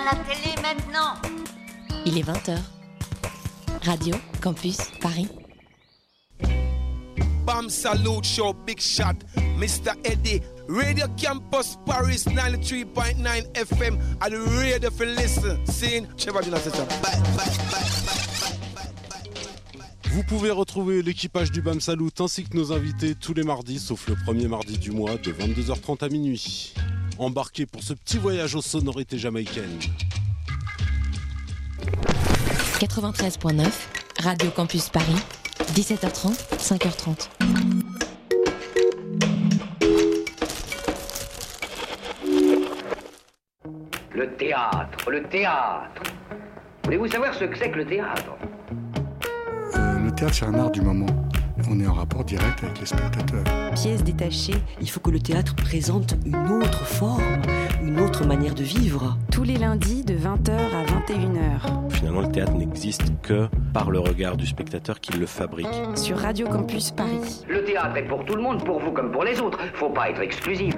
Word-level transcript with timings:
20 0.00 0.04
20. 0.04 0.04
Éteins 0.04 0.04
la 0.04 0.34
télé 0.34 0.54
maintenant 0.62 1.14
Il 2.06 2.18
est 2.18 2.22
20h. 2.22 2.58
Radio 3.84 4.14
Campus 4.40 4.78
Paris. 5.00 5.28
Bam 7.46 7.68
Salute 7.68 8.24
Show, 8.24 8.54
Big 8.66 8.80
Shot, 8.80 9.24
Mr. 9.58 9.92
Eddie, 10.04 10.40
Radio 10.68 11.06
Campus 11.16 11.78
Paris 11.86 12.24
93.9 12.26 13.56
FM, 13.56 13.98
and 14.20 14.30
the 14.30 14.38
radio 14.60 14.90
for 14.90 15.06
listen. 15.06 15.58
Seeing 15.66 16.06
Trevor 16.16 16.42
Jonas, 16.42 16.64
bye, 16.64 17.00
bye, 17.02 17.20
bye, 17.36 17.90
Vous 20.12 20.22
pouvez 20.24 20.50
retrouver 20.50 21.02
l'équipage 21.02 21.50
du 21.50 21.62
BAM 21.62 21.80
Salut 21.80 22.10
ainsi 22.18 22.44
que 22.44 22.56
nos 22.56 22.72
invités 22.72 23.14
tous 23.14 23.34
les 23.34 23.42
mardis, 23.42 23.78
sauf 23.78 24.06
le 24.08 24.16
premier 24.16 24.48
mardi 24.48 24.76
du 24.78 24.90
mois 24.90 25.16
de 25.16 25.32
22h30 25.32 26.04
à 26.04 26.08
minuit. 26.08 26.74
Embarquez 27.20 27.66
pour 27.66 27.82
ce 27.82 27.92
petit 27.92 28.16
voyage 28.16 28.54
aux 28.54 28.62
sonorités 28.62 29.18
jamaïcaines. 29.18 29.78
93.9, 32.78 33.66
Radio 34.20 34.50
Campus 34.50 34.88
Paris, 34.88 35.16
17h30, 35.74 36.32
5h30. 36.56 37.28
Le 44.14 44.34
théâtre, 44.38 45.10
le 45.10 45.22
théâtre. 45.24 46.02
Voulez-vous 46.84 47.08
savoir 47.08 47.34
ce 47.34 47.44
que 47.44 47.58
c'est 47.58 47.70
que 47.70 47.76
le 47.76 47.86
théâtre? 47.86 48.32
Euh, 49.74 49.98
le 49.98 50.10
théâtre, 50.14 50.34
c'est 50.36 50.46
un 50.46 50.54
art 50.54 50.70
du 50.70 50.80
moment. 50.80 51.29
On 51.72 51.78
est 51.78 51.86
en 51.86 51.92
rapport 51.92 52.24
direct 52.24 52.64
avec 52.64 52.80
les 52.80 52.86
spectateurs. 52.86 53.44
Pièce 53.76 54.02
détachée, 54.02 54.56
il 54.80 54.90
faut 54.90 54.98
que 54.98 55.12
le 55.12 55.20
théâtre 55.20 55.54
présente 55.54 56.16
une 56.26 56.50
autre 56.50 56.84
forme, 56.84 57.40
une 57.80 58.00
autre 58.00 58.26
manière 58.26 58.56
de 58.56 58.64
vivre. 58.64 59.16
Tous 59.30 59.44
les 59.44 59.56
lundis 59.56 60.02
de 60.02 60.14
20h 60.14 60.50
à 60.50 60.84
21h. 60.84 61.90
Finalement, 61.90 62.22
le 62.22 62.32
théâtre 62.32 62.54
n'existe 62.54 63.12
que 63.22 63.46
par 63.72 63.92
le 63.92 64.00
regard 64.00 64.36
du 64.36 64.46
spectateur 64.46 64.98
qui 64.98 65.12
le 65.12 65.26
fabrique. 65.26 65.68
Sur 65.94 66.18
Radio 66.18 66.48
Campus 66.48 66.90
Paris. 66.90 67.44
Le 67.48 67.62
théâtre 67.62 67.96
est 67.98 68.08
pour 68.08 68.24
tout 68.24 68.34
le 68.34 68.42
monde, 68.42 68.64
pour 68.64 68.80
vous 68.80 68.90
comme 68.90 69.12
pour 69.12 69.22
les 69.22 69.40
autres. 69.40 69.60
Faut 69.74 69.90
pas 69.90 70.10
être 70.10 70.22
exclusif. 70.22 70.74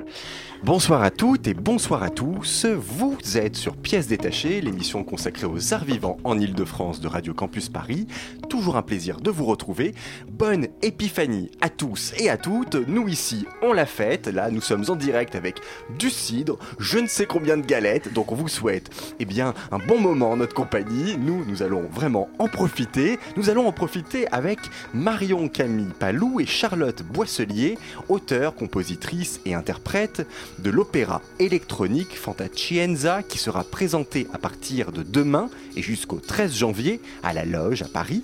Bonsoir 0.64 1.02
à 1.02 1.10
toutes 1.10 1.48
et 1.48 1.54
bonsoir 1.54 2.04
à 2.04 2.08
tous. 2.08 2.66
Vous 2.66 3.18
êtes 3.34 3.56
sur 3.56 3.76
Pièces 3.76 4.06
détachées, 4.06 4.60
l'émission 4.60 5.02
consacrée 5.02 5.46
aux 5.46 5.74
arts 5.74 5.84
vivants 5.84 6.18
en 6.22 6.38
Ile-de-France 6.38 7.00
de 7.00 7.08
Radio 7.08 7.34
Campus 7.34 7.68
Paris. 7.68 8.06
Toujours 8.48 8.76
un 8.76 8.82
plaisir 8.82 9.20
de 9.20 9.28
vous 9.28 9.44
retrouver. 9.44 9.92
Bonne 10.30 10.68
épiphanie 10.80 11.50
à 11.60 11.68
tous 11.68 12.12
et 12.16 12.30
à 12.30 12.36
toutes. 12.36 12.76
Nous 12.76 13.08
ici, 13.08 13.44
on 13.60 13.72
la 13.72 13.86
fête. 13.86 14.28
Là, 14.28 14.52
nous 14.52 14.60
sommes 14.60 14.84
en 14.88 14.94
direct 14.94 15.34
avec 15.34 15.56
du 15.98 16.10
cidre, 16.10 16.56
je 16.78 16.98
ne 16.98 17.08
sais 17.08 17.26
combien 17.26 17.56
de 17.56 17.66
galettes. 17.66 18.12
Donc 18.12 18.30
on 18.30 18.36
vous 18.36 18.46
souhaite 18.46 18.88
eh 19.18 19.24
bien, 19.24 19.54
un 19.72 19.78
bon 19.78 20.00
moment 20.00 20.30
en 20.30 20.36
notre 20.36 20.54
compagnie. 20.54 21.16
Nous, 21.18 21.44
nous 21.44 21.64
allons 21.64 21.88
vraiment 21.90 22.28
en 22.38 22.46
profiter. 22.46 23.18
Nous 23.36 23.50
allons 23.50 23.66
en 23.66 23.72
profiter 23.72 24.28
avec 24.28 24.60
Marion 24.94 25.48
Camille 25.48 25.92
Palou 25.98 26.38
et 26.38 26.46
Charlotte 26.46 27.02
Boisselier, 27.02 27.78
auteurs, 28.08 28.54
compositrices 28.54 29.40
et 29.44 29.54
interprètes 29.54 30.24
de 30.58 30.70
l'opéra 30.70 31.22
électronique 31.38 32.16
Fantacienza 32.18 33.22
qui 33.22 33.38
sera 33.38 33.64
présenté 33.64 34.26
à 34.32 34.38
partir 34.38 34.92
de 34.92 35.02
demain 35.02 35.50
et 35.76 35.82
jusqu'au 35.82 36.20
13 36.20 36.54
janvier 36.54 37.00
à 37.22 37.32
la 37.32 37.44
Loge 37.44 37.82
à 37.82 37.88
Paris. 37.88 38.22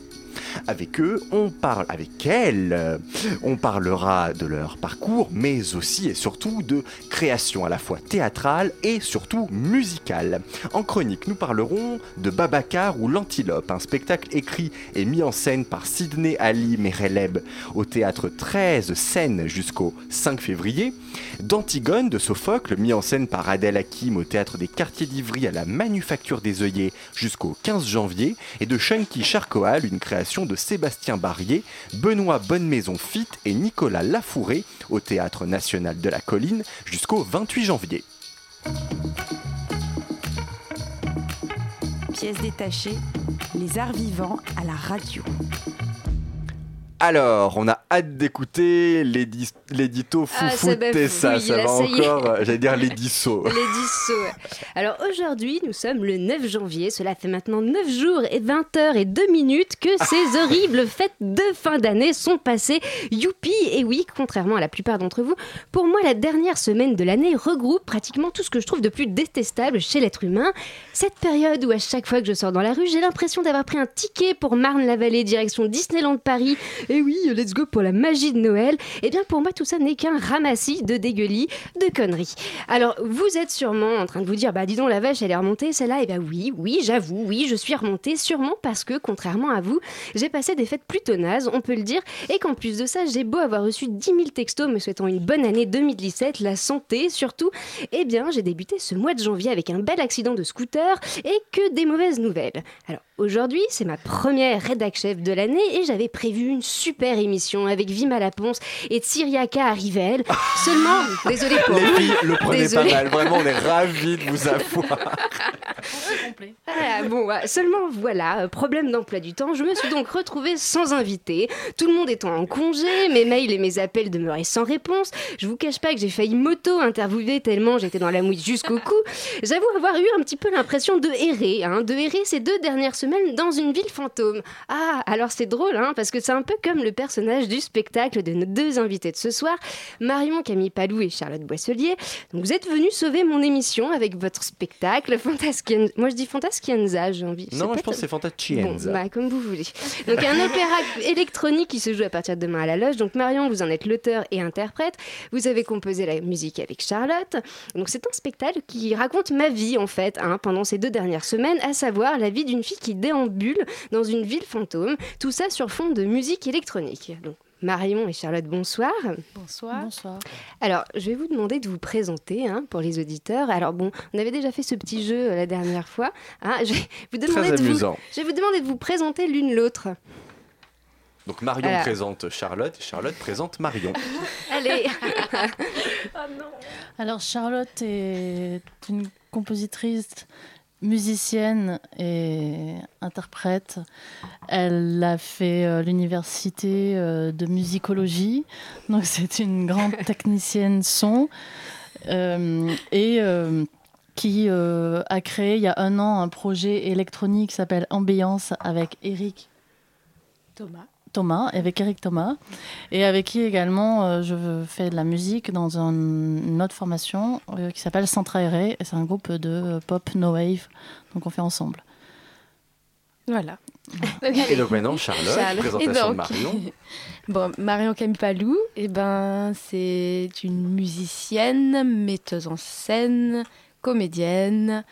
Avec 0.67 1.01
eux, 1.01 1.23
on 1.33 1.51
parle 1.51 1.87
avec 1.89 2.27
elles, 2.27 2.73
euh, 2.73 2.99
on 3.43 3.57
parlera 3.57 4.33
de 4.33 4.47
leur 4.47 4.77
parcours, 4.77 5.29
mais 5.33 5.75
aussi 5.75 6.09
et 6.09 6.15
surtout 6.15 6.63
de 6.63 6.83
création 7.11 7.65
à 7.65 7.69
la 7.69 7.79
fois 7.79 7.99
théâtrale 7.99 8.73
et 8.83 9.01
surtout 9.01 9.49
musicale. 9.51 10.43
En 10.73 10.83
chronique, 10.83 11.27
nous 11.27 11.35
parlerons 11.35 11.99
de 12.17 12.31
Babacar 12.31 13.01
ou 13.01 13.09
l'Antilope, 13.09 13.71
un 13.71 13.79
spectacle 13.79 14.29
écrit 14.37 14.71
et 14.95 15.05
mis 15.05 15.23
en 15.23 15.33
scène 15.33 15.65
par 15.65 15.87
Sidney 15.87 16.37
Ali 16.39 16.77
Mereleb 16.77 17.39
au 17.75 17.85
théâtre 17.85 18.29
13 18.29 18.95
scènes 18.95 19.47
jusqu'au 19.47 19.95
5 20.11 20.41
février, 20.41 20.93
d'Antigone 21.41 22.09
de 22.09 22.19
Sophocle, 22.19 22.77
mis 22.77 22.93
en 22.93 23.03
scène 23.03 23.27
par 23.27 23.49
Adèle 23.49 23.77
Hakim 23.77 24.17
au 24.17 24.25
théâtre 24.25 24.59
des 24.59 24.69
Quartiers 24.69 25.07
d'Ivry 25.07 25.47
à 25.47 25.51
la 25.51 25.65
Manufacture 25.65 26.41
des 26.41 26.63
œillets 26.63 26.93
jusqu'au 27.15 27.57
15 27.63 27.87
janvier, 27.87 28.37
et 28.61 28.67
de 28.67 28.79
Chunky 28.79 29.23
Charcoal, 29.23 29.85
une 29.85 29.99
création 29.99 30.28
de 30.37 30.57
Sébastien 30.57 31.17
Barrier, 31.17 31.65
Benoît 31.95 32.39
Bonnemaison 32.39 32.99
Fit 32.99 33.27
et 33.47 33.55
Nicolas 33.55 34.03
Lafouré 34.03 34.65
au 34.91 35.01
Théâtre 35.01 35.47
National 35.47 35.99
de 35.99 36.09
la 36.11 36.21
Colline 36.21 36.65
jusqu'au 36.85 37.23
28 37.25 37.65
janvier. 37.65 38.05
Pièce 42.13 42.37
détachée, 42.43 42.95
les 43.55 43.79
arts 43.79 43.95
vivants 43.95 44.39
à 44.61 44.65
la 44.65 44.75
radio. 44.75 45.23
Alors, 47.01 47.55
on 47.57 47.69
a 47.69 47.79
hâte 47.93 48.17
d'écouter 48.17 49.05
l'édi- 49.05 49.51
l'édito 49.71 50.27
Ah, 50.41 50.51
foufou 50.51 50.67
ça 50.71 50.75
de 50.75 50.91
Tessa, 50.91 51.39
ça 51.39 51.57
va 51.63 51.71
encore, 51.71 52.27
euh, 52.27 52.37
j'allais 52.43 52.59
dire 52.59 52.77
l'édisso. 52.77 53.45
Ouais. 53.45 53.53
Alors 54.75 54.97
aujourd'hui, 55.09 55.61
nous 55.65 55.73
sommes 55.73 56.05
le 56.05 56.17
9 56.19 56.49
janvier. 56.49 56.91
Cela 56.91 57.15
fait 57.15 57.29
maintenant 57.29 57.61
9 57.63 57.89
jours 57.89 58.23
et 58.33 58.41
20 58.41 58.77
heures 58.77 58.97
et 58.97 59.05
2 59.05 59.31
minutes 59.31 59.77
que 59.81 59.91
ces 60.05 60.39
horribles 60.43 60.89
fêtes 60.89 61.15
de 61.21 61.43
fin 61.55 61.79
d'année 61.79 62.13
sont 62.13 62.37
passées. 62.37 62.81
Youpi 63.13 63.53
Et 63.71 63.85
oui, 63.85 64.05
contrairement 64.17 64.57
à 64.57 64.61
la 64.61 64.69
plupart 64.69 64.99
d'entre 64.99 65.23
vous, 65.23 65.37
pour 65.71 65.87
moi, 65.87 66.01
la 66.03 66.15
dernière 66.15 66.59
semaine 66.59 66.97
de 66.97 67.05
l'année 67.05 67.37
regroupe 67.37 67.87
pratiquement 67.87 68.31
tout 68.33 68.43
ce 68.43 68.51
que 68.51 68.59
je 68.59 68.67
trouve 68.67 68.81
de 68.81 68.89
plus 68.89 69.07
détestable 69.07 69.81
chez 69.81 70.01
l'être 70.01 70.25
humain. 70.25 70.53
Cette 70.93 71.15
période 71.15 71.65
où 71.65 71.71
à 71.71 71.79
chaque 71.79 72.09
fois 72.09 72.21
que 72.21 72.27
je 72.27 72.33
sors 72.35 72.51
dans 72.51 72.63
la 72.63 72.73
rue, 72.73 72.89
j'ai 72.89 73.01
l'impression 73.01 73.43
d'avoir 73.43 73.65
pris 73.65 73.79
un 73.79 73.87
ticket 73.87 74.35
pour 74.35 74.57
Marne-la-Vallée, 74.57 75.23
direction 75.23 75.67
Disneyland 75.67 76.17
Paris. 76.19 76.57
Et 76.89 77.03
oui, 77.03 77.17
let's 77.27 77.53
go 77.53 77.67
pour 77.67 77.83
la 77.83 77.93
magie 77.93 78.33
de 78.33 78.39
Noël. 78.39 78.77
Eh 79.03 79.11
bien, 79.11 79.23
pour 79.29 79.41
moi, 79.41 79.53
tout 79.53 79.65
ça 79.65 79.79
n'est 79.79 79.95
qu'un 79.95 80.19
ramassis 80.19 80.83
de 80.83 80.97
dégueulis, 80.97 81.49
de 81.81 81.95
conneries. 81.95 82.35
Alors, 82.67 82.95
vous 83.03 83.37
êtes 83.37 83.51
sûrement 83.51 83.97
en 83.97 84.07
train 84.07 84.21
de 84.21 84.27
vous 84.27 84.35
dire, 84.35 84.53
bah 84.53 84.65
dis 84.65 84.77
donc, 84.77 84.89
la 84.89 85.01
vache, 85.01 85.21
elle 85.21 85.31
est 85.31 85.37
remontée, 85.37 85.73
celle-là. 85.73 85.99
Eh 86.03 86.07
bien, 86.07 86.19
oui, 86.19 86.53
oui, 86.57 86.81
j'avoue, 86.83 87.25
oui, 87.27 87.47
je 87.49 87.55
suis 87.55 87.75
remontée, 87.75 88.17
sûrement 88.17 88.55
parce 88.63 88.85
que, 88.85 88.97
contrairement 88.99 89.51
à 89.51 89.61
vous, 89.61 89.81
j'ai 90.15 90.29
passé 90.29 90.55
des 90.55 90.67
fêtes 90.67 90.85
plutôt 90.87 91.17
nazes, 91.17 91.51
on 91.53 91.61
peut 91.61 91.75
le 91.75 91.83
dire, 91.83 92.01
et 92.33 92.39
qu'en 92.39 92.55
plus 92.55 92.79
de 92.79 92.87
ça, 92.87 93.05
j'ai 93.05 93.25
beau 93.25 93.39
avoir 93.39 93.63
reçu 93.63 93.87
10 93.89 94.05
000 94.05 94.23
textos 94.35 94.69
me 94.69 94.79
souhaitant 94.79 95.07
une 95.07 95.19
bonne 95.19 95.45
année 95.45 95.67
2017, 95.67 96.41
la 96.41 96.57
santé 96.57 97.11
surtout, 97.11 97.51
eh 97.93 98.05
bien, 98.05 98.31
j'ai 98.31 98.43
débuté 98.43 98.79
ce 98.79 98.95
mois 98.95 99.15
de 99.15 99.23
janvier 99.23 99.51
avec 99.51 99.71
un 99.71 99.79
bel 99.79 100.01
accident 100.01 100.35
de 100.35 100.43
scooter 100.43 100.99
et 101.25 101.39
que 101.53 101.75
des 101.75 101.85
mauvaises 101.85 102.19
nouvelles. 102.19 102.63
Alors, 102.87 103.01
aujourd'hui, 103.19 103.63
c'est 103.69 103.85
ma 103.85 103.97
première 103.97 104.63
rédac 104.63 104.97
chef 104.97 105.21
de 105.21 105.33
l'année 105.33 105.77
et 105.77 105.85
j'avais 105.85 106.09
prévu 106.09 106.47
une 106.47 106.63
super 106.63 107.19
émission 107.19 107.67
avec 107.67 107.91
Vima 107.91 108.19
Laponce 108.19 108.61
et 108.91 109.01
Tsiriaka 109.01 109.67
Arrivel. 109.67 110.23
Seulement, 110.65 111.01
désolé 111.27 111.57
pour 111.67 111.77
Les 111.77 111.87
filles, 111.87 112.15
le 112.23 112.37
prenez 112.37 112.59
Désolée. 112.59 112.91
pas 112.91 112.97
mal, 112.97 113.09
vraiment, 113.09 113.37
on 113.37 113.45
est 113.45 113.59
ravis 113.59 114.17
de 114.17 114.31
vous 114.31 114.49
avoir. 114.49 114.99
Ah, 116.67 117.03
bon, 117.05 117.29
seulement 117.47 117.89
voilà, 117.91 118.49
problème 118.49 118.91
d'emploi 118.91 119.21
du 119.21 119.33
temps. 119.33 119.55
Je 119.55 119.63
me 119.63 119.75
suis 119.75 119.89
donc 119.89 120.09
retrouvée 120.09 120.57
sans 120.57 120.93
invité, 120.93 121.49
tout 121.77 121.87
le 121.87 121.95
monde 121.95 122.11
étant 122.11 122.35
en 122.35 122.47
congé, 122.47 123.09
mes 123.11 123.25
mails 123.25 123.53
et 123.53 123.59
mes 123.59 123.79
appels 123.79 124.11
demeuraient 124.11 124.45
sans 124.45 124.65
réponse. 124.65 125.11
Je 125.39 125.47
vous 125.47 125.57
cache 125.57 125.79
pas 125.79 125.95
que 125.95 126.01
j'ai 126.01 126.11
failli 126.11 126.35
m'auto-interviewer 126.35 127.41
tellement 127.41 127.79
j'étais 127.79 127.99
dans 127.99 128.11
la 128.11 128.23
mouille 128.23 128.41
jusqu'au 128.41 128.79
cou. 128.79 128.95
J'avoue 129.43 129.67
avoir 129.77 129.97
eu 129.97 130.07
un 130.19 130.23
petit 130.23 130.37
peu 130.37 130.51
l'impression 130.51 130.99
de 130.99 131.09
errer, 131.09 131.65
hein, 131.65 131.83
de 131.83 131.95
errer 131.95 132.25
ces 132.25 132.41
deux 132.41 132.59
dernières 132.61 132.95
semaines 132.95 133.08
dans 133.35 133.51
une 133.51 133.73
ville 133.73 133.89
fantôme. 133.91 134.43
Ah, 134.69 135.03
alors 135.07 135.31
c'est 135.33 135.47
drôle, 135.47 135.77
hein, 135.77 135.93
parce 135.97 136.11
que 136.11 136.21
c'est 136.21 136.33
un 136.33 136.43
peu 136.43 136.55
comme 136.63 136.83
le 136.83 136.93
personnage 136.93 137.49
du 137.49 137.61
spectacle 137.61 138.23
de 138.23 138.33
nos 138.33 138.47
deux 138.47 138.79
invités 138.79 139.11
de 139.13 139.17
ce 139.17 139.31
soir, 139.31 139.57
Marion 140.01 140.43
Camille 140.43 140.71
Palou 140.71 141.01
et 141.01 141.11
Charlotte 141.11 141.43
Boisselier. 141.43 141.97
Donc 142.33 142.45
vous 142.45 142.53
êtes 142.53 142.69
venus 142.69 142.93
sauver 142.93 143.25
mon 143.25 143.43
émission 143.43 143.91
avec 143.93 144.17
votre 144.17 144.43
spectacle 144.43 145.19
Fantascienza. 145.19 145.93
Moi 145.97 146.09
je 146.11 146.15
dis 146.15 146.27
Fantascienza, 146.27 147.13
j'ai 147.13 147.25
envie. 147.27 147.49
Non, 147.53 147.59
je 147.59 147.65
peut-être- 147.73 147.85
pense 147.85 147.95
que 147.97 148.01
c'est 148.01 148.07
Bon, 148.07 148.19
Fantacienza. 148.21 148.93
bah, 148.93 149.09
comme 149.09 149.29
vous 149.29 149.41
voulez. 149.41 149.65
Donc 150.07 150.19
un 150.25 150.45
opéra 150.45 150.77
électronique 151.05 151.69
qui 151.69 151.81
se 151.81 151.93
joue 151.93 152.05
à 152.05 152.11
partir 152.11 152.37
de 152.37 152.47
demain 152.47 152.63
à 152.63 152.67
la 152.67 152.77
loge. 152.77 152.97
Donc 152.97 153.15
Marion, 153.15 153.49
vous 153.49 153.63
en 153.63 153.69
êtes 153.71 153.87
l'auteur 153.87 154.25
et 154.31 154.41
interprète. 154.41 154.95
Vous 155.33 155.47
avez 155.47 155.65
composé 155.65 156.07
la 156.07 156.21
musique 156.21 156.59
avec 156.59 156.83
Charlotte. 156.83 157.37
Donc 157.75 157.89
c'est 157.89 158.07
un 158.07 158.13
spectacle 158.13 158.61
qui 158.67 158.95
raconte 158.95 159.31
ma 159.31 159.49
vie 159.49 159.77
en 159.79 159.87
fait 159.87 160.19
hein, 160.19 160.39
pendant 160.43 160.65
ces 160.65 160.79
deux 160.79 160.91
dernières 160.91 161.25
semaines, 161.25 161.59
à 161.63 161.73
savoir 161.73 162.19
la 162.19 162.31
vie 162.31 162.45
d'une 162.45 162.63
fille 162.63 162.79
qui 162.81 162.95
déambule 163.01 163.59
dans 163.93 164.05
une 164.05 164.23
ville 164.23 164.43
fantôme. 164.45 164.97
Tout 165.19 165.31
ça 165.31 165.51
sur 165.51 165.71
fond 165.71 165.91
de 165.91 166.05
musique 166.05 166.47
électronique. 166.47 167.13
Donc 167.23 167.37
Marion 167.61 168.07
et 168.07 168.13
Charlotte, 168.13 168.45
bonsoir. 168.45 168.93
Bonsoir. 169.35 169.83
Bonsoir. 169.83 170.19
Alors, 170.61 170.85
je 170.95 171.07
vais 171.11 171.17
vous 171.17 171.27
demander 171.27 171.59
de 171.59 171.69
vous 171.69 171.79
présenter 171.79 172.47
hein, 172.47 172.65
pour 172.71 172.81
les 172.81 173.01
auditeurs. 173.01 173.51
Alors 173.51 173.73
bon, 173.73 173.91
on 174.15 174.19
avait 174.19 174.31
déjà 174.31 174.53
fait 174.53 174.63
ce 174.63 174.77
petit 174.77 175.05
jeu 175.05 175.33
euh, 175.33 175.35
la 175.35 175.47
dernière 175.47 175.89
fois. 175.89 176.13
hein. 176.43 176.55
Je 176.65 176.75
vais 176.75 176.89
vous 177.13 177.19
demander 177.19 177.49
Très 177.49 177.57
de 177.57 177.63
vous, 177.63 177.67
amusant. 177.67 177.99
je 178.13 178.21
vais 178.21 178.27
vous 178.29 178.33
demander 178.33 178.61
de 178.61 178.67
vous 178.67 178.77
présenter 178.77 179.27
l'une 179.27 179.55
l'autre. 179.57 179.89
Donc 181.27 181.43
Marion 181.43 181.69
présente 181.83 182.31
Charlotte 182.31 182.75
et 182.79 182.83
Charlotte 182.83 183.15
présente 183.17 183.59
Marion. 183.61 183.93
Allez 184.53 184.87
Alors 186.99 187.21
Charlotte 187.21 187.83
est 187.83 188.61
une 188.89 189.09
compositrice, 189.31 190.09
musicienne 190.83 191.81
et 191.99 192.75
interprète. 193.01 193.81
Elle 194.49 195.03
a 195.03 195.19
fait 195.19 195.67
euh, 195.67 195.83
l'université 195.83 196.97
euh, 196.97 197.33
de 197.33 197.47
musicologie, 197.47 198.45
donc 198.89 199.05
c'est 199.05 199.39
une 199.39 199.67
grande 199.67 199.97
technicienne 200.07 200.83
son 200.83 201.29
euh, 202.07 202.75
et 202.93 203.19
euh, 203.21 203.65
qui 204.15 204.49
euh, 204.49 205.03
a 205.09 205.21
créé 205.21 205.57
il 205.57 205.63
y 205.63 205.67
a 205.67 205.75
un 205.77 205.99
an 205.99 206.21
un 206.21 206.29
projet 206.29 206.89
électronique 206.89 207.51
qui 207.51 207.57
s'appelle 207.57 207.87
Ambiance 207.91 208.53
avec 208.61 208.97
Eric 209.03 209.49
Thomas. 210.55 210.87
Thomas, 211.13 211.49
avec 211.53 211.81
Eric 211.81 212.01
Thomas, 212.01 212.37
et 212.93 213.05
avec 213.05 213.27
qui 213.27 213.41
également 213.43 214.05
euh, 214.05 214.23
je 214.23 214.65
fais 214.67 214.91
de 214.91 214.97
la 214.97 215.05
musique 215.05 215.51
dans 215.53 215.79
un- 215.79 215.93
une 215.93 216.61
autre 216.63 216.75
formation 216.75 217.41
euh, 217.59 217.71
qui 217.71 217.81
s'appelle 217.81 218.07
Centre 218.07 218.37
Aéré, 218.37 218.77
et 218.79 218.85
c'est 218.85 218.97
un 218.97 219.05
groupe 219.05 219.31
de 219.33 219.49
euh, 219.51 219.81
pop 219.87 220.09
no 220.15 220.33
wave, 220.33 220.69
donc 221.15 221.27
on 221.27 221.31
fait 221.31 221.41
ensemble. 221.43 221.83
Voilà. 223.27 223.59
Et 224.49 224.57
donc 224.57 224.71
maintenant, 224.71 224.97
Charlotte, 224.97 225.59
présentation 225.59 225.81
Et 225.81 225.87
de 225.95 226.01
donc, 226.01 226.17
Marion. 226.17 226.61
bon, 227.29 227.53
Marion 227.59 227.95
Campalou, 227.95 228.57
eh 228.77 228.89
ben, 228.89 229.53
c'est 229.55 230.31
une 230.45 230.69
musicienne, 230.69 231.85
metteuse 232.05 232.47
en 232.47 232.57
scène, 232.57 233.45
comédienne, 233.83 234.83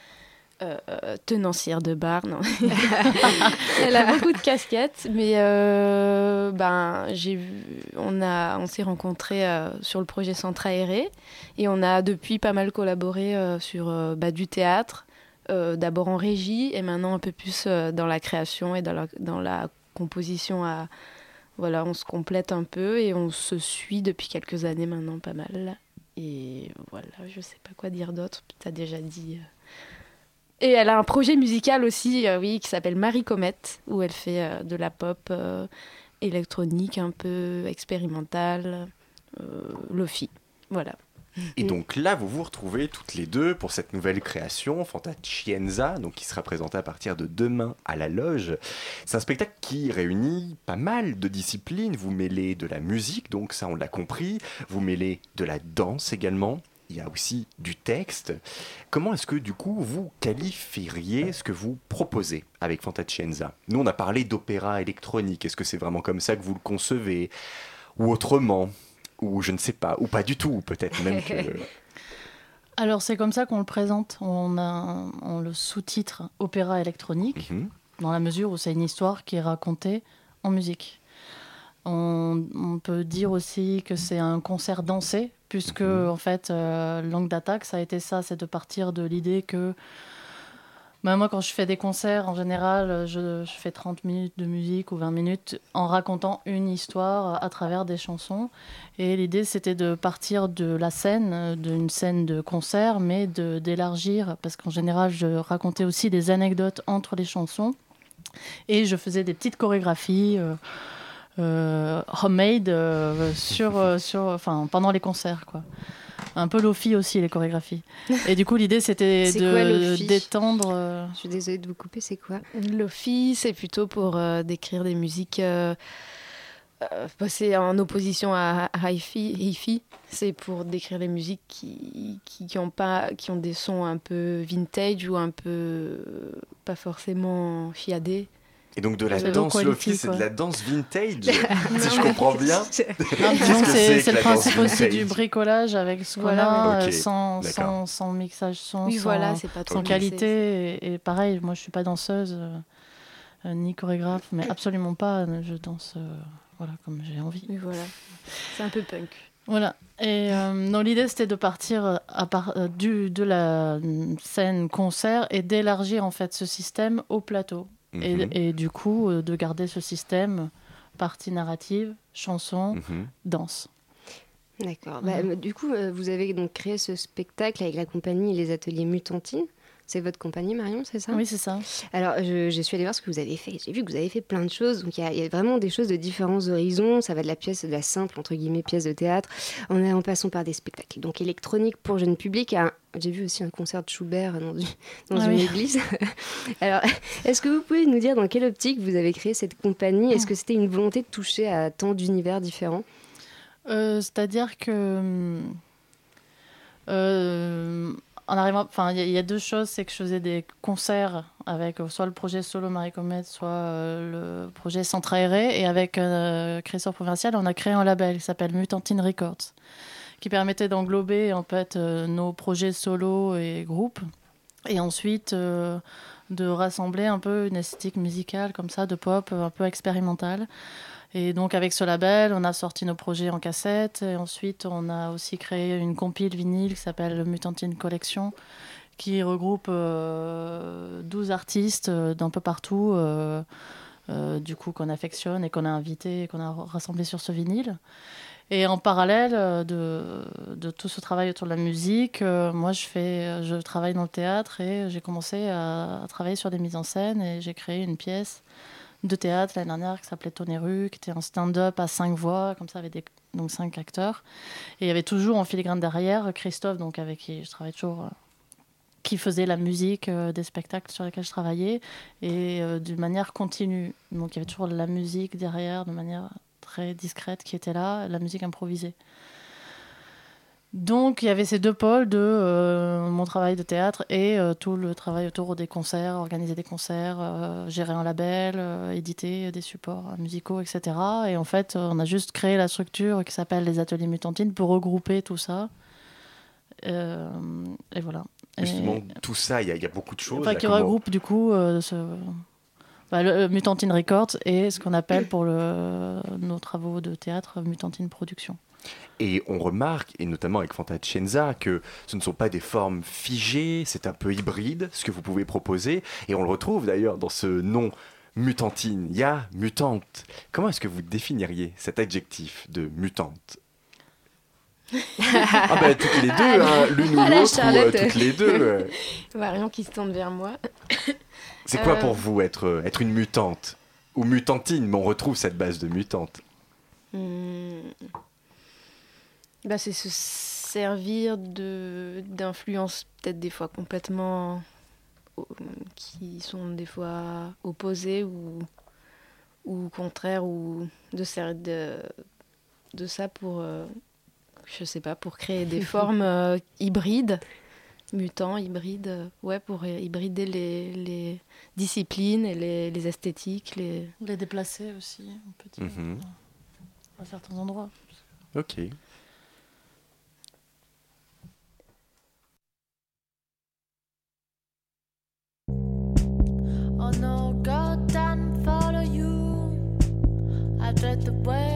euh, 0.62 0.78
euh, 0.88 1.16
tenancière 1.26 1.82
de 1.82 1.92
bar. 1.92 2.24
Non. 2.26 2.40
Elle 3.82 3.94
a 3.94 4.10
beaucoup 4.10 4.32
de 4.32 4.38
casquettes, 4.38 5.06
mais 5.12 5.32
euh, 5.36 6.50
ben, 6.50 7.08
j'ai 7.12 7.38
on, 7.94 8.22
a, 8.22 8.58
on 8.58 8.66
s'est 8.66 8.82
rencontrés 8.82 9.46
euh, 9.46 9.68
sur 9.82 10.00
le 10.00 10.06
projet 10.06 10.32
Centre 10.32 10.66
Aéré 10.66 11.10
et 11.58 11.68
on 11.68 11.82
a 11.82 12.00
depuis 12.00 12.38
pas 12.38 12.54
mal 12.54 12.72
collaboré 12.72 13.34
sur 13.60 14.16
bah, 14.16 14.30
du 14.30 14.46
théâtre, 14.48 15.06
d'abord 15.50 16.08
en 16.08 16.16
régie 16.16 16.70
et 16.72 16.80
maintenant 16.80 17.12
un 17.12 17.18
peu 17.18 17.32
plus 17.32 17.66
dans 17.66 18.06
la 18.06 18.18
création 18.18 18.74
et 18.74 18.80
dans 18.80 18.94
la, 18.94 19.08
dans 19.20 19.40
la 19.40 19.68
composition 19.92 20.64
à 20.64 20.88
voilà 21.58 21.84
on 21.84 21.92
se 21.92 22.04
complète 22.04 22.52
un 22.52 22.64
peu 22.64 23.00
et 23.00 23.12
on 23.12 23.30
se 23.30 23.58
suit 23.58 24.00
depuis 24.00 24.28
quelques 24.28 24.64
années 24.64 24.86
maintenant 24.86 25.18
pas 25.18 25.32
mal 25.32 25.78
et 26.16 26.70
voilà 26.90 27.08
je 27.28 27.40
sais 27.40 27.56
pas 27.62 27.70
quoi 27.76 27.88
dire 27.88 28.12
d'autre 28.12 28.42
tu 28.58 28.68
as 28.68 28.70
déjà 28.70 29.00
dit. 29.00 29.38
Et 30.60 30.70
elle 30.70 30.88
a 30.88 30.98
un 30.98 31.04
projet 31.04 31.36
musical 31.36 31.84
aussi 31.84 32.26
euh, 32.26 32.38
oui 32.38 32.60
qui 32.60 32.68
s'appelle 32.68 32.96
Marie 32.96 33.24
Comète 33.24 33.80
où 33.86 34.02
elle 34.02 34.12
fait 34.12 34.42
euh, 34.42 34.62
de 34.62 34.76
la 34.76 34.90
pop 34.90 35.18
euh, 35.30 35.66
électronique 36.20 36.98
un 36.98 37.10
peu 37.10 37.64
expérimentale 37.66 38.88
lofi 39.90 40.30
voilà 40.70 40.94
Et 41.58 41.64
donc 41.64 41.96
là, 41.96 42.14
vous 42.14 42.26
vous 42.26 42.42
retrouvez 42.42 42.88
toutes 42.88 43.12
les 43.12 43.26
deux 43.26 43.54
pour 43.54 43.70
cette 43.70 43.92
nouvelle 43.92 44.20
création, 44.20 44.82
Fantacienza, 44.86 45.98
donc 45.98 46.14
qui 46.14 46.24
sera 46.24 46.42
présentée 46.42 46.78
à 46.78 46.82
partir 46.82 47.16
de 47.16 47.26
demain 47.26 47.76
à 47.84 47.96
la 47.96 48.08
Loge. 48.08 48.56
C'est 49.04 49.18
un 49.18 49.20
spectacle 49.20 49.52
qui 49.60 49.92
réunit 49.92 50.56
pas 50.64 50.76
mal 50.76 51.18
de 51.18 51.28
disciplines. 51.28 51.94
Vous 51.96 52.10
mêlez 52.10 52.54
de 52.54 52.66
la 52.66 52.80
musique, 52.80 53.30
donc 53.30 53.52
ça 53.52 53.68
on 53.68 53.74
l'a 53.74 53.88
compris. 53.88 54.38
Vous 54.70 54.80
mêlez 54.80 55.20
de 55.34 55.44
la 55.44 55.58
danse 55.58 56.14
également. 56.14 56.62
Il 56.88 56.96
y 56.96 57.00
a 57.00 57.08
aussi 57.10 57.46
du 57.58 57.74
texte. 57.74 58.32
Comment 58.90 59.12
est-ce 59.14 59.26
que 59.26 59.36
du 59.36 59.52
coup 59.52 59.76
vous 59.80 60.10
qualifieriez 60.20 61.32
ce 61.32 61.42
que 61.42 61.52
vous 61.52 61.78
proposez 61.88 62.44
avec 62.60 62.82
Fantacienza? 62.82 63.54
Nous 63.68 63.80
on 63.80 63.86
a 63.86 63.92
parlé 63.92 64.24
d'opéra 64.24 64.80
électronique. 64.82 65.44
Est-ce 65.44 65.56
que 65.56 65.64
c'est 65.64 65.78
vraiment 65.78 66.00
comme 66.00 66.20
ça 66.20 66.36
que 66.36 66.42
vous 66.42 66.54
le 66.54 66.60
concevez? 66.60 67.30
Ou 67.98 68.10
autrement? 68.12 68.68
Ou 69.20 69.42
je 69.42 69.50
ne 69.52 69.58
sais 69.58 69.72
pas. 69.72 69.96
Ou 69.98 70.06
pas 70.06 70.22
du 70.22 70.36
tout 70.36 70.60
peut-être 70.64 71.02
même 71.02 71.22
que... 71.22 71.34
Alors 72.76 73.00
c'est 73.00 73.16
comme 73.16 73.32
ça 73.32 73.46
qu'on 73.46 73.58
le 73.58 73.64
présente, 73.64 74.18
on, 74.20 74.58
a, 74.58 75.06
on 75.22 75.40
le 75.40 75.54
sous-titre 75.54 76.24
opéra 76.38 76.80
électronique, 76.80 77.50
Mhm. 77.50 77.70
dans 78.00 78.12
la 78.12 78.20
mesure 78.20 78.50
où 78.50 78.58
c'est 78.58 78.72
une 78.72 78.82
histoire 78.82 79.24
qui 79.24 79.36
est 79.36 79.40
racontée 79.40 80.02
en 80.42 80.50
musique. 80.50 81.00
On, 81.86 82.44
on 82.54 82.78
peut 82.80 83.04
dire 83.04 83.30
aussi 83.30 83.82
que 83.86 83.94
c'est 83.96 84.18
un 84.18 84.40
concert 84.40 84.82
dansé, 84.82 85.30
puisque 85.48 85.82
en 85.82 86.16
fait, 86.16 86.50
euh, 86.50 87.00
Langue 87.00 87.28
d'attaque, 87.28 87.64
ça 87.64 87.76
a 87.76 87.80
été 87.80 88.00
ça, 88.00 88.22
c'est 88.22 88.36
de 88.38 88.46
partir 88.46 88.92
de 88.92 89.02
l'idée 89.04 89.42
que 89.42 89.72
bah, 91.04 91.16
moi, 91.16 91.28
quand 91.28 91.40
je 91.40 91.52
fais 91.52 91.66
des 91.66 91.76
concerts, 91.76 92.28
en 92.28 92.34
général, 92.34 93.06
je, 93.06 93.44
je 93.44 93.52
fais 93.52 93.70
30 93.70 94.02
minutes 94.02 94.32
de 94.38 94.44
musique 94.46 94.90
ou 94.90 94.96
20 94.96 95.12
minutes 95.12 95.60
en 95.72 95.86
racontant 95.86 96.40
une 96.46 96.68
histoire 96.68 97.40
à 97.44 97.48
travers 97.48 97.84
des 97.84 97.96
chansons. 97.96 98.50
Et 98.98 99.16
l'idée, 99.16 99.44
c'était 99.44 99.76
de 99.76 99.94
partir 99.94 100.48
de 100.48 100.64
la 100.74 100.90
scène, 100.90 101.54
d'une 101.54 101.90
scène 101.90 102.26
de 102.26 102.40
concert, 102.40 102.98
mais 102.98 103.28
de- 103.28 103.60
d'élargir, 103.60 104.36
parce 104.42 104.56
qu'en 104.56 104.70
général, 104.70 105.12
je 105.12 105.36
racontais 105.36 105.84
aussi 105.84 106.10
des 106.10 106.32
anecdotes 106.32 106.80
entre 106.88 107.14
les 107.14 107.24
chansons. 107.24 107.74
Et 108.66 108.84
je 108.84 108.96
faisais 108.96 109.22
des 109.22 109.34
petites 109.34 109.56
chorégraphies. 109.56 110.36
euh, 110.38 110.54
homemade 111.38 112.68
euh, 112.68 113.32
sur, 113.34 113.76
euh, 113.76 113.98
sur, 114.08 114.22
enfin, 114.22 114.68
pendant 114.70 114.90
les 114.90 115.00
concerts. 115.00 115.44
Quoi. 115.46 115.62
Un 116.34 116.48
peu 116.48 116.60
lofi 116.60 116.94
aussi, 116.96 117.20
les 117.20 117.28
chorégraphies. 117.28 117.82
Et 118.26 118.34
du 118.36 118.44
coup, 118.44 118.56
l'idée, 118.56 118.80
c'était 118.80 119.32
de 119.32 119.96
d'étendre. 120.06 120.70
euh, 120.74 121.06
Je 121.14 121.18
suis 121.18 121.28
désolée 121.28 121.58
de 121.58 121.66
vous 121.68 121.74
couper, 121.74 122.00
c'est 122.00 122.16
quoi? 122.16 122.40
Lofi, 122.72 123.34
c'est 123.34 123.52
plutôt 123.52 123.86
pour 123.86 124.16
euh, 124.16 124.42
décrire 124.42 124.84
des 124.84 124.94
musiques. 124.94 125.38
euh, 125.40 125.74
euh, 126.92 127.08
bah, 127.18 127.28
c'est 127.30 127.56
en 127.56 127.78
opposition 127.78 128.34
à 128.34 128.68
hi-fi. 128.90 129.80
C'est 130.10 130.34
pour 130.34 130.64
décrire 130.66 130.98
les 130.98 131.08
musiques 131.08 131.40
qui, 131.48 132.20
qui, 132.26 132.46
qui 132.46 132.58
ont 132.58 132.68
pas, 132.70 133.08
qui 133.16 133.30
ont 133.30 133.36
des 133.36 133.54
sons 133.54 133.84
un 133.86 133.96
peu 133.96 134.42
vintage 134.46 135.08
ou 135.08 135.16
un 135.16 135.30
peu 135.30 135.48
euh, 135.48 136.32
pas 136.66 136.76
forcément 136.76 137.72
chiadés. 137.72 138.28
Et 138.76 138.82
donc 138.82 138.98
de 138.98 139.06
la 139.06 139.18
danse 139.20 139.62
lofi, 139.62 139.96
c'est 139.96 140.10
de 140.10 140.18
la 140.20 140.28
danse 140.28 140.62
vintage, 140.62 141.14
si 141.22 141.96
je 141.96 142.00
comprends 142.02 142.34
bien. 142.34 142.62
C'est 142.70 142.86
le 144.12 144.20
principe 144.20 144.58
aussi 144.58 144.88
du 144.88 145.06
bricolage 145.06 145.74
avec 145.74 146.04
ce 146.04 146.16
qu'on 146.16 146.22
Voilà, 146.22 146.80
euh, 146.80 146.86
Ok, 146.86 146.92
sans, 146.92 147.40
d'accord. 147.40 147.64
sans, 147.64 147.86
sans 147.86 148.12
mixage 148.12 148.56
son, 148.56 148.84
Oui, 148.84 148.96
sans, 148.96 149.02
voilà, 149.04 149.34
c'est 149.34 149.50
pas 149.50 149.64
trop 149.64 149.76
sans 149.76 149.82
qualité. 149.82 150.74
Et, 150.74 150.94
et 150.94 150.98
pareil, 150.98 151.40
moi 151.42 151.54
je 151.54 151.60
suis 151.60 151.70
pas 151.72 151.82
danseuse 151.84 152.36
euh, 152.38 152.58
euh, 153.46 153.54
ni 153.54 153.74
chorégraphe, 153.74 154.28
mais 154.30 154.48
absolument 154.50 154.94
pas. 154.94 155.24
Je 155.42 155.54
danse 155.54 155.94
euh, 155.96 156.14
voilà, 156.58 156.74
comme 156.84 157.00
j'ai 157.02 157.20
envie. 157.20 157.46
Oui, 157.48 157.56
voilà. 157.56 157.82
C'est 158.56 158.62
un 158.62 158.68
peu 158.68 158.82
punk. 158.82 159.08
Voilà. 159.46 159.76
Et 160.00 160.32
euh, 160.32 160.52
non, 160.52 160.80
l'idée 160.80 161.08
c'était 161.08 161.26
de 161.26 161.34
partir 161.36 162.00
à 162.08 162.28
euh, 162.56 162.68
du, 162.68 163.10
de 163.10 163.22
la 163.22 163.78
scène 164.22 164.68
concert 164.68 165.26
et 165.30 165.42
d'élargir 165.42 166.04
en 166.04 166.10
fait 166.10 166.34
ce 166.34 166.44
système 166.44 167.02
au 167.08 167.20
plateau. 167.20 167.68
Mhm. 167.92 168.02
Et, 168.32 168.48
et 168.48 168.52
du 168.52 168.68
coup, 168.70 169.08
euh, 169.08 169.22
de 169.22 169.36
garder 169.36 169.66
ce 169.66 169.80
système 169.80 170.50
partie 170.98 171.30
narrative, 171.30 171.94
chanson, 172.14 172.74
Mhm. 172.76 173.06
danse. 173.24 173.68
D'accord. 174.60 175.02
Bah, 175.02 175.22
Mhm. 175.22 175.34
du 175.36 175.52
coup, 175.52 175.72
euh, 175.72 175.92
vous 175.92 176.08
avez 176.08 176.32
donc 176.32 176.52
créé 176.54 176.78
ce 176.78 176.96
spectacle 176.96 177.62
avec 177.62 177.74
la 177.74 177.84
compagnie 177.84 178.34
Les 178.34 178.50
Ateliers 178.50 178.86
Mutantines. 178.86 179.44
C'est 179.88 180.00
votre 180.00 180.18
compagnie, 180.18 180.54
Marion, 180.56 180.82
c'est 180.84 180.98
ça? 180.98 181.12
Oui, 181.12 181.26
c'est 181.26 181.36
ça. 181.36 181.60
Alors, 181.92 182.14
je, 182.18 182.50
je 182.50 182.60
suis 182.62 182.74
allée 182.74 182.82
voir 182.84 182.94
ce 182.94 183.00
que 183.00 183.08
vous 183.08 183.20
avez 183.20 183.36
fait. 183.36 183.58
J'ai 183.64 183.70
vu 183.70 183.84
que 183.84 183.90
vous 183.92 183.96
avez 183.96 184.08
fait 184.08 184.20
plein 184.22 184.44
de 184.44 184.50
choses. 184.50 184.82
Donc, 184.82 184.98
il 184.98 185.04
y 185.04 185.06
a- 185.06 185.12
il 185.12 185.18
y, 185.20 185.22
a 185.22 185.28
vraiment 185.28 185.58
des 185.58 185.70
choses 185.70 185.86
de 185.86 185.94
différents 185.94 186.48
horizons. 186.48 187.00
Ça 187.02 187.14
va 187.14 187.22
de 187.22 187.28
la 187.28 187.36
pièce, 187.36 187.64
de 187.64 187.70
la 187.70 187.82
simple, 187.82 188.18
entre 188.18 188.34
guillemets, 188.34 188.64
pièce 188.64 188.82
de 188.82 188.92
théâtre, 188.92 189.28
en, 189.68 189.80
en 189.84 190.02
passant 190.02 190.28
par 190.28 190.42
des 190.42 190.54
spectacles. 190.54 190.98
Donc, 190.98 191.20
électronique 191.20 191.76
pour 191.76 191.98
jeune 191.98 192.16
public. 192.16 192.52
à 192.54 192.62
un- 192.64 192.72
J'ai 192.98 193.10
vu 193.10 193.24
aussi 193.26 193.44
un 193.44 193.50
concert 193.50 193.82
de 193.82 193.88
Schubert 193.90 194.32
dans, 194.40 194.54
une- 194.56 194.64
dans 195.10 195.20
Ah 195.20 195.24
une 195.26 195.36
oui. 195.38 195.42
église. 195.44 195.78
Alors, 196.60 196.80
est-ce 197.24 197.42
que 197.42 197.48
vous 197.48 197.60
pouvez 197.62 197.86
nous 197.86 197.98
dire 197.98 198.14
dans 198.16 198.26
quelle 198.28 198.44
optique 198.44 198.78
vous 198.80 198.96
avez 198.96 199.12
créé 199.12 199.34
cette 199.34 199.60
compagnie? 199.60 200.12
Est-ce 200.12 200.26
que 200.26 200.34
c'était 200.34 200.54
une 200.54 200.68
volonté 200.68 201.02
de 201.02 201.06
toucher 201.10 201.48
à 201.48 201.70
tant 201.70 201.94
d'univers 201.94 202.40
différents? 202.40 202.84
Euh, 203.68 204.00
C'est-à-dire 204.00 204.56
que. 204.58 204.70
hum, 204.98 205.54
euh, 206.88 207.92
en 208.28 208.36
arrivant, 208.36 208.60
enfin, 208.62 208.90
il 208.90 208.98
y, 208.98 209.00
a- 209.00 209.04
il 209.04 209.10
y 209.10 209.18
a 209.18 209.22
deux 209.22 209.38
choses, 209.38 209.68
c'est 209.68 209.84
que 209.84 209.92
je 209.92 209.96
faisais 209.98 210.18
des 210.20 210.44
concerts 210.60 211.24
avec 211.46 211.78
euh, 211.80 211.88
soit 211.88 212.06
le 212.06 212.12
projet 212.12 212.42
Solo 212.42 212.68
Marie 212.70 212.90
Comet, 212.90 213.22
soit 213.22 213.46
euh, 213.48 214.46
le 214.46 214.50
projet 214.50 214.82
Centre 214.82 215.12
Aéré, 215.14 215.60
et 215.60 215.66
avec 215.66 215.96
euh, 215.96 216.60
Créateur 216.62 216.92
Provincial, 216.92 217.36
on 217.36 217.46
a 217.46 217.54
créé 217.54 217.72
un 217.72 217.84
label 217.84 218.16
qui 218.16 218.22
s'appelle 218.22 218.52
Mutantine 218.52 219.00
Records, 219.00 219.52
qui 220.20 220.28
permettait 220.28 220.68
d'englober 220.68 221.32
en 221.32 221.42
fait 221.42 221.76
euh, 221.76 222.06
nos 222.06 222.32
projets 222.32 222.72
solo 222.72 223.36
et 223.36 223.64
groupes, 223.66 224.00
et 224.68 224.80
ensuite 224.80 225.32
euh, 225.32 225.78
de 226.30 226.46
rassembler 226.46 227.06
un 227.06 227.18
peu 227.18 227.46
une 227.46 227.56
esthétique 227.56 227.96
musicale 227.96 228.52
comme 228.52 228.70
ça, 228.70 228.86
de 228.86 228.94
pop, 228.94 229.32
un 229.32 229.50
peu 229.50 229.64
expérimentale. 229.64 230.48
Et 231.14 231.32
donc 231.32 231.54
avec 231.54 231.72
ce 231.72 231.84
label, 231.84 232.32
on 232.34 232.44
a 232.44 232.52
sorti 232.52 232.84
nos 232.84 232.94
projets 232.94 233.30
en 233.30 233.38
cassette 233.38 234.02
et 234.02 234.16
ensuite 234.16 234.66
on 234.66 234.88
a 234.88 235.10
aussi 235.10 235.38
créé 235.38 235.76
une 235.76 235.94
compile 235.94 236.34
vinyle 236.34 236.74
qui 236.74 236.80
s'appelle 236.80 237.24
Mutantine 237.24 237.74
Collection 237.76 238.32
qui 238.98 239.22
regroupe 239.22 239.66
euh, 239.68 241.02
12 241.02 241.30
artistes 241.30 241.90
euh, 241.90 242.14
d'un 242.14 242.30
peu 242.30 242.40
partout, 242.40 242.96
du 244.40 244.56
coup 244.56 244.72
qu'on 244.72 244.88
affectionne 244.88 245.44
et 245.44 245.50
qu'on 245.50 245.64
a 245.64 245.68
invité, 245.68 246.28
qu'on 246.28 246.40
a 246.40 246.50
rassemblé 246.50 247.04
sur 247.04 247.20
ce 247.20 247.32
vinyle. 247.32 247.76
Et 248.50 248.66
en 248.66 248.78
parallèle 248.78 249.32
euh, 249.34 249.64
de, 250.54 250.70
tout 250.70 250.88
ce 250.88 251.00
travail 251.00 251.30
autour 251.30 251.46
de 251.46 251.50
la 251.50 251.56
musique, 251.56 252.22
euh, 252.22 252.52
moi 252.52 252.72
je, 252.72 252.86
fais, 252.86 253.42
je 253.42 253.56
travaille 253.56 253.94
dans 253.94 254.02
le 254.02 254.08
théâtre 254.08 254.60
et 254.60 254.88
j'ai 254.88 255.00
commencé 255.00 255.48
à, 255.48 256.06
travailler 256.08 256.36
sur 256.36 256.50
des 256.50 256.58
mises 256.58 256.76
en 256.76 256.84
scène 256.84 257.20
et 257.20 257.40
j'ai 257.40 257.54
créé 257.54 257.82
une 257.82 257.96
pièce 257.96 258.42
de 259.02 259.16
théâtre 259.16 259.54
l'année 259.56 259.68
dernière 259.68 260.00
qui 260.00 260.06
s'appelait 260.06 260.30
Tonnerru, 260.30 260.90
qui 260.90 260.98
était 260.98 261.10
un 261.10 261.20
stand-up 261.20 261.78
à 261.80 261.88
cinq 261.88 262.16
voix, 262.16 262.54
comme 262.56 262.68
ça 262.68 262.78
avec 262.78 263.06
donc 263.34 263.50
cinq 263.50 263.78
acteurs. 263.78 264.22
Et 264.80 264.84
il 264.84 264.88
y 264.88 264.90
avait 264.90 265.02
toujours 265.02 265.38
en 265.38 265.44
filigrane 265.44 265.80
derrière 265.80 266.32
Christophe, 266.32 266.78
donc 266.78 266.98
avec 267.00 267.18
qui 267.18 267.44
je 267.44 267.50
travaille 267.50 267.72
toujours 267.72 268.10
qui 269.06 269.18
faisait 269.18 269.46
la 269.46 269.56
musique 269.56 270.08
euh, 270.08 270.32
des 270.32 270.42
spectacles 270.42 270.90
sur 270.90 271.04
lesquels 271.04 271.22
je 271.22 271.30
travaillais 271.30 271.80
et 272.22 272.60
euh, 272.60 272.80
d'une 272.80 272.98
manière 272.98 273.32
continue. 273.32 273.94
Donc 274.10 274.34
il 274.34 274.36
y 274.36 274.38
avait 274.40 274.50
toujours 274.50 274.66
la 274.66 274.88
musique 274.88 275.36
derrière 275.36 275.84
de 275.84 275.92
manière 275.92 276.28
très 276.76 276.94
discrète 276.94 277.42
qui 277.42 277.56
était 277.56 277.72
là, 277.72 278.06
la 278.06 278.18
musique 278.18 278.42
improvisée. 278.42 278.94
Donc 280.74 281.22
il 281.22 281.26
y 281.26 281.28
avait 281.30 281.46
ces 281.46 281.58
deux 281.58 281.72
pôles 281.72 282.06
de 282.06 282.18
euh, 282.18 283.08
mon 283.08 283.24
travail 283.24 283.56
de 283.56 283.62
théâtre 283.62 284.04
et 284.10 284.38
euh, 284.38 284.52
tout 284.52 284.76
le 284.76 284.94
travail 284.94 285.26
autour 285.26 285.56
des 285.56 285.66
concerts, 285.66 286.16
organiser 286.16 286.54
des 286.54 286.62
concerts, 286.62 287.16
euh, 287.18 287.66
gérer 287.70 287.94
un 287.94 288.02
label, 288.02 288.60
éditer 288.92 289.50
des 289.52 289.62
supports 289.62 290.18
musicaux, 290.18 290.60
etc. 290.60 290.96
Et 291.28 291.38
en 291.38 291.44
fait, 291.44 291.76
on 291.76 291.98
a 291.98 292.04
juste 292.04 292.32
créé 292.32 292.58
la 292.58 292.68
structure 292.68 293.24
qui 293.24 293.32
s'appelle 293.32 293.64
les 293.64 293.78
ateliers 293.78 294.06
mutantines 294.06 294.52
pour 294.52 294.68
regrouper 294.68 295.22
tout 295.22 295.38
ça. 295.38 295.70
Et 296.82 298.00
voilà. 298.02 298.24
Justement, 298.58 298.96
et... 298.96 299.04
tout 299.22 299.34
ça, 299.34 299.62
il 299.62 299.74
y, 299.74 299.80
y, 299.80 299.86
a 299.86 299.88
beaucoup 299.88 300.14
de 300.14 300.20
choses. 300.20 300.40
Enfin, 300.40 300.54
qui 300.54 300.66
regroupe 300.66 301.08
du 301.08 301.20
coup 301.20 301.52
ce... 301.52 301.94
bah, 303.10 303.22
le 303.22 303.48
Mutantine 303.48 303.92
Records 303.92 304.36
et 304.44 304.70
ce 304.70 304.80
qu'on 304.80 304.92
appelle 304.92 305.26
pour 305.28 305.44
le... 305.44 306.20
nos 306.38 306.58
travaux 306.58 307.00
de 307.00 307.14
théâtre 307.14 307.60
Mutantine 307.62 308.08
Production. 308.08 308.56
Et 309.18 309.42
on 309.46 309.58
remarque, 309.58 310.12
et 310.18 310.26
notamment 310.26 310.58
avec 310.58 310.74
Fantacenza, 310.74 311.54
que 311.54 311.80
ce 312.06 312.16
ne 312.16 312.20
sont 312.20 312.32
pas 312.32 312.48
des 312.48 312.60
formes 312.60 313.02
figées, 313.02 313.84
c'est 313.86 314.06
un 314.06 314.12
peu 314.12 314.32
hybride 314.34 314.88
ce 314.92 315.04
que 315.04 315.10
vous 315.10 315.22
pouvez 315.22 315.44
proposer. 315.44 316.02
Et 316.28 316.34
on 316.34 316.42
le 316.42 316.48
retrouve 316.48 316.86
d'ailleurs 316.86 317.16
dans 317.16 317.30
ce 317.30 317.46
nom 317.46 317.90
mutantine. 318.34 319.08
Il 319.10 319.16
y 319.16 319.22
a 319.22 319.48
mutante. 319.54 320.24
Comment 320.52 320.68
est-ce 320.68 320.80
que 320.80 320.88
vous 320.88 321.02
définiriez 321.02 321.72
cet 321.76 321.98
adjectif 321.98 322.66
de 322.70 322.90
mutante? 322.94 323.58
Ah 325.18 325.78
ben 325.80 325.96
toutes 325.96 326.22
les 326.22 326.28
deux, 326.28 326.62
hein, 326.62 326.86
l'une 326.96 327.18
ou 327.18 327.28
l'autre, 327.28 327.60
ou 327.60 327.76
euh, 327.76 327.90
toutes 327.90 328.14
les 328.14 328.32
deux. 328.32 328.60
Euh. 328.60 328.84
Marion 329.34 329.68
qui 329.68 329.82
se 329.82 329.90
tourne 329.90 330.12
vers 330.12 330.30
moi. 330.30 330.52
C'est 331.66 331.82
quoi 331.82 331.94
euh... 331.94 332.00
pour 332.00 332.14
vous 332.14 332.40
être, 332.40 332.82
être 332.84 333.02
une 333.02 333.12
mutante 333.12 333.76
Ou 334.14 334.24
mutantine, 334.24 334.86
mais 334.86 334.96
on 334.96 335.02
retrouve 335.02 335.36
cette 335.36 335.56
base 335.56 335.78
de 335.78 335.88
mutante. 335.88 336.40
Hmm. 337.12 337.80
Bah, 339.64 339.78
c'est 339.78 339.92
se 339.92 340.08
servir 340.10 341.38
d'influences 341.38 343.06
peut-être 343.22 343.40
des 343.40 343.50
fois 343.50 343.68
complètement 343.68 344.62
qui 345.94 346.40
sont 346.40 346.70
des 346.70 346.86
fois 346.86 347.52
opposées 347.64 348.24
ou, 348.24 348.58
ou 349.64 349.88
contraires 349.88 350.44
ou 350.44 350.88
de, 351.12 351.52
de, 351.52 352.02
de 352.94 353.06
ça 353.06 353.28
pour 353.28 353.60
euh, 353.60 353.86
je 354.64 354.84
sais 354.84 355.00
pas 355.00 355.14
pour 355.14 355.38
créer 355.38 355.64
des 355.64 355.80
formes 355.82 356.22
euh, 356.22 356.58
hybrides 356.80 357.40
mutants 358.12 358.56
hybrides 358.56 359.08
euh, 359.08 359.28
ouais 359.42 359.60
pour 359.60 359.84
hybrider 359.86 360.46
les, 360.46 360.92
les 360.92 361.40
disciplines 361.76 362.44
et 362.46 362.54
les, 362.54 362.90
les, 362.90 363.06
esthétiques 363.08 363.76
les 363.76 364.08
les 364.20 364.36
déplacer 364.36 364.92
aussi 364.96 365.28
on 365.48 365.52
peut 365.52 365.70
dire 365.72 365.84
mm 365.84 366.16
-hmm. 366.16 367.20
à 367.20 367.24
certains 367.24 367.56
endroits 367.56 367.90
ok 368.54 368.74
Oh 376.98 377.10
no, 377.20 377.52
God 377.62 378.10
follow 378.64 379.02
you. 379.18 379.32
I 380.80 380.92
dread 380.92 381.20
the 381.24 381.32
way 381.48 381.75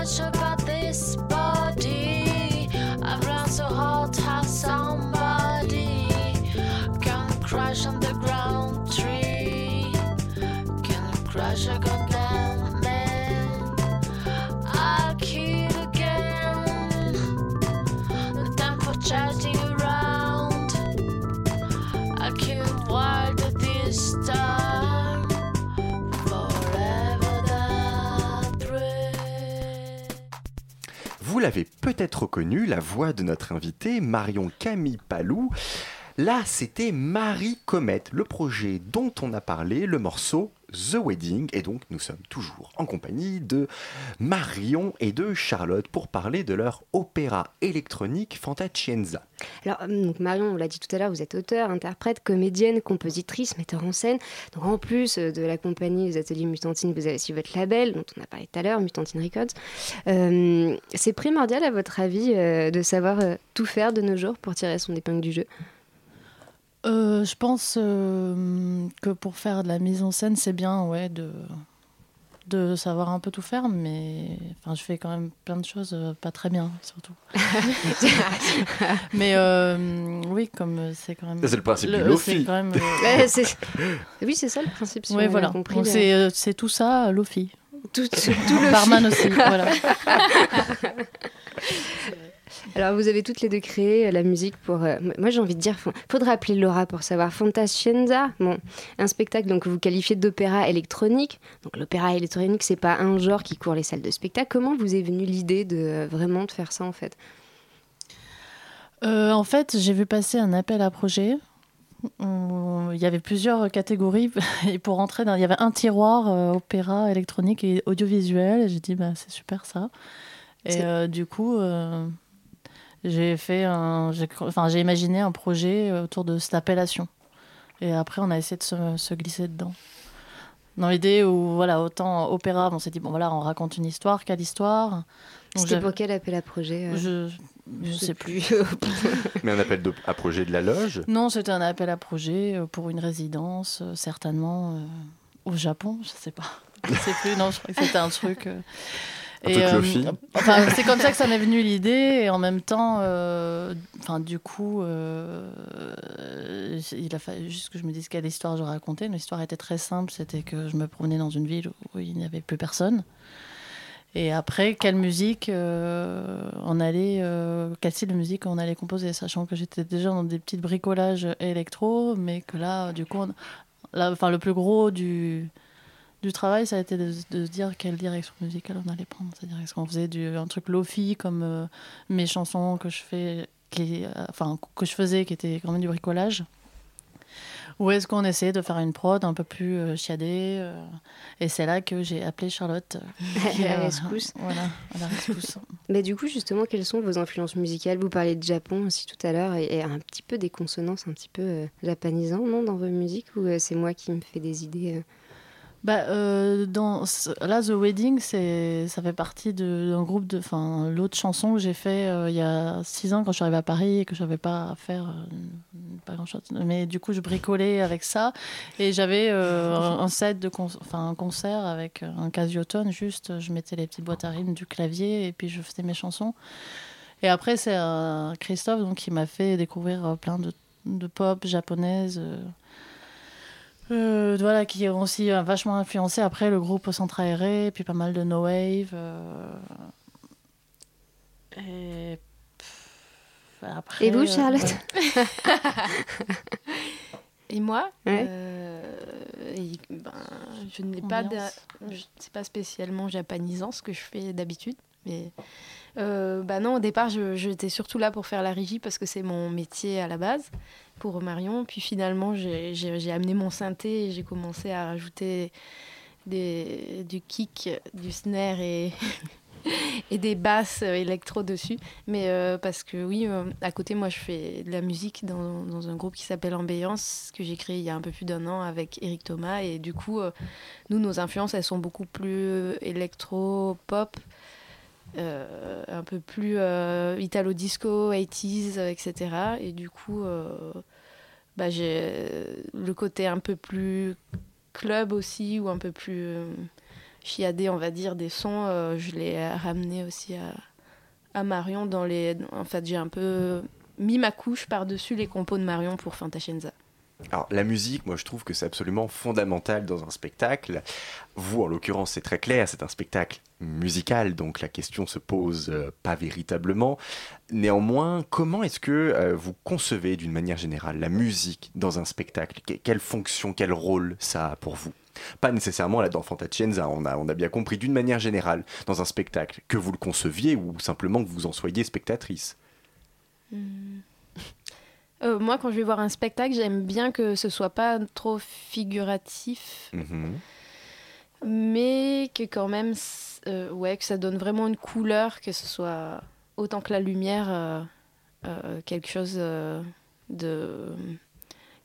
much 0.00 0.18
about 0.20 0.58
this 0.64 1.14
body. 1.28 2.70
I've 3.02 3.22
learned 3.26 3.50
so 3.50 3.64
hard 3.64 4.16
how 4.16 4.40
somebody 4.40 6.08
can 7.02 7.28
crash 7.42 7.84
on 7.84 8.00
the 8.00 8.14
ground 8.14 8.90
tree, 8.90 9.92
can 10.82 11.12
crash 11.26 11.66
a 11.66 11.78
condemned 11.78 12.09
Vous 31.40 31.44
l'avez 31.44 31.64
peut-être 31.64 32.24
reconnu, 32.24 32.66
la 32.66 32.80
voix 32.80 33.14
de 33.14 33.22
notre 33.22 33.52
invitée 33.52 34.02
Marion 34.02 34.50
Camille 34.58 34.98
Palou. 35.08 35.48
Là, 36.18 36.42
c'était 36.44 36.92
Marie 36.92 37.58
Comète, 37.64 38.10
le 38.12 38.24
projet 38.24 38.78
dont 38.78 39.10
on 39.22 39.32
a 39.32 39.40
parlé, 39.40 39.86
le 39.86 39.98
morceau 39.98 40.52
The 40.72 40.96
Wedding. 41.04 41.48
Et 41.52 41.62
donc, 41.62 41.82
nous 41.90 41.98
sommes 41.98 42.22
toujours 42.28 42.72
en 42.76 42.86
compagnie 42.86 43.40
de 43.40 43.68
Marion 44.18 44.94
et 45.00 45.12
de 45.12 45.34
Charlotte 45.34 45.88
pour 45.88 46.08
parler 46.08 46.44
de 46.44 46.54
leur 46.54 46.84
opéra 46.92 47.48
électronique 47.60 48.38
Fantacienza. 48.40 49.22
Alors, 49.64 49.78
euh, 49.82 50.12
Marion, 50.18 50.52
on 50.52 50.56
l'a 50.56 50.68
dit 50.68 50.78
tout 50.78 50.94
à 50.94 50.98
l'heure, 50.98 51.10
vous 51.10 51.22
êtes 51.22 51.34
auteur, 51.34 51.70
interprète, 51.70 52.20
comédienne, 52.22 52.80
compositrice, 52.80 53.56
metteur 53.58 53.84
en 53.84 53.92
scène. 53.92 54.18
Donc, 54.54 54.64
en 54.64 54.78
plus 54.78 55.18
euh, 55.18 55.32
de 55.32 55.42
la 55.42 55.56
compagnie 55.56 56.06
des 56.06 56.16
ateliers 56.16 56.46
Mutantine, 56.46 56.92
vous 56.92 57.06
avez 57.06 57.16
aussi 57.16 57.32
votre 57.32 57.56
label, 57.58 57.92
dont 57.92 58.04
on 58.16 58.22
a 58.22 58.26
parlé 58.26 58.48
tout 58.50 58.58
à 58.58 58.62
l'heure, 58.62 58.80
Mutantine 58.80 59.22
Records. 59.22 59.54
Euh, 60.06 60.76
c'est 60.94 61.12
primordial, 61.12 61.64
à 61.64 61.70
votre 61.70 62.00
avis, 62.00 62.34
de 62.34 62.82
savoir 62.82 63.18
tout 63.54 63.66
faire 63.66 63.92
de 63.92 64.00
nos 64.00 64.16
jours 64.16 64.36
pour 64.38 64.54
tirer 64.54 64.78
son 64.78 64.94
épingle 64.94 65.20
du 65.20 65.32
jeu? 65.32 65.46
Euh, 66.86 67.24
je 67.24 67.34
pense 67.34 67.76
euh, 67.80 68.86
que 69.02 69.10
pour 69.10 69.36
faire 69.36 69.62
de 69.62 69.68
la 69.68 69.78
mise 69.78 70.02
en 70.02 70.10
scène, 70.12 70.34
c'est 70.36 70.54
bien 70.54 70.84
ouais, 70.84 71.10
de, 71.10 71.30
de 72.46 72.74
savoir 72.74 73.10
un 73.10 73.20
peu 73.20 73.30
tout 73.30 73.42
faire, 73.42 73.68
mais 73.68 74.38
enfin, 74.64 74.74
je 74.74 74.82
fais 74.82 74.96
quand 74.96 75.10
même 75.10 75.30
plein 75.44 75.58
de 75.58 75.64
choses 75.64 75.90
euh, 75.92 76.14
pas 76.18 76.30
très 76.32 76.48
bien, 76.48 76.70
surtout. 76.80 77.12
mais 79.12 79.34
euh, 79.34 80.22
oui, 80.28 80.48
comme 80.48 80.92
c'est 80.94 81.14
quand 81.16 81.26
même. 81.26 81.46
C'est 81.46 81.56
le 81.56 81.62
principe 81.62 81.90
du 81.90 81.96
c'est 81.96 82.02
Lofi. 82.04 82.44
quand 82.46 82.52
même, 82.52 82.72
euh, 82.74 83.02
Ouais, 83.18 83.28
c'est- 83.28 83.58
Oui, 84.22 84.34
c'est 84.34 84.48
ça 84.48 84.62
le 84.62 84.70
principe, 84.70 85.04
si 85.04 85.12
Ouais, 85.14 85.24
on 85.24 85.26
a 85.26 85.30
voilà. 85.30 85.48
compris. 85.50 85.74
Donc, 85.76 85.84
là. 85.86 85.92
c'est, 85.92 86.12
euh, 86.14 86.30
c'est 86.32 86.54
tout 86.54 86.68
ça, 86.70 87.12
Lofi. 87.12 87.52
Tout, 87.92 88.08
tout, 88.08 88.16
tout 88.48 88.58
le 88.58 88.70
Barman 88.70 89.04
aussi, 89.06 89.28
voilà. 89.28 89.66
Alors, 92.74 92.94
vous 92.94 93.08
avez 93.08 93.22
toutes 93.22 93.40
les 93.40 93.48
deux 93.48 93.60
créé 93.60 94.06
euh, 94.06 94.10
la 94.10 94.22
musique 94.22 94.56
pour. 94.58 94.82
euh, 94.82 94.98
moi, 95.18 95.30
j'ai 95.30 95.40
envie 95.40 95.54
de 95.54 95.60
dire, 95.60 95.76
faudra 96.10 96.32
appeler 96.32 96.54
Laura 96.54 96.86
pour 96.86 97.02
savoir. 97.02 97.32
Fantascienza, 97.32 98.30
bon, 98.38 98.58
un 98.98 99.06
spectacle 99.06 99.48
donc 99.48 99.64
que 99.64 99.68
vous 99.68 99.78
qualifiez 99.78 100.16
d'opéra 100.16 100.68
électronique. 100.68 101.40
Donc, 101.62 101.76
l'opéra 101.76 102.14
électronique, 102.14 102.62
c'est 102.62 102.76
pas 102.76 102.96
un 102.96 103.18
genre 103.18 103.42
qui 103.42 103.56
court 103.56 103.74
les 103.74 103.82
salles 103.82 104.02
de 104.02 104.10
spectacle. 104.10 104.48
Comment 104.50 104.76
vous 104.76 104.94
est 104.94 105.02
venue 105.02 105.24
l'idée 105.24 105.64
de 105.64 105.76
euh, 105.76 106.08
vraiment 106.10 106.44
de 106.44 106.50
faire 106.50 106.72
ça 106.72 106.84
en 106.84 106.92
fait? 106.92 107.16
Euh, 109.02 109.32
en 109.32 109.44
fait, 109.44 109.76
j'ai 109.78 109.92
vu 109.92 110.06
passer 110.06 110.38
un 110.38 110.52
appel 110.52 110.82
à 110.82 110.90
projet. 110.90 111.36
Il 112.20 112.96
y 112.96 113.06
avait 113.06 113.20
plusieurs 113.20 113.70
catégories. 113.70 114.30
Et 114.68 114.78
pour 114.78 114.96
rentrer 114.96 115.24
dans. 115.24 115.34
Il 115.34 115.40
y 115.40 115.44
avait 115.44 115.60
un 115.60 115.70
tiroir 115.70 116.54
opéra, 116.54 117.10
électronique 117.10 117.64
et 117.64 117.82
audiovisuel. 117.86 118.68
J'ai 118.68 118.80
dit, 118.80 118.94
bah, 118.94 119.12
c'est 119.14 119.30
super 119.30 119.64
ça. 119.64 119.90
Et 120.64 120.82
euh, 120.82 121.06
du 121.06 121.26
coup, 121.26 121.56
euh, 121.58 122.06
j'ai 123.04 123.36
fait 123.36 123.64
un. 123.64 124.12
J'ai 124.12 124.28
enfin, 124.40 124.68
j'ai 124.68 124.80
imaginé 124.80 125.20
un 125.20 125.32
projet 125.32 125.92
autour 125.92 126.24
de 126.24 126.38
cette 126.38 126.54
appellation. 126.54 127.08
Et 127.80 127.92
après, 127.92 128.20
on 128.20 128.30
a 128.30 128.36
essayé 128.38 128.56
de 128.58 128.62
se, 128.62 128.96
se 128.96 129.14
glisser 129.14 129.48
dedans. 129.48 129.72
Dans 130.76 130.88
l'idée 130.88 131.24
où, 131.24 131.54
voilà, 131.56 131.80
autant 131.80 132.30
opéra, 132.30 132.70
on 132.72 132.78
s'est 132.78 132.90
dit, 132.90 133.00
bon, 133.00 133.10
voilà, 133.10 133.32
on 133.34 133.40
raconte 133.40 133.76
une 133.76 133.84
histoire, 133.86 134.24
quelle 134.24 134.40
histoire 134.40 135.02
Donc, 135.54 135.66
C'était 135.68 135.80
pour 135.80 135.92
quel 135.94 136.10
appel 136.10 136.34
à 136.34 136.42
projet 136.42 136.86
euh 136.92 136.96
Je, 136.96 137.34
je 137.82 137.92
sais 137.92 138.14
plus. 138.14 138.52
Mais 139.42 139.52
un 139.52 139.58
appel 139.58 139.82
de- 139.82 139.92
à 140.06 140.14
projet 140.14 140.44
de 140.44 140.52
la 140.52 140.60
loge? 140.62 141.02
Non, 141.08 141.28
c'était 141.28 141.52
un 141.52 141.60
appel 141.60 141.88
à 141.90 141.96
projet 141.96 142.54
euh, 142.56 142.66
pour 142.66 142.88
une 142.90 143.00
résidence, 143.00 143.80
euh, 143.82 143.94
certainement 143.94 144.74
euh, 144.76 144.80
au 145.44 145.56
Japon, 145.56 145.98
je 146.02 146.08
sais 146.08 146.30
pas. 146.30 146.44
Je 146.88 146.94
sais 146.94 147.12
plus, 147.22 147.36
non, 147.36 147.50
je 147.50 147.58
crois 147.60 147.74
que 147.74 147.84
c'était 147.84 147.98
un 147.98 148.08
truc. 148.08 148.46
euh, 148.46 148.60
Un 149.46 149.76
lofi. 149.76 150.04
enfin, 150.34 150.68
c'est 150.74 150.82
comme 150.84 151.00
ça 151.00 151.10
que 151.10 151.16
ça 151.16 151.26
m'est 151.26 151.38
venu 151.38 151.62
l'idée, 151.62 152.22
et 152.24 152.30
en 152.30 152.38
même 152.38 152.60
temps, 152.60 152.98
euh, 153.00 153.74
enfin, 154.00 154.20
du 154.20 154.38
coup, 154.38 154.82
euh, 154.82 155.50
il 156.92 157.14
a 157.14 157.18
fallu 157.18 157.50
juste 157.50 157.70
que 157.70 157.78
je 157.78 157.84
me 157.84 157.92
dise 157.92 158.08
quelle 158.08 158.26
histoire 158.26 158.56
je 158.56 158.62
racontais. 158.62 159.08
L'histoire 159.08 159.40
était 159.40 159.56
très 159.56 159.78
simple, 159.78 160.12
c'était 160.12 160.42
que 160.42 160.68
je 160.68 160.76
me 160.76 160.86
promenais 160.86 161.18
dans 161.18 161.30
une 161.30 161.46
ville 161.46 161.70
où 161.94 161.98
il 161.98 162.14
n'y 162.16 162.24
avait 162.24 162.40
plus 162.42 162.56
personne. 162.58 163.02
Et 164.14 164.32
après, 164.32 164.74
quelle 164.74 164.96
musique 164.96 165.48
euh, 165.48 166.42
on 166.64 166.80
allait, 166.80 167.20
euh, 167.22 167.70
quel 167.80 167.92
style 167.92 168.08
de 168.08 168.14
musique 168.14 168.44
on 168.44 168.58
allait 168.58 168.74
composer, 168.74 169.12
sachant 169.12 169.46
que 169.46 169.54
j'étais 169.54 169.84
déjà 169.84 170.08
dans 170.10 170.24
des 170.24 170.38
petits 170.40 170.56
bricolages 170.56 171.28
électro, 171.38 172.16
mais 172.16 172.40
que 172.40 172.56
là, 172.56 172.92
du 172.92 173.06
coup, 173.06 173.18
on- 173.18 173.32
là, 173.92 174.10
enfin, 174.10 174.30
le 174.30 174.38
plus 174.38 174.52
gros 174.52 174.90
du, 174.90 175.48
du 176.22 176.32
travail, 176.32 176.66
ça 176.66 176.76
a 176.76 176.80
été 176.80 176.96
de, 176.96 177.12
de 177.30 177.46
se 177.46 177.50
dire 177.50 177.76
quelle 177.76 177.96
direction 177.96 178.34
musicale 178.40 178.82
on 178.86 178.90
allait 178.92 179.04
prendre. 179.06 179.30
C'est-à-dire, 179.38 179.58
est-ce 179.60 179.74
qu'on 179.74 179.86
faisait 179.86 180.08
du, 180.08 180.26
un 180.36 180.46
truc 180.46 180.68
lofi 180.68 181.16
comme 181.16 181.42
euh, 181.42 181.66
mes 182.08 182.26
chansons 182.26 182.76
que 182.78 182.88
je 182.90 183.02
fais, 183.02 183.46
qui, 183.70 184.04
euh, 184.04 184.10
enfin, 184.28 184.58
que 184.74 184.84
je 184.86 184.92
faisais, 184.94 185.24
qui 185.24 185.32
était 185.32 185.60
quand 185.64 185.72
même 185.72 185.80
du 185.80 185.88
bricolage? 185.88 186.44
Ou 187.78 187.90
est-ce 187.90 188.06
qu'on 188.06 188.24
essayait 188.24 188.52
de 188.52 188.60
faire 188.60 188.78
une 188.78 188.92
prod 188.92 189.24
un 189.24 189.32
peu 189.32 189.44
plus 189.44 189.78
euh, 189.78 189.96
chiadée 189.96 190.58
euh, 190.60 190.84
Et 191.40 191.48
c'est 191.48 191.64
là 191.64 191.80
que 191.80 192.02
j'ai 192.02 192.22
appelé 192.22 192.50
Charlotte. 192.50 192.96
euh, 192.96 193.50
qui 193.52 193.64
À 193.64 193.78
la 193.78 193.84
rescousse. 193.84 194.34
Voilà, 194.38 194.64
à 194.94 194.98
la 194.98 195.06
rescousse. 195.06 195.56
Mais 195.88 196.02
du 196.02 196.14
coup, 196.14 196.26
justement, 196.26 196.64
quelles 196.68 196.84
sont 196.84 197.00
vos 197.00 197.16
influences 197.18 197.56
musicales? 197.56 197.96
Vous 197.96 198.10
parlez 198.10 198.36
de 198.36 198.42
Japon 198.42 198.84
aussi 198.86 199.06
tout 199.06 199.26
à 199.26 199.32
l'heure, 199.32 199.54
et, 199.54 199.64
et 199.64 199.82
un 199.82 199.98
petit 200.00 200.20
peu 200.20 200.36
des 200.36 200.50
consonances 200.50 201.08
un 201.08 201.12
petit 201.12 201.30
peu 201.32 201.40
euh, 201.40 201.66
japanisantes, 201.82 202.46
non, 202.46 202.62
dans 202.62 202.76
vos 202.76 202.88
musiques? 202.88 203.34
Ou 203.36 203.46
euh, 203.46 203.56
c'est 203.58 203.76
moi 203.76 203.94
qui 203.94 204.10
me 204.12 204.20
fais 204.20 204.40
des 204.40 204.64
idées 204.64 204.96
euh 204.98 205.02
Bah, 205.82 206.00
euh, 206.08 206.66
là, 207.40 207.62
The 207.62 207.70
Wedding, 207.70 208.20
ça 208.20 209.02
fait 209.02 209.12
partie 209.14 209.54
d'un 209.54 210.02
groupe 210.02 210.26
de. 210.26 210.38
Enfin, 210.38 210.90
l'autre 210.90 211.16
chanson 211.16 211.54
que 211.54 211.58
j'ai 211.58 211.72
fait 211.72 212.08
euh, 212.10 212.28
il 212.28 212.36
y 212.36 212.42
a 212.42 212.82
six 212.84 213.14
ans 213.14 213.24
quand 213.24 213.32
je 213.32 213.36
suis 213.36 213.44
arrivée 213.44 213.56
à 213.56 213.62
Paris 213.62 214.00
et 214.00 214.04
que 214.04 214.14
je 214.14 214.22
n'avais 214.22 214.36
pas 214.36 214.72
à 214.72 214.74
faire 214.76 215.04
euh, 215.04 215.80
pas 216.04 216.16
grand 216.16 216.26
chose. 216.26 216.42
Mais 216.50 216.84
du 216.84 217.00
coup, 217.00 217.14
je 217.14 217.22
bricolais 217.22 217.80
avec 217.80 218.04
ça 218.04 218.34
et 218.78 218.92
j'avais 218.92 219.30
un 219.30 220.08
set 220.08 220.38
de 220.38 220.50
con- 220.50 220.68
un 220.92 221.14
concert 221.14 221.64
avec 221.64 222.02
un 222.02 222.28
Casiotone. 222.28 222.92
Juste, 222.92 223.40
je 223.40 223.50
mettais 223.50 223.76
les 223.76 223.86
petites 223.86 224.04
boîtes 224.04 224.24
à 224.24 224.28
rythme 224.30 224.52
du 224.52 224.66
clavier 224.66 225.28
et 225.28 225.32
puis 225.32 225.48
je 225.48 225.62
faisais 225.62 225.82
mes 225.82 225.94
chansons. 225.94 226.34
Et 227.22 227.28
après, 227.28 227.56
c'est 227.56 227.78
Christophe 228.38 228.80
donc, 228.80 228.96
qui 228.96 229.10
m'a 229.10 229.24
fait 229.24 229.56
découvrir 229.56 230.18
plein 230.20 230.38
de, 230.38 230.52
de 230.84 231.06
pop 231.06 231.46
japonaise. 231.46 232.20
Euh, 233.90 234.36
voilà, 234.40 234.64
qui 234.66 234.88
ont 234.88 235.00
aussi 235.00 235.30
euh, 235.30 235.42
vachement 235.42 235.76
influencé 235.76 236.20
après 236.20 236.50
le 236.50 236.60
groupe 236.60 236.90
Centre 236.92 237.20
Aéré, 237.20 237.70
puis 237.74 237.84
pas 237.84 237.92
mal 237.92 238.12
de 238.12 238.22
No 238.22 238.42
Wave. 238.42 238.90
euh, 238.94 239.52
et 241.56 242.18
pff, 242.58 243.62
après, 243.62 244.06
Et 244.06 244.10
vous, 244.10 244.20
euh, 244.20 244.26
Charlotte 244.26 244.62
ouais. 244.94 245.24
Et 247.52 247.58
moi, 247.58 247.90
Ouais. 248.06 248.26
euh, 248.28 248.96
et, 249.56 249.72
ben, 249.90 250.12
je 250.72 250.82
n'ai 250.82 251.02
pas, 251.02 251.24
c'est 252.16 252.32
pas 252.32 252.44
spécialement 252.44 253.08
japanisant 253.08 253.72
ce 253.72 253.82
que 253.82 253.92
je 253.92 254.00
fais 254.00 254.32
d'habitude, 254.32 254.76
mais 255.04 255.32
euh, 255.98 256.42
bah 256.42 256.60
non, 256.60 256.76
au 256.76 256.78
départ, 256.78 257.08
j'étais 257.08 257.68
surtout 257.68 257.98
là 257.98 258.10
pour 258.10 258.26
faire 258.26 258.42
la 258.42 258.52
régie 258.52 258.78
parce 258.78 258.98
que 258.98 259.06
c'est 259.06 259.22
mon 259.22 259.50
métier 259.50 260.00
à 260.00 260.08
la 260.08 260.16
base 260.16 260.50
pour 260.98 261.22
Marion. 261.22 261.64
Puis 261.64 261.80
finalement, 261.80 262.34
j'ai 262.34 263.12
amené 263.12 263.34
mon 263.34 263.50
synthé 263.50 264.06
et 264.06 264.10
j'ai 264.10 264.22
commencé 264.22 264.70
à 264.70 264.86
rajouter 264.86 265.52
des, 266.26 267.04
du 267.08 267.20
kick, 267.20 267.70
du 267.94 268.12
snare 268.12 268.60
et 268.60 268.92
et 270.10 270.16
des 270.16 270.34
basses 270.36 270.82
électro 270.82 271.42
dessus. 271.42 271.76
Mais 272.06 272.28
euh, 272.28 272.56
parce 272.56 272.82
que 272.82 273.04
oui, 273.04 273.26
euh, 273.26 273.44
à 273.60 273.72
côté, 273.72 273.94
moi, 273.94 274.08
je 274.08 274.18
fais 274.18 274.62
de 274.62 274.70
la 274.70 274.80
musique 274.80 275.24
dans, 275.26 275.64
dans 275.64 275.88
un 275.88 275.96
groupe 275.96 276.14
qui 276.14 276.24
s'appelle 276.24 276.54
Ambiance, 276.54 277.30
que 277.34 277.44
j'ai 277.44 277.56
créé 277.56 277.78
il 277.78 277.84
y 277.84 277.90
a 277.90 277.94
un 277.94 278.00
peu 278.00 278.10
plus 278.10 278.24
d'un 278.24 278.46
an 278.46 278.62
avec 278.62 279.02
Eric 279.02 279.24
Thomas. 279.24 279.60
Et 279.62 279.78
du 279.78 279.92
coup, 279.92 280.20
nous, 280.88 280.98
nos 280.98 281.20
influences, 281.20 281.54
elles 281.54 281.64
sont 281.64 281.78
beaucoup 281.78 282.06
plus 282.06 282.74
électro-pop. 282.80 284.16
Euh, 285.18 285.82
un 285.88 286.02
peu 286.02 286.20
plus 286.20 286.54
euh, 286.56 287.16
italo-disco, 287.18 288.12
80s, 288.12 288.78
euh, 288.78 288.88
etc. 288.88 289.30
Et 289.60 289.72
du 289.72 289.90
coup, 289.90 290.22
euh, 290.22 290.72
bah, 291.56 291.70
j'ai 291.70 292.62
le 292.72 292.94
côté 292.94 293.26
un 293.26 293.38
peu 293.38 293.56
plus 293.56 294.14
club 294.72 295.12
aussi, 295.12 295.58
ou 295.58 295.68
un 295.68 295.78
peu 295.78 295.92
plus 295.92 296.22
euh, 296.26 296.52
chiadé, 297.24 297.68
on 297.68 297.76
va 297.76 297.90
dire, 297.90 298.14
des 298.14 298.28
sons, 298.28 298.66
euh, 298.66 298.96
je 298.98 299.12
l'ai 299.12 299.48
ramené 299.54 300.04
aussi 300.04 300.34
à, 300.36 300.54
à 301.34 301.42
Marion 301.42 301.86
dans 301.86 302.04
les... 302.04 302.36
En 302.52 302.64
fait, 302.64 302.86
j'ai 302.86 302.96
un 302.96 303.08
peu 303.08 303.62
mis 303.98 304.18
ma 304.18 304.30
couche 304.30 304.66
par-dessus 304.66 305.16
les 305.16 305.26
compos 305.26 305.58
de 305.58 305.64
Marion 305.64 305.96
pour 305.96 306.14
Fantascienza. 306.14 306.72
Alors 307.32 307.46
la 307.50 307.62
musique, 307.64 308.06
moi 308.06 308.16
je 308.16 308.24
trouve 308.24 308.42
que 308.44 308.54
c'est 308.54 308.66
absolument 308.66 309.06
fondamental 309.06 309.86
dans 309.86 310.02
un 310.04 310.10
spectacle. 310.10 310.82
Vous 311.36 311.62
en 311.62 311.66
l'occurrence 311.68 312.12
c'est 312.12 312.20
très 312.20 312.38
clair, 312.38 312.68
c'est 312.68 312.82
un 312.82 312.88
spectacle 312.88 313.40
musical, 313.60 314.34
donc 314.34 314.60
la 314.60 314.68
question 314.68 315.06
se 315.06 315.18
pose 315.18 315.70
euh, 315.70 315.90
pas 316.02 316.16
véritablement. 316.16 316.98
Néanmoins, 317.52 318.24
comment 318.30 318.62
est-ce 318.62 318.80
que 318.80 318.90
euh, 318.90 319.36
vous 319.36 319.54
concevez 319.64 320.16
d'une 320.16 320.32
manière 320.32 320.56
générale 320.56 320.98
la 320.98 321.08
musique 321.08 321.70
dans 321.74 321.98
un 321.98 322.04
spectacle? 322.04 322.62
Que- 322.66 322.74
Quelle 322.74 323.00
fonction, 323.00 323.52
quel 323.52 323.72
rôle 323.72 324.16
ça 324.18 324.52
a 324.52 324.56
pour 324.56 324.74
vous? 324.74 324.92
Pas 325.40 325.52
nécessairement 325.52 326.00
là 326.00 326.08
dans 326.08 326.22
Fantacienza, 326.22 326.88
on 326.88 327.04
a, 327.04 327.16
on 327.16 327.28
a 327.28 327.34
bien 327.34 327.48
compris 327.50 327.76
d'une 327.78 327.92
manière 327.92 328.18
générale 328.18 328.64
dans 328.86 329.02
un 329.02 329.04
spectacle, 329.04 329.60
que 329.68 329.76
vous 329.76 329.92
le 329.92 329.98
conceviez 329.98 330.56
ou 330.56 330.78
simplement 330.80 331.22
que 331.22 331.28
vous 331.28 331.46
en 331.46 331.52
soyez 331.52 331.84
spectatrice. 331.84 332.56
Euh, 335.22 335.38
moi, 335.38 335.58
quand 335.58 335.70
je 335.70 335.76
vais 335.76 335.82
voir 335.82 336.00
un 336.00 336.08
spectacle, 336.08 336.54
j'aime 336.54 336.82
bien 336.82 337.12
que 337.12 337.34
ce 337.34 337.48
soit 337.48 337.70
pas 337.70 337.98
trop 338.14 338.38
figuratif. 338.38 339.90
Mhm. 339.92 340.38
mais 341.44 342.30
que 342.34 342.42
quand 342.42 342.68
même, 342.68 342.92
euh, 343.46 343.70
ouais, 343.70 343.96
que 343.96 344.04
ça 344.04 344.18
donne 344.18 344.36
vraiment 344.36 344.66
une 344.66 344.76
couleur, 344.76 345.40
que 345.40 345.52
ce 345.52 345.66
soit 345.66 346.22
autant 346.56 346.80
que 346.82 346.92
la 346.92 347.00
lumière, 347.00 347.48
euh, 348.44 348.80
quelque 348.84 349.08
chose 349.08 349.40
de 350.30 350.86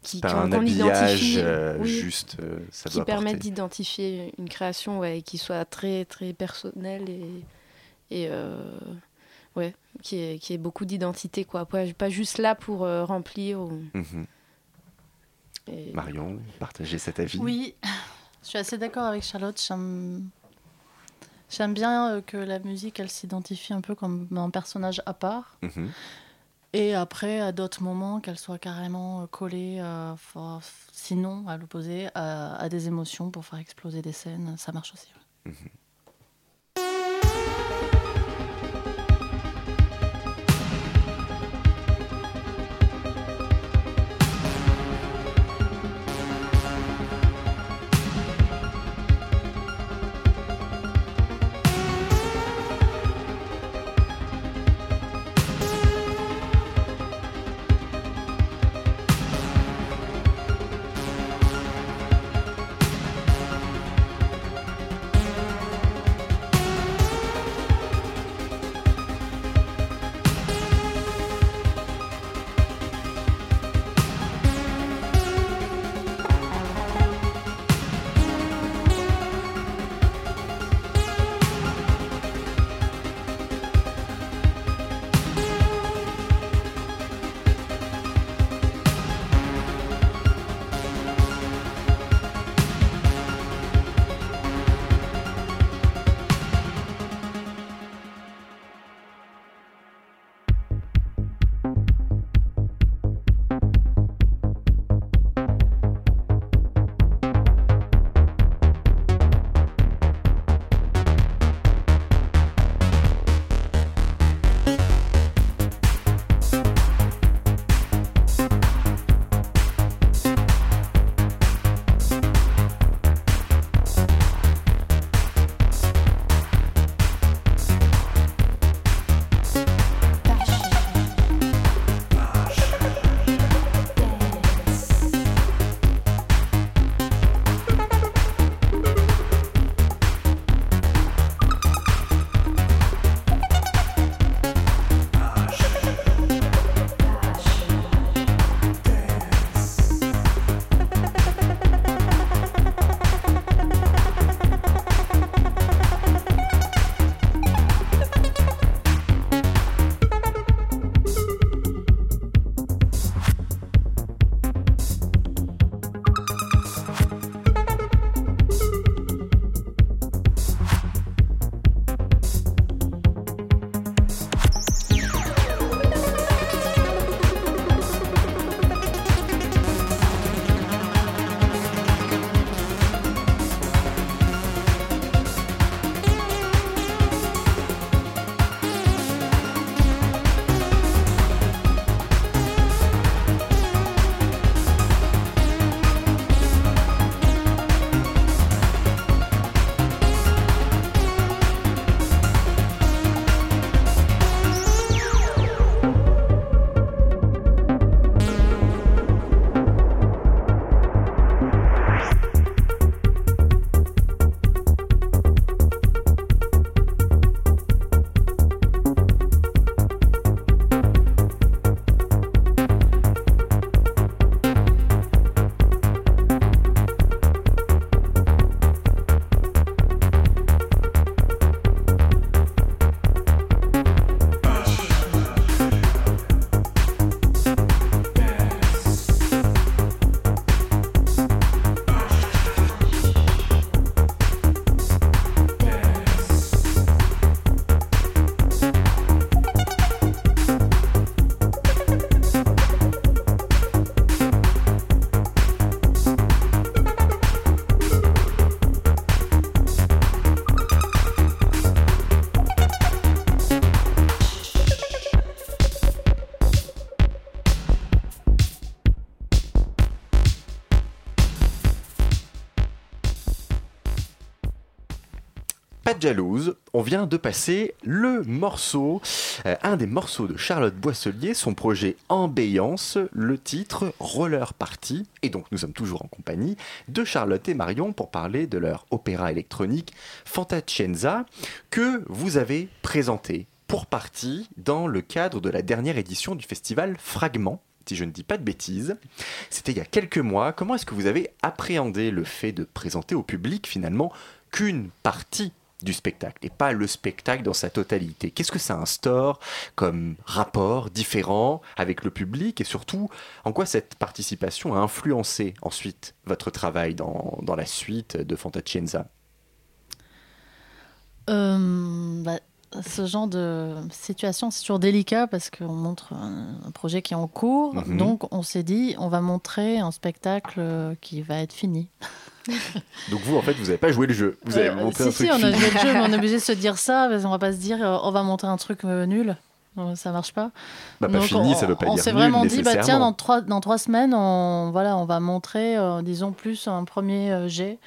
qui 0.02 0.19
Pas 0.19 0.34
un 0.34 0.52
habillage 0.52 1.39
oui, 1.80 1.88
juste, 1.89 2.38
ça 2.71 2.89
qui 2.89 2.98
doit 2.98 3.06
permet 3.06 3.32
apporter. 3.32 3.50
d'identifier 3.50 4.34
une 4.38 4.50
création, 4.50 5.00
ouais, 5.00 5.19
et 5.19 5.21
qui 5.24 5.38
soit 5.38 5.65
très 5.65 6.06
très 6.06 6.34
personnelle 6.34 7.10
et 7.10 7.26
et 8.12 8.30
ouais, 9.56 9.74
qui 10.02 10.18
est 10.18 10.39
qui 10.39 10.54
est 10.54 10.58
beaucoup 10.58 10.86
d'identité 10.86 11.46
quoi, 11.46 11.65
pas, 11.65 12.10
juste 12.10 12.38
là 12.38 12.56
pour 12.56 12.84
euh, 12.84 13.06
remplir. 13.06 13.60
ou- 13.62 13.84
Mhm. 13.94 14.26
et- 15.68 15.94
Marion, 15.94 16.39
partagez 16.60 16.98
cet 16.98 17.20
avis. 17.20 17.38
Oui, 17.39 17.76
je 18.44 18.48
suis 18.50 18.58
assez 18.58 18.78
d'accord 18.78 19.06
avec 19.06 19.24
Charlotte. 19.24 19.60
J'aime 19.65 20.30
j'aime 21.50 21.74
bien 21.74 22.12
euh, 22.15 22.22
que 22.22 22.38
la 22.38 22.60
musique, 22.60 23.00
elle 23.00 23.10
s'identifie 23.10 23.74
un 23.74 23.82
peu 23.82 23.96
comme 23.96 24.28
un 24.36 24.50
personnage 24.50 25.02
à 25.06 25.13
part. 25.13 25.58
Mhm. 25.62 25.89
Et 26.74 26.94
après, 26.94 27.39
à 27.39 27.54
d'autres 27.54 27.82
moments, 27.84 28.20
qu'elle 28.20 28.38
soit 28.38 28.58
carrément 28.60 29.22
euh, 29.22 29.28
collée, 29.28 29.78
euh, 29.80 30.13
sinon, 30.91 31.48
à 31.48 31.56
l'opposé, 31.56 32.10
à, 32.15 32.56
à 32.58 32.68
des 32.68 32.88
émotions 32.88 33.32
pour 33.32 33.46
faire 33.46 33.60
exploser 33.60 34.02
des 34.02 34.12
scènes. 34.12 34.56
Ça 34.58 34.74
marche 34.74 34.94
aussi. 34.94 35.08
ouais. 35.46 35.54
Thank 35.54 35.72
jalouse, 276.06 276.56
on 276.74 276.84
vient 276.84 277.08
de 277.08 277.18
passer 277.18 277.74
le 277.84 278.22
morceau, 278.22 279.02
euh, 279.48 279.56
un 279.63 279.76
des 279.76 279.88
morceaux 279.88 280.28
de 280.28 280.38
Charlotte 280.38 280.76
Boisselier, 280.76 281.34
son 281.34 281.56
projet 281.56 281.98
Ambiance, 282.10 283.00
le 283.12 283.39
titre 283.39 283.91
Roller 284.00 284.54
Party. 284.54 285.08
Et 285.24 285.30
donc 285.30 285.48
nous 285.52 285.58
sommes 285.58 285.74
toujours 285.74 286.06
en 286.06 286.08
compagnie 286.08 286.58
de 286.89 287.04
Charlotte 287.04 287.50
et 287.50 287.56
Marion 287.56 287.91
pour 287.91 288.12
parler 288.12 288.46
de 288.46 288.60
leur 288.60 288.86
opéra 288.91 289.32
électronique 289.32 289.94
Fantacenza 290.26 291.26
que 291.72 292.04
vous 292.06 292.38
avez 292.38 292.70
présenté 292.84 293.48
pour 293.65 293.88
partie 293.88 294.48
dans 294.58 294.86
le 294.86 295.02
cadre 295.02 295.41
de 295.41 295.50
la 295.50 295.63
dernière 295.63 295.98
édition 295.98 296.36
du 296.36 296.46
festival 296.46 296.98
Fragment 297.00 297.63
si 297.88 297.96
je 297.96 298.04
ne 298.04 298.12
dis 298.12 298.24
pas 298.24 298.38
de 298.38 298.44
bêtises. 298.44 298.96
C'était 299.50 299.72
il 299.72 299.80
y 299.80 299.82
a 299.82 299.86
quelques 299.86 300.20
mois. 300.20 300.54
Comment 300.54 300.76
est-ce 300.76 300.86
que 300.86 300.94
vous 300.94 301.08
avez 301.08 301.32
appréhendé 301.41 302.12
le 302.12 302.24
fait 302.24 302.52
de 302.52 302.63
présenter 302.63 303.15
au 303.15 303.24
public 303.24 303.65
finalement 303.65 304.12
qu'une 304.52 304.89
partie 305.04 305.52
du 305.86 305.93
spectacle 305.93 306.38
et 306.41 306.50
pas 306.50 306.74
le 306.74 306.88
spectacle 306.88 307.43
dans 307.43 307.54
sa 307.54 307.69
totalité. 307.69 308.32
Qu'est-ce 308.32 308.52
que 308.52 308.60
ça 308.60 308.76
instaure 308.76 309.39
comme 309.76 310.15
rapport 310.26 310.89
différent 310.89 311.62
avec 311.78 312.04
le 312.04 312.12
public 312.12 312.60
et 312.60 312.65
surtout 312.65 313.10
en 313.45 313.54
quoi 313.54 313.65
cette 313.65 313.95
participation 313.95 314.76
a 314.76 314.80
influencé 314.80 315.54
ensuite 315.62 316.15
votre 316.26 316.52
travail 316.52 316.95
dans, 316.95 317.39
dans 317.41 317.56
la 317.56 317.65
suite 317.65 318.17
de 318.17 318.36
Fantacenza 318.36 319.08
Euh, 321.30 322.24
bah, 322.24 322.39
ce 322.84 323.06
genre 323.06 323.28
de 323.28 323.74
situation, 323.92 324.52
c'est 324.52 324.62
toujours 324.62 324.80
délicat 324.80 325.28
parce 325.28 325.50
qu'on 325.50 325.74
montre 325.74 326.14
un, 326.14 326.72
projet 326.72 327.02
qui 327.02 327.14
est 327.14 327.18
en 327.18 327.28
cours. 327.28 327.74
Mhm. 327.76 327.98
Donc, 327.98 328.34
on 328.34 328.42
s'est 328.44 328.64
dit, 328.64 328.96
on 328.98 329.08
va 329.08 329.22
montrer 329.22 329.80
un 329.80 329.92
spectacle 329.92 330.56
euh, 330.60 330.96
qui 331.02 331.22
va 331.22 331.40
être 331.40 331.54
fini. 331.54 331.90
Donc 333.10 333.22
vous 333.22 333.36
en 333.38 333.42
fait 333.42 333.54
vous 333.54 333.66
n'avez 333.66 333.78
pas 333.78 333.92
joué 333.92 334.06
le 334.06 334.14
jeu, 334.14 334.38
vous 334.46 334.56
avez 334.56 334.68
Euh, 334.70 334.76
montré 334.76 335.10
si, 335.12 335.28
un 335.28 335.30
truc 335.32 335.40
si, 335.40 335.44
on 335.44 335.48
a 335.48 335.52
joué 335.52 335.70
le 335.72 335.80
jeu, 335.80 335.94
mais 335.94 336.00
on 336.02 336.12
est 336.14 336.18
obligé 336.18 336.36
de 336.36 336.40
se 336.44 336.52
dire 336.52 336.78
ça 336.78 337.08
parce 337.10 337.24
qu'on 337.24 337.30
va 337.30 337.40
pas 337.40 337.52
se 337.52 337.58
dire, 337.58 337.84
euh, 337.84 337.98
on 338.04 338.12
va 338.12 338.22
montrer 338.22 338.48
un 338.48 338.58
truc 338.58 338.84
euh, 338.86 339.06
nul. 339.08 339.36
Ça 339.96 340.12
marche 340.12 340.32
pas. 340.32 340.52
Bah, 341.02 341.10
pas 341.10 341.20
fini, 341.20 341.52
on, 341.52 341.56
ça 341.56 341.66
veut 341.66 341.76
pas 341.76 341.88
on 341.88 341.96
dire 341.96 342.04
s'est 342.04 342.14
vraiment 342.14 342.46
dit, 342.46 342.62
bah, 342.62 342.78
tiens, 342.78 343.00
dans 343.00 343.12
trois, 343.12 343.42
dans 343.42 343.60
trois 343.60 343.78
semaines, 343.78 344.14
on, 344.14 344.70
voilà, 344.72 344.96
on 344.96 345.04
va 345.04 345.20
montrer, 345.20 345.76
euh, 345.76 346.02
disons, 346.02 346.32
plus 346.32 346.68
un 346.70 346.86
premier 346.86 347.32
euh, 347.32 347.50
jet. 347.50 347.78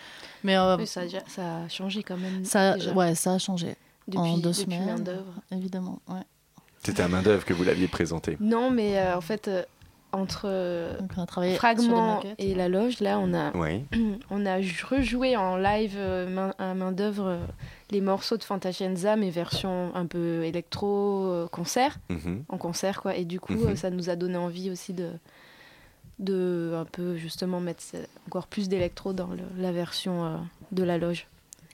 Mais 0.44 0.58
euh, 0.58 0.76
Oui, 0.76 0.86
ça, 0.86 1.00
a 1.00 1.04
déjà- 1.04 1.22
ça 1.28 1.42
a 1.64 1.68
changé 1.68 2.02
quand 2.02 2.18
même. 2.18 2.44
ça, 2.44 2.74
déjà. 2.74 2.92
ouais, 2.92 3.14
ça 3.14 3.32
a 3.32 3.38
changé. 3.38 3.74
En 4.16 4.22
Depuis- 4.26 4.42
deux 4.42 4.50
depuis 4.50 4.62
semaines. 4.62 4.86
main 4.86 4.98
d'œuvre. 4.98 5.32
Évidemment, 5.52 6.00
ouais. 6.08 6.22
C'était 6.82 7.02
à 7.02 7.08
main 7.08 7.22
d'œuvre 7.22 7.44
que 7.44 7.52
vous 7.52 7.64
l'aviez 7.64 7.88
présenté. 7.88 8.36
Non, 8.40 8.70
mais 8.70 8.98
euh, 8.98 9.16
en 9.16 9.20
fait, 9.20 9.48
euh, 9.48 9.62
entre 10.12 10.42
euh, 10.46 10.96
Fragment 11.56 12.22
et 12.38 12.54
la 12.54 12.68
loge, 12.68 13.00
là, 13.00 13.18
on 13.18 13.34
a, 13.34 13.54
Oui. 13.56 13.84
on 14.30 14.46
a 14.46 14.56
rejoué 14.56 15.36
en 15.36 15.56
live 15.56 15.98
main, 16.30 16.54
à 16.58 16.72
main 16.74 16.92
d'œuvre 16.92 17.26
euh, 17.26 17.38
les 17.90 18.00
morceaux 18.00 18.36
de 18.38 18.44
Fantacenza, 18.44 19.16
mais 19.16 19.28
version 19.30 19.90
un 19.94 20.06
peu 20.06 20.44
électro 20.44 21.26
euh, 21.26 21.46
concert, 21.48 21.98
Mhm. 22.08 22.44
en 22.48 22.56
concert 22.58 23.02
quoi. 23.02 23.16
Et 23.16 23.24
du 23.24 23.40
coup, 23.40 23.52
Mhm. 23.54 23.76
ça 23.76 23.90
nous 23.90 24.08
a 24.08 24.16
donné 24.16 24.36
envie 24.38 24.70
aussi 24.70 24.92
de 24.94 25.10
de 26.20 26.72
un 26.74 26.84
peu 26.84 27.16
justement 27.16 27.60
mettre 27.60 27.84
encore 28.26 28.48
plus 28.48 28.68
d'électro 28.68 29.12
dans 29.12 29.28
le- 29.28 29.38
la 29.62 29.70
version 29.72 30.24
euh, 30.26 30.36
de 30.72 30.82
la 30.82 30.98
loge. 30.98 31.28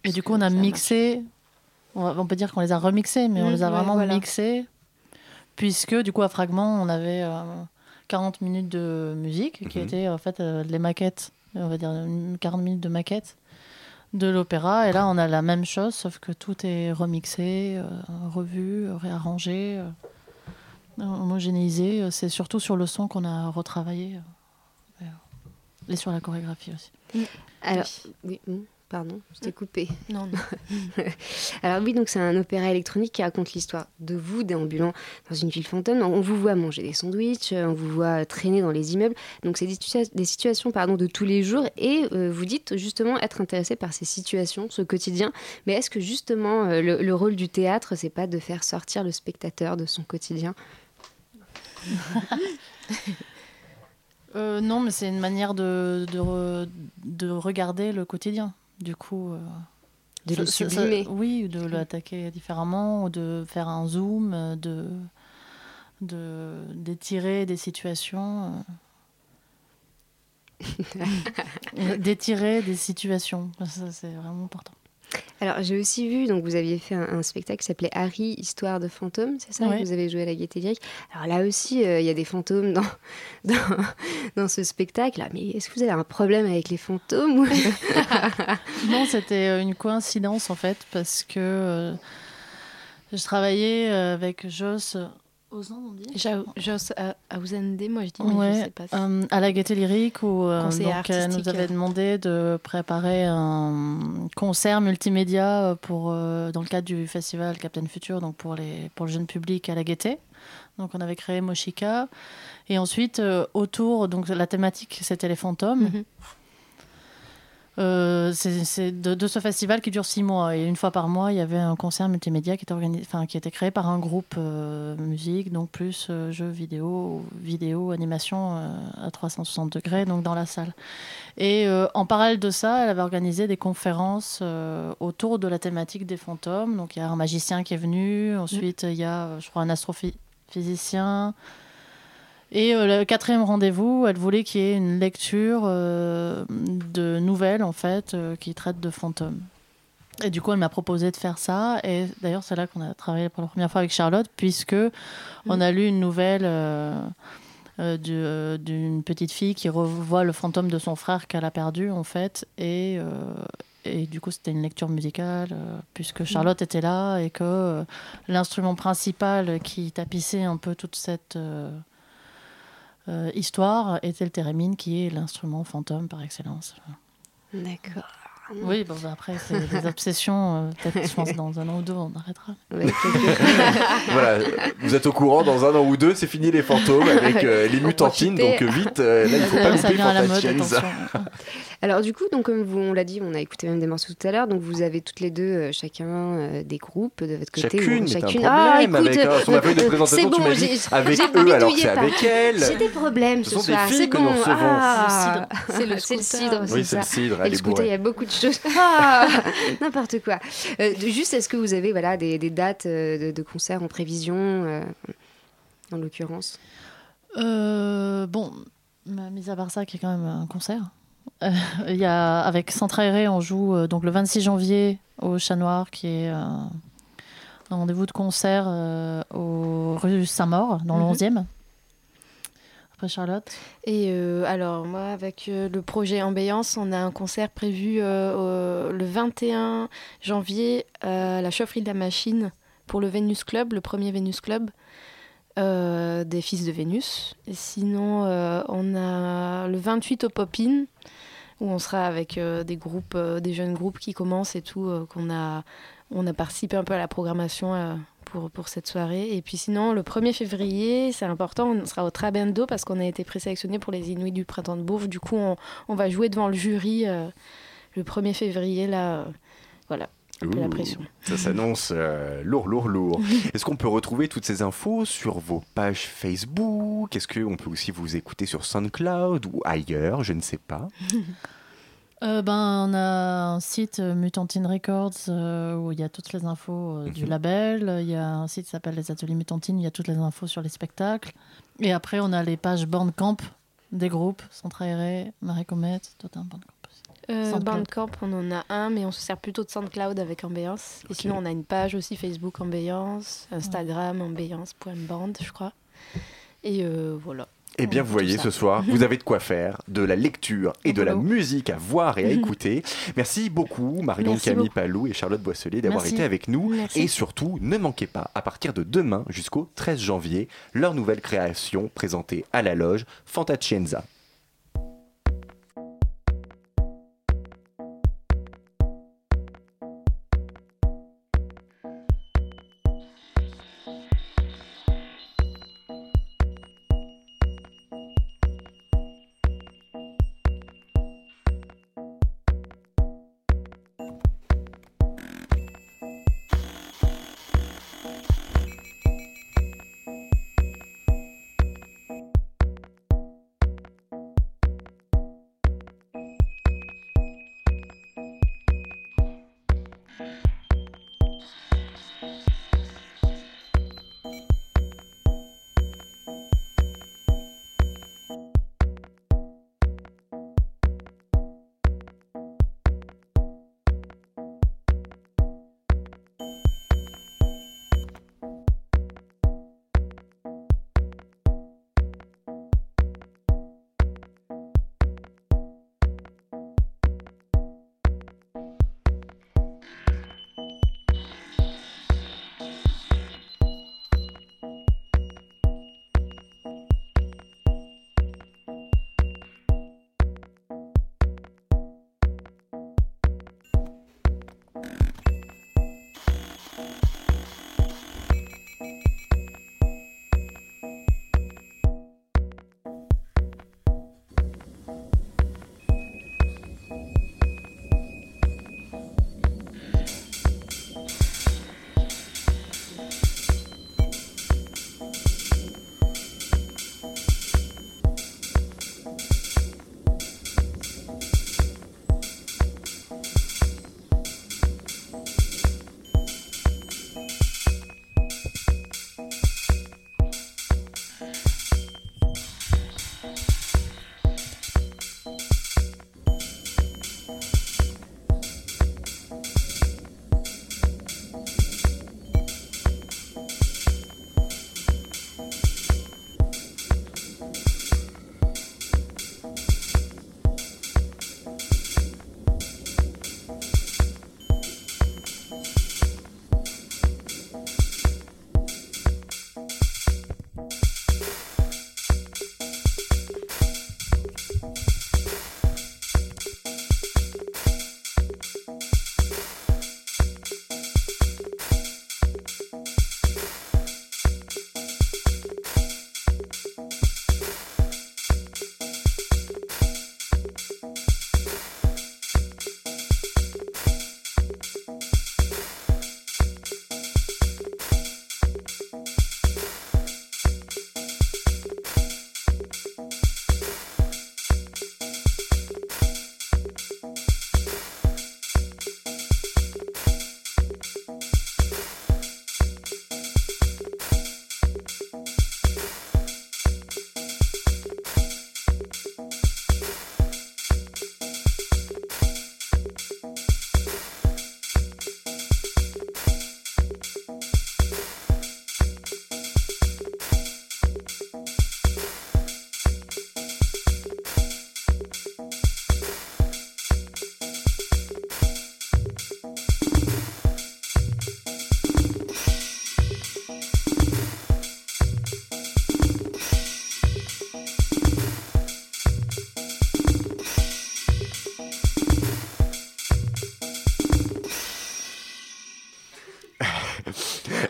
Et 0.05 0.11
du 0.13 0.23
coup, 0.23 0.35
on 0.35 0.41
a 0.43 0.51
mixé, 0.51 1.23
on, 1.95 2.03
va- 2.05 2.15
on 2.21 2.27
peut 2.27 2.37
dire 2.37 2.53
qu'on 2.53 2.61
les 2.61 2.73
a 2.73 2.79
remixés, 2.79 3.29
mais 3.29 3.43
on 3.43 3.49
Mm, 3.51 3.53
les 3.53 3.63
a 3.63 3.67
ouais, 3.71 3.77
vraiment 3.77 3.95
voilà. 3.95 4.15
mixés, 4.15 4.67
puisque 5.57 5.95
du 6.03 6.13
coup, 6.13 6.23
à 6.23 6.29
Fragment, 6.29 6.81
on 6.83 6.89
avait 6.89 7.23
euh, 7.23 7.43
40 8.09 8.41
minutes 8.41 8.69
de 8.69 9.15
musique, 9.17 9.69
qui 9.69 9.79
Mhm. 9.79 9.85
étaient 9.85 10.09
en 10.09 10.19
fait 10.19 10.41
euh, 10.41 10.63
les 10.65 10.79
maquettes, 10.79 11.31
on 11.55 11.69
va 11.69 11.79
dire 11.79 11.91
une 11.91 12.37
40 12.39 12.61
minutes 12.63 12.81
de 12.81 12.89
maquettes 12.89 13.37
de 14.13 14.27
l'opéra. 14.29 14.89
Et 14.89 14.93
là, 14.93 15.07
on 15.09 15.19
a 15.19 15.27
la 15.27 15.43
même 15.43 15.65
chose, 15.65 15.95
sauf 15.95 16.19
que 16.19 16.33
tout 16.33 16.65
est 16.65 16.93
remixé, 16.93 17.75
euh, 17.77 17.85
revu, 18.33 18.91
réarrangé, 18.93 19.79
euh, 19.81 21.05
homogénéisé. 21.05 22.03
Euh, 22.03 22.11
C'est 22.11 22.29
surtout 22.29 22.61
sur 22.61 22.77
le 22.77 22.87
son 22.87 23.09
qu'on 23.09 23.25
a 23.25 23.49
retravaillé, 23.49 24.21
euh, 25.03 25.05
et 25.89 25.97
sur 25.97 26.11
la 26.13 26.21
chorégraphie 26.21 26.73
aussi. 26.73 26.91
Alors, 27.63 27.85
oui, 28.25 28.41
pardon, 28.89 29.21
je 29.35 29.41
t'ai 29.41 29.53
coupé. 29.53 29.89
Non, 30.09 30.27
non. 30.27 30.39
Alors 31.63 31.83
oui, 31.83 31.95
donc 31.95 32.09
c'est 32.09 32.21
un 32.21 32.37
opéra 32.37 32.71
électronique 32.71 33.13
qui 33.13 33.23
raconte 33.23 33.53
l'histoire 33.53 33.87
de 34.01 34.15
vous 34.15 34.43
déambulant 34.45 34.93
dans 35.29 35.35
une 35.37 35.49
ville 35.49 35.67
fantôme. 35.67 36.01
On 36.03 36.21
vous 36.21 36.37
voit 36.37 36.55
manger 36.55 36.83
des 36.83 36.93
sandwichs, 36.93 37.53
euh, 37.53 37.67
on 37.67 37.73
vous 37.75 37.89
voit 37.91 38.25
traîner 38.25 38.61
dans 38.61 38.71
les 38.71 38.95
immeubles. 38.95 39.15
Donc 39.43 39.57
c'est 39.57 39.67
des, 39.67 39.75
situa- 39.75 40.09
des 40.15 40.25
situations 40.25 40.71
pardon, 40.71 40.95
de 40.97 41.07
tous 41.07 41.25
les 41.25 41.43
jours 41.43 41.67
et 41.77 42.07
euh, 42.13 42.31
vous 42.33 42.45
dites 42.45 42.77
justement 42.77 43.19
être 43.21 43.41
intéressé 43.41 43.75
par 43.75 43.93
ces 43.93 44.05
situations, 44.05 44.69
ce 44.71 44.83
quotidien. 44.83 45.33
Mais 45.67 45.73
est-ce 45.75 45.91
que 45.91 46.01
justement 46.01 46.65
euh, 46.65 46.81
le, 46.83 47.03
le 47.03 47.15
rôle 47.15 47.35
du 47.37 47.49
théâtre, 47.49 47.97
c'est 47.97 48.11
pas 48.11 48.27
de 48.27 48.39
faire 48.39 48.63
sortir 48.65 49.03
le 49.03 49.11
spectateur 49.11 49.77
de 49.77 49.87
son 49.87 50.03
quotidien? 50.03 50.55
Euh, 54.37 54.61
non, 54.61 54.81
mais 54.81 54.91
c'est 54.91 55.09
une 55.09 55.21
manière 55.21 55.55
de, 55.55 56.07
de, 56.11 56.19
re- 56.19 56.69
de 57.05 57.31
regarder 57.31 57.93
le 57.93 58.05
quotidien. 58.05 58.53
Du 58.81 58.97
coup. 58.97 59.33
euh, 59.33 59.39
De 60.27 60.35
le 60.37 60.47
ça- 60.47 60.53
ça- 60.69 60.71
sublimer. 60.71 61.07
oui, 61.09 61.43
ou 61.45 61.49
de 61.49 61.61
l'attaquer 61.67 62.31
différemment, 62.31 63.05
ou 63.05 63.09
de 63.11 63.45
faire 63.47 63.69
un 63.69 63.87
zoom, 63.87 64.33
euh, 64.35 64.57
de 64.57 64.89
de 66.01 66.65
d'étirer 66.75 67.47
des 67.47 67.57
situations. 67.57 68.65
euh, 70.61 70.67
d'étirer 71.99 72.63
des 72.63 72.77
situations. 72.77 73.51
Ça, 73.67 73.91
c'est 73.93 74.15
vraiment 74.15 74.45
important. 74.45 74.73
Alors, 75.41 75.63
j'ai 75.63 75.79
aussi 75.79 76.09
vu, 76.09 76.27
donc 76.27 76.43
vous 76.45 76.55
aviez 76.55 76.79
fait 76.79 76.95
un, 76.95 77.09
un 77.19 77.23
spectacle 77.23 77.61
qui 77.61 77.67
s'appelait 77.67 77.91
Harry, 77.93 78.35
Histoire 78.39 78.81
de 78.81 78.89
fantômes, 78.89 79.37
c'est 79.39 79.53
ça 79.53 79.67
Ouais. 79.67 79.79
que 79.81 79.85
Vous 79.85 79.93
avez 79.93 80.09
joué 80.09 80.23
à 80.23 80.25
la 80.27 80.35
Gaîté 80.35 80.61
Lyrique. 80.61 80.81
Alors 81.15 81.27
là 81.27 81.47
aussi, 81.47 81.85
euh, 81.85 82.01
il 82.01 82.07
y 82.07 82.11
a 82.11 82.15
des 82.15 82.25
fantômes 82.25 82.73
dans, 82.73 82.83
dans, 83.45 83.55
dans 84.37 84.49
ce 84.49 84.63
spectacle. 84.65 85.19
là. 85.21 85.29
Mais 85.33 85.51
est-ce 85.51 85.69
que 85.69 85.75
vous 85.75 85.83
avez 85.83 85.93
un 85.93 86.05
problème 86.05 86.47
avec 86.47 86.69
les 86.71 86.77
fantômes 86.77 87.47
Non, 88.89 89.05
c'était 89.07 89.49
euh, 89.49 89.61
une 89.61 89.75
coïncidence 89.75 90.51
en 90.51 90.55
fait, 90.55 90.79
parce 90.93 91.23
que 91.25 91.39
euh, 91.39 91.95
je 93.13 93.23
travaillais 93.23 93.91
avec 93.91 94.49
Joss. 94.49 94.97
Ozan, 95.55 95.77
on 95.89 95.93
dit 95.93 96.05
Jos 96.57 96.93
Ausende, 97.35 97.89
moi 97.91 98.05
je 98.05 98.11
dis, 98.11 98.23
mais 98.23 98.31
je 98.31 98.35
Ouais, 98.37 98.63
sais 98.65 98.71
pas. 98.71 98.87
si- 98.89 98.95
euh, 98.95 99.23
à 99.31 99.41
la 99.41 99.53
Gaieté 99.53 99.75
Lyrique 99.75 100.23
où 100.23 100.45
euh, 100.45 100.63
donc, 100.71 100.81
elle 100.81 100.87
nous 100.87 100.91
artistique. 100.93 101.49
avait 101.49 101.67
demandé 101.69 102.19
de 102.19 102.59
préparer 102.63 103.25
un 103.25 104.29
concert 104.37 104.81
multimédia 104.81 105.63
euh, 105.71 105.75
pour, 105.75 106.11
euh, 106.11 106.51
dans 106.53 106.61
le 106.61 106.67
cadre 106.67 106.87
du 106.87 107.07
festival 107.07 107.57
Captain 107.59 107.87
Future, 107.87 108.21
donc 108.21 108.37
pour, 108.37 108.55
les, 108.55 108.91
pour 108.95 109.07
le 109.07 109.13
jeune 109.13 109.27
public 109.27 109.69
à 109.69 109.75
la 109.75 109.85
Gaieté. 109.85 110.19
Donc 110.79 110.91
on 110.95 111.01
avait 111.01 111.17
créé 111.17 111.41
Moshika. 111.41 112.09
Et 112.69 112.79
ensuite, 112.79 113.21
euh, 113.21 113.47
autour, 113.55 114.09
donc 114.09 114.29
la 114.29 114.47
thématique 114.47 114.99
c'était 115.03 115.29
les 115.29 115.37
fantômes. 115.37 115.85
Mhm. 115.85 116.05
Euh, 117.79 118.33
c'est 118.33 118.93
de, 118.93 119.15
de 119.15 119.27
ce 119.27 119.41
festival 119.41 119.81
qui 119.81 119.91
dure 119.91 120.05
six 120.05 120.23
mois. 120.23 120.57
Et 120.57 120.65
une 120.65 120.77
fois 120.77 120.91
par 120.91 121.09
mois, 121.09 121.33
il 121.33 121.39
y 121.39 121.41
avait 121.41 121.59
un 121.59 121.75
concert 121.75 122.09
multimédia 122.09 122.57
qui 122.57 122.65
était, 122.65 122.73
organisé, 122.73 123.03
enfin, 123.05 123.27
qui 123.27 123.37
était 123.37 123.51
créé 123.51 123.71
par 123.71 123.89
un 123.89 123.99
groupe 123.99 124.35
euh, 124.39 124.97
musique, 124.97 125.53
donc 125.53 125.71
plus 125.71 126.07
euh, 126.11 126.31
jeux 126.31 126.49
vidéo, 126.49 127.25
vidéo, 127.41 127.91
animation 127.91 128.57
à 129.03 129.11
360 129.11 129.73
degrés, 129.73 130.05
donc 130.05 130.23
dans 130.23 130.35
la 130.35 130.47
salle. 130.47 130.73
Et 131.37 131.67
en 131.95 132.07
parallèle 132.07 132.39
de 132.39 132.51
ça, 132.51 132.85
elle 132.85 132.91
avait 132.91 133.03
organisé 133.03 133.49
des 133.49 133.57
conférences 133.57 134.41
autour 135.01 135.41
de 135.41 135.49
la 135.49 135.59
thématique 135.59 136.07
des 136.07 136.17
fantômes. 136.17 136.77
Donc 136.77 136.95
il 136.95 137.01
y 137.01 137.03
a 137.03 137.09
un 137.09 137.17
magicien 137.17 137.65
qui 137.65 137.75
est 137.75 137.79
venu, 137.79 138.37
ensuite 138.37 138.85
il 138.85 138.95
y 138.95 139.05
a, 139.05 139.41
je 139.41 139.51
crois, 139.51 139.63
un 139.63 139.71
astrophysicien. 139.71 141.35
Et 142.53 142.75
euh, 142.75 142.99
le 143.01 143.05
quatrième 143.05 143.43
rendez-vous, 143.43 144.07
elle 144.09 144.17
voulait 144.17 144.45
qu'il 144.45 144.61
y 144.61 144.65
ait 144.65 144.77
une 144.77 145.01
lecture 145.01 145.63
euh, 145.65 146.45
de 146.51 147.19
nouvelles, 147.19 147.63
en 147.65 147.73
fait, 147.73 148.15
euh, 148.15 148.37
qui 148.37 148.55
traitent 148.55 148.81
de 148.81 148.91
fantômes. 148.91 149.41
Et 150.23 150.31
du 150.31 150.41
coup, 150.41 150.53
elle 150.53 150.59
m'a 150.59 150.69
proposé 150.69 151.11
de 151.11 151.17
faire 151.17 151.39
ça. 151.39 151.81
Et 151.83 152.07
d'ailleurs, 152.23 152.45
c'est 152.45 152.55
là 152.55 152.69
qu'on 152.69 152.81
a 152.81 152.95
travaillé 152.95 153.29
pour 153.29 153.43
la 153.43 153.49
première 153.49 153.71
fois 153.71 153.81
avec 153.81 153.91
Charlotte, 153.93 154.27
puisque 154.37 154.77
on 155.49 155.61
a 155.61 155.73
lu 155.73 155.89
une 155.89 155.99
nouvelle 155.99 156.43
euh, 156.45 157.01
euh, 157.81 157.97
du- 157.97 158.13
euh, 158.13 158.57
d'une 158.57 159.03
petite 159.03 159.33
fille 159.33 159.57
qui 159.57 159.69
revoit 159.69 160.23
le 160.23 160.31
fantôme 160.31 160.71
de 160.71 160.79
son 160.79 160.95
frère 160.95 161.27
qu'elle 161.27 161.45
a 161.45 161.51
perdu, 161.51 161.91
en 161.91 162.05
fait. 162.05 162.47
Et, 162.59 162.97
euh, 163.01 163.11
et 163.85 164.07
du 164.07 164.21
coup, 164.21 164.31
c'était 164.31 164.53
une 164.53 164.63
lecture 164.63 164.89
musicale, 164.89 165.49
puisque 165.95 166.23
Charlotte 166.23 166.63
était 166.63 166.81
là 166.81 167.19
et 167.19 167.31
que 167.31 167.85
l'instrument 168.29 168.77
principal 168.77 169.59
qui 169.59 169.91
tapissait 169.91 170.45
un 170.45 170.57
peu 170.59 170.77
toute 170.77 170.95
cette 170.95 171.37
histoire 173.35 173.99
était 174.03 174.25
le 174.25 174.31
thérémine, 174.31 174.77
qui 174.77 175.07
est 175.07 175.11
l'instrument 175.11 175.65
fantôme 175.65 176.09
par 176.09 176.23
excellence. 176.23 176.75
D'accord. 177.53 178.05
Oui, 178.63 178.85
bon, 178.85 178.95
bah, 179.03 179.11
après, 179.13 179.33
c'est 179.49 179.59
des 179.69 179.87
obsessions. 179.89 180.69
euh, 180.85 180.91
Peut-être, 180.91 181.09
je 181.09 181.15
pense, 181.15 181.33
dans 181.35 181.59
un 181.59 181.69
an 181.69 181.79
ou 181.79 181.83
deux, 181.83 181.93
on 181.95 182.13
arrêtera. 182.17 182.53
voilà, 184.13 184.39
vous 184.81 184.95
êtes 184.95 185.07
au 185.07 185.13
courant, 185.13 185.43
dans 185.43 185.65
un 185.65 185.75
an 185.75 185.85
ou 185.85 185.97
deux, 185.97 186.15
c'est 186.15 186.27
fini 186.27 186.51
les 186.51 186.63
fantômes 186.63 187.09
avec 187.09 187.43
euh, 187.45 187.69
les 187.69 187.81
mutantines, 187.81 188.35
donc 188.35 188.63
vite, 188.63 189.01
euh, 189.01 189.27
là 189.29 189.37
il 189.39 189.43
faut 189.45 189.57
pas 189.57 189.77
Ça 189.77 189.89
louper 189.89 189.95
vient 189.95 190.07
à 190.09 190.15
la 190.15 190.23
mode. 190.27 190.45
Alors 191.83 192.01
du 192.01 192.15
coup, 192.15 192.25
donc 192.33 192.45
comme 192.47 192.63
vous, 192.63 192.79
on 192.79 192.93
l'a 192.95 193.05
dit, 193.05 193.21
on 193.23 193.35
a 193.35 193.41
écouté 193.41 193.67
même 193.69 193.79
des 193.79 193.87
morceaux 193.87 194.15
tout 194.19 194.27
à 194.27 194.33
l'heure. 194.33 194.47
Donc 194.47 194.63
vous 194.63 194.81
avez 194.81 195.03
toutes 195.03 195.21
les 195.21 195.31
deux 195.31 195.43
euh, 195.43 195.71
chacun 195.73 196.07
euh, 196.07 196.63
des 196.63 196.79
groupes 196.79 197.23
de 197.23 197.35
votre 197.37 197.53
côté. 197.53 197.69
Chacune, 197.79 198.09
chacune. 198.09 198.41
problème 198.41 198.47
Ah, 198.47 198.81
écoute, 198.83 198.97
avec, 198.97 199.43
sur 199.43 199.53
ma 199.53 199.61
feuille 199.63 199.75
de 199.75 199.83
présentation, 199.83 200.17
c'est 200.17 200.23
tu 200.37 200.41
bon, 200.43 200.49
m'as 200.49 200.55
dit 200.55 200.67
j'ai- 200.67 200.81
avec 200.95 201.21
eux, 201.37 201.53
alors 201.53 201.73
c'est 201.77 201.89
avec 201.89 202.23
elles. 202.25 202.59
J'ai 202.65 202.77
des 202.77 202.89
problèmes 202.89 203.45
Ce 203.45 203.59
soir. 203.59 203.87
C'est 203.91 204.07
bon. 204.07 204.21
Ah, 204.47 205.47
C'est 205.69 205.85
le 205.87 205.99
c'est 205.99 206.17
le 206.17 206.23
cidre. 206.23 206.63
Oui, 206.71 206.85
c'est 206.87 206.97
le 206.97 207.03
cidre, 207.03 207.37
Et 207.43 207.47
elle 207.49 207.53
le 207.53 207.83
il 207.85 207.87
y 207.89 207.93
a 207.93 207.99
beaucoup 207.99 208.25
de 208.25 208.31
Ah, 208.77 209.27
N'importe 209.81 210.23
quoi. 210.23 210.39
Euh, 210.81 210.93
juste, 210.99 211.35
est-ce 211.35 211.49
que 211.49 211.57
vous 211.57 211.75
avez 211.75 211.93
voilà 211.93 212.17
des, 212.17 212.39
des 212.39 212.51
dates 212.51 212.87
euh, 212.87 213.19
de, 213.19 213.31
de 213.33 213.43
concerts 213.43 213.83
en 213.83 213.89
prévision, 213.89 214.35
euh, 214.37 214.83
en 215.93 215.97
l'occurrence? 215.97 216.59
Euh, 217.37 218.27
bon, 218.27 218.53
mais 219.07 219.31
mis 219.31 219.51
à 219.51 219.57
part 219.57 219.71
ça, 219.71 219.85
qui 219.87 219.97
est 219.97 220.01
quand 220.01 220.17
même 220.17 220.27
un 220.27 220.47
concert. 220.47 220.83
Euh, 221.43 221.51
Il 221.89 221.97
y 221.97 222.05
a, 222.05 222.41
avec 222.41 222.71
Centre 222.71 222.99
Aéré, 223.01 223.29
on 223.29 223.41
joue 223.41 223.75
euh, 223.75 223.87
donc 223.87 224.05
le 224.05 224.11
26 224.11 224.41
janvier 224.43 224.99
au 225.21 225.39
Chat 225.39 225.57
Noir, 225.57 225.91
qui 225.91 226.07
est 226.07 226.29
euh, 226.31 226.35
un 227.71 227.77
rendez-vous 227.77 228.07
de 228.07 228.13
concert 228.13 228.65
euh, 228.69 229.23
au 229.33 229.97
rue 230.01 230.27
Saint-Maur, 230.27 230.79
dans 230.85 230.97
Mhm. 230.99 231.01
le 231.01 231.15
11e. 231.17 231.45
Après 232.95 233.09
Charlotte. 233.09 233.51
Et 233.83 234.07
euh, 234.11 234.45
alors, 234.47 234.85
moi, 234.85 235.07
avec 235.07 235.47
euh, 235.49 235.69
le 235.69 235.83
projet 235.83 236.23
Ambiance, 236.23 236.77
on 236.77 236.93
a 236.93 236.99
un 236.99 237.11
concert 237.11 237.51
prévu 237.51 237.99
euh, 238.01 238.93
le 238.93 239.05
21 239.05 239.89
janvier 240.21 240.87
à 241.01 241.43
la 241.43 241.51
chaufferie 241.51 241.81
de 241.81 241.89
la 241.89 241.95
machine 241.95 242.53
pour 242.87 243.01
le 243.01 243.09
Vénus 243.09 243.43
Club, 243.43 243.73
le 243.73 243.81
premier 243.81 244.13
Vénus 244.13 244.41
Club 244.41 244.71
des 245.57 246.41
Fils 246.43 246.67
de 246.67 246.73
Vénus. 246.73 247.37
Et 247.47 247.55
sinon, 247.55 248.25
on 248.69 248.97
a 248.97 249.69
le 249.69 249.79
28 249.79 250.25
au 250.25 250.29
Pop-In, 250.29 250.87
où 251.61 251.71
on 251.71 251.79
sera 251.79 252.07
avec 252.07 252.41
des 252.41 252.77
groupes, 252.77 253.17
des 253.17 253.55
jeunes 253.55 253.73
groupes 253.73 254.01
qui 254.01 254.15
commencent 254.15 254.57
et 254.57 254.63
tout, 254.63 255.07
qu'on 255.09 255.31
a, 255.31 255.63
on 256.11 256.27
a 256.27 256.33
participé 256.33 256.77
un 256.77 256.83
peu 256.83 256.95
à 256.95 256.99
la 256.99 257.07
programmation 257.07 258.01
pour, 258.35 258.51
pour 258.51 258.67
cette 258.69 258.89
soirée. 258.89 259.37
Et 259.37 259.43
puis 259.43 259.57
sinon, 259.57 259.93
le 259.93 260.03
1er 260.03 260.33
février, 260.33 261.13
c'est 261.13 261.25
important, 261.25 261.71
on 261.71 261.87
sera 261.87 262.05
au 262.05 262.11
Trabendo 262.11 262.67
parce 262.67 262.85
qu'on 262.85 262.99
a 262.99 263.05
été 263.05 263.23
présélectionné 263.23 263.79
pour 263.79 263.93
les 263.93 264.11
Inuits 264.11 264.33
du 264.33 264.45
Printemps 264.45 264.77
de 264.77 264.83
Bourges. 264.83 265.09
Du 265.09 265.21
coup, 265.21 265.37
on, 265.37 265.57
on 265.87 265.95
va 265.95 266.11
jouer 266.11 266.29
devant 266.29 266.49
le 266.49 266.55
jury 266.55 267.07
euh, 267.07 267.29
le 267.95 268.03
1er 268.03 268.35
février, 268.35 268.89
là. 268.89 269.21
euh, 269.21 269.25
voilà, 269.87 270.09
la 270.43 270.69
pression. 270.69 271.01
Ça 271.23 271.37
s'annonce 271.37 271.93
euh, 271.95 272.43
lourd, 272.43 272.67
lourd, 272.67 272.89
lourd. 272.89 273.21
Est-ce 273.55 273.65
qu'on 273.65 273.77
peut 273.77 273.87
retrouver 273.87 274.27
toutes 274.27 274.45
ces 274.45 274.63
infos 274.63 275.05
sur 275.05 275.39
vos 275.39 275.63
pages 275.77 276.07
Facebook? 276.09 277.15
Est-ce 277.15 277.29
qu'on 277.29 277.57
peut 277.57 277.71
aussi 277.71 277.93
vous 277.93 278.17
écouter 278.17 278.47
sur 278.47 278.65
SoundCloud 278.65 279.47
ou 279.47 279.61
ailleurs? 279.65 280.25
Je 280.25 280.33
ne 280.33 280.41
sais 280.41 280.59
pas. 280.59 280.89
Euh, 282.25 282.41
ben, 282.43 282.87
on 282.89 282.95
a 282.95 283.55
un 283.55 283.61
site 283.61 283.99
euh, 284.01 284.15
Mutantine 284.15 284.67
Records 284.67 285.13
euh, 285.29 285.77
où 285.77 285.93
il 285.93 286.01
y 286.01 286.03
a 286.03 286.09
toutes 286.09 286.33
les 286.33 286.47
infos 286.47 286.97
euh, 286.99 287.11
du 287.11 287.25
Mhm. 287.25 287.29
label. 287.31 287.99
Il 288.01 288.09
y 288.09 288.15
a 288.15 288.27
un 288.27 288.47
site 288.49 288.65
qui 288.65 288.71
s'appelle 288.71 288.95
Les 288.95 289.11
Ateliers 289.11 289.35
Mutantines, 289.35 289.79
il 289.79 289.83
y 289.85 289.87
a 289.87 289.91
toutes 289.91 290.09
les 290.09 290.17
infos 290.17 290.47
sur 290.47 290.63
les 290.63 290.71
spectacles. 290.71 291.33
Et 291.81 291.93
après, 291.93 292.21
on 292.21 292.33
a 292.33 292.43
les 292.43 292.57
pages 292.57 292.87
Bandcamp 292.87 293.37
des 293.93 294.09
groupes, 294.09 294.43
Centre 294.51 294.83
Aéré, 294.83 295.33
Marie 295.43 295.67
Comet, 295.67 296.01
toi 296.19 296.31
t'as 296.33 296.41
un 296.41 296.45
Bandcamp. 296.45 296.69
Euh. 297.31 297.59
Bandcamp, 297.59 298.11
on 298.23 298.33
en 298.33 298.53
a 298.53 298.65
un, 298.69 298.91
mais 298.91 299.05
on 299.05 299.11
se 299.13 299.21
sert 299.21 299.37
plutôt 299.39 299.65
de 299.65 299.71
SoundCloud 299.71 300.19
avec 300.19 300.45
Ambiance. 300.45 301.03
Et 301.11 301.15
sinon, 301.15 301.37
on 301.39 301.45
a 301.47 301.51
une 301.51 301.65
page 301.65 301.95
aussi 301.95 302.17
Facebook 302.17 302.61
Ambiance, 302.61 303.49
Instagram 303.51 304.21
ambiance.band, 304.23 305.33
je 305.41 305.53
crois. 305.53 305.73
Et 306.63 306.85
euh, 306.85 307.17
voilà. 307.23 307.49
Eh 307.79 307.87
bien, 307.87 308.03
On 308.03 308.05
vous 308.05 308.13
voyez, 308.13 308.39
ce 308.39 308.51
soir, 308.51 308.83
vous 308.87 309.03
avez 309.03 309.17
de 309.17 309.23
quoi 309.23 309.41
faire, 309.41 309.81
de 309.89 310.03
la 310.03 310.17
lecture 310.17 310.73
et 310.85 310.93
de 310.93 311.03
la 311.03 311.15
musique 311.15 311.71
à 311.71 311.77
voir 311.77 312.19
et 312.19 312.25
à 312.25 312.31
écouter. 312.31 312.83
Merci 313.17 313.51
beaucoup, 313.51 314.01
Marion 314.03 314.37
Camille. 314.37 314.71
Palou 314.71 315.07
et 315.07 315.13
Charlotte 315.13 315.43
Boisselier, 315.43 315.81
d'avoir 315.81 316.07
été 316.07 316.23
avec 316.23 316.49
nous. 316.49 316.71
Merci. 316.71 317.03
Et 317.03 317.09
surtout, 317.09 317.59
ne 317.61 317.77
manquez 317.77 318.07
pas, 318.07 318.31
à 318.35 318.43
partir 318.43 318.73
de 318.73 318.83
demain 318.83 319.25
jusqu'au 319.29 319.69
13 319.75 319.99
janvier, 319.99 320.49
leur 320.73 320.95
nouvelle 320.95 321.21
création 321.21 321.91
présentée 321.95 322.45
à 322.53 322.63
la 322.63 322.75
loge 322.75 323.05
Fantacienza. 323.27 324.05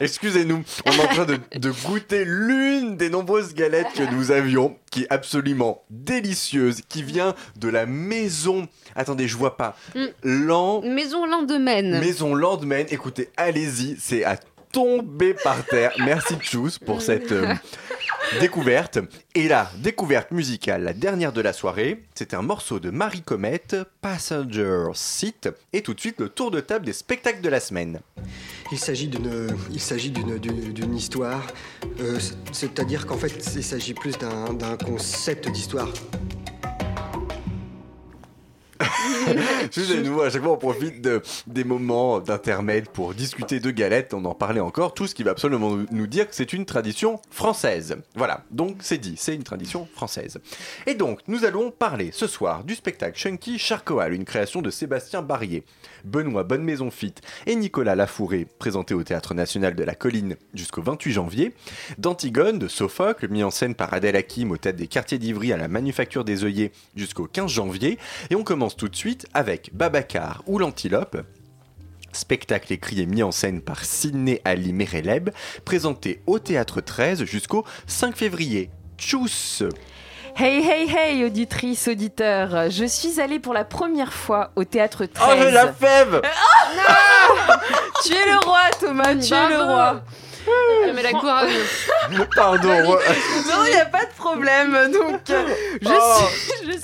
Excusez-nous, 0.00 0.62
on 0.86 0.90
est 0.92 1.00
en 1.00 1.06
train 1.08 1.24
de, 1.24 1.38
de 1.56 1.70
goûter 1.86 2.24
l'une 2.26 2.96
des 2.96 3.10
nombreuses 3.10 3.54
galettes 3.54 3.92
que 3.96 4.02
nous 4.14 4.30
avions, 4.30 4.76
qui 4.90 5.02
est 5.02 5.06
absolument 5.10 5.82
délicieuse, 5.90 6.80
qui 6.88 7.02
vient 7.02 7.34
de 7.56 7.68
la 7.68 7.86
maison. 7.86 8.66
Attendez, 8.96 9.28
je 9.28 9.36
vois 9.36 9.56
pas. 9.56 9.76
Mm. 9.94 10.04
Lan- 10.24 10.82
Maison 10.82 11.26
Landemaine. 11.26 11.98
Maison 12.00 12.34
Landman. 12.34 12.86
Écoutez, 12.90 13.30
allez-y, 13.36 13.96
c'est 14.00 14.24
à 14.24 14.36
tomber 14.72 15.34
par 15.34 15.64
terre. 15.64 15.92
Merci 15.98 16.34
Tchous 16.36 16.78
pour 16.84 17.00
cette 17.00 17.30
euh, 17.32 17.54
découverte. 18.40 18.98
Et 19.34 19.48
la 19.48 19.70
découverte 19.78 20.30
musicale, 20.30 20.82
la 20.82 20.92
dernière 20.92 21.32
de 21.32 21.40
la 21.40 21.52
soirée, 21.52 22.04
c'était 22.14 22.36
un 22.36 22.42
morceau 22.42 22.80
de 22.80 22.90
Marie 22.90 23.22
Comet, 23.22 23.62
Passenger 24.00 24.86
Seat. 24.94 25.48
Et 25.72 25.82
tout 25.82 25.94
de 25.94 26.00
suite, 26.00 26.20
le 26.20 26.28
tour 26.28 26.50
de 26.50 26.60
table 26.60 26.86
des 26.86 26.92
spectacles 26.92 27.40
de 27.40 27.48
la 27.48 27.60
semaine. 27.60 28.00
Il 28.72 28.78
s'agit 28.78 29.08
d'une, 29.08 30.94
histoire. 30.94 31.46
euh, 32.00 32.18
c'est-à-dire 32.52 33.06
qu'en 33.06 33.18
fait, 33.18 33.52
il 33.54 33.64
s'agit 33.64 33.94
plus 33.94 34.16
d'un 34.18 34.76
concept 34.76 35.48
d'histoire. 35.50 35.88
Excusez-nous, 39.62 40.22
à 40.22 40.30
chaque 40.30 40.42
fois 40.42 40.52
on 40.52 40.58
profite 40.58 41.00
de, 41.00 41.22
des 41.46 41.64
moments 41.64 42.20
d'intermède 42.20 42.88
pour 42.88 43.14
discuter 43.14 43.60
de 43.60 43.70
galettes, 43.70 44.14
on 44.14 44.24
en 44.24 44.34
parlait 44.34 44.60
encore, 44.60 44.94
tout 44.94 45.06
ce 45.06 45.14
qui 45.14 45.22
va 45.22 45.32
absolument 45.32 45.78
nous 45.90 46.06
dire 46.06 46.28
que 46.28 46.34
c'est 46.34 46.52
une 46.52 46.64
tradition 46.64 47.20
française. 47.30 47.96
Voilà, 48.14 48.44
donc 48.50 48.76
c'est 48.80 48.98
dit, 48.98 49.14
c'est 49.16 49.34
une 49.34 49.42
tradition 49.42 49.86
française. 49.94 50.38
Et 50.86 50.94
donc, 50.94 51.20
nous 51.28 51.44
allons 51.44 51.70
parler 51.70 52.10
ce 52.12 52.26
soir 52.26 52.64
du 52.64 52.74
spectacle 52.74 53.18
Chunky 53.18 53.58
Charcoal, 53.58 54.12
une 54.12 54.24
création 54.24 54.62
de 54.62 54.70
Sébastien 54.70 55.22
Barrier, 55.22 55.64
Benoît 56.04 56.44
Bonne 56.44 56.64
Maison 56.64 56.90
Fit 56.90 57.14
et 57.46 57.56
Nicolas 57.56 57.94
Lafouré, 57.94 58.46
présenté 58.58 58.94
au 58.94 59.02
Théâtre 59.02 59.34
National 59.34 59.74
de 59.74 59.84
la 59.84 59.94
Colline 59.94 60.36
jusqu'au 60.52 60.82
28 60.82 61.12
janvier, 61.12 61.54
d'Antigone 61.98 62.58
de 62.58 62.68
Sophocle, 62.68 63.28
mis 63.28 63.42
en 63.42 63.50
scène 63.50 63.74
par 63.74 63.92
Adèle 63.94 64.16
Hakim 64.16 64.50
au 64.50 64.56
tête 64.56 64.76
des 64.76 64.86
quartiers 64.86 65.18
d'Ivry 65.18 65.52
à 65.52 65.56
la 65.56 65.68
Manufacture 65.68 66.24
des 66.24 66.44
œillets 66.44 66.72
jusqu'au 66.96 67.26
15 67.26 67.50
janvier, 67.50 67.98
et 68.30 68.36
on 68.36 68.44
commence 68.44 68.63
tout 68.70 68.88
de 68.88 68.96
suite 68.96 69.26
avec 69.34 69.70
Babacar 69.74 70.42
ou 70.46 70.58
l'Antilope, 70.58 71.18
spectacle 72.12 72.72
écrit 72.72 73.00
et 73.00 73.06
mis 73.06 73.22
en 73.22 73.32
scène 73.32 73.60
par 73.60 73.84
Sidney 73.84 74.40
Ali 74.44 74.72
Mereleb, 74.72 75.30
présenté 75.64 76.22
au 76.26 76.38
Théâtre 76.38 76.80
13 76.80 77.24
jusqu'au 77.24 77.64
5 77.86 78.16
février. 78.16 78.70
Tchuss! 78.96 79.62
Hey 80.36 80.66
hey 80.66 80.90
hey 80.90 81.24
auditrice, 81.24 81.86
auditeur, 81.86 82.68
je 82.68 82.84
suis 82.84 83.20
allée 83.20 83.38
pour 83.38 83.54
la 83.54 83.64
première 83.64 84.12
fois 84.12 84.50
au 84.56 84.64
théâtre 84.64 85.04
13. 85.06 85.28
Oh, 85.28 85.40
j'ai 85.40 85.50
la 85.52 85.72
fève! 85.72 86.22
Ah 86.24 87.60
Tu 88.04 88.12
es 88.12 88.26
le 88.26 88.44
roi 88.44 88.62
Thomas, 88.80 89.14
tu 89.14 89.32
es 89.32 89.48
le 89.48 89.62
roi 89.62 90.02
Mais 90.94 91.02
la 91.02 91.10
couronne. 91.12 91.48
Pardon 92.36 92.68
Non, 92.68 93.64
il 93.66 93.70
n'y 93.72 93.80
a 93.80 93.86
pas 93.86 94.04
de 94.04 94.12
problème. 94.16 94.92
Donc, 94.92 95.20
euh, 95.30 95.44
je, 95.82 95.88
Oh. 95.88 96.24
suis, 96.28 96.66
je 96.66 96.72
suis- 96.72 96.80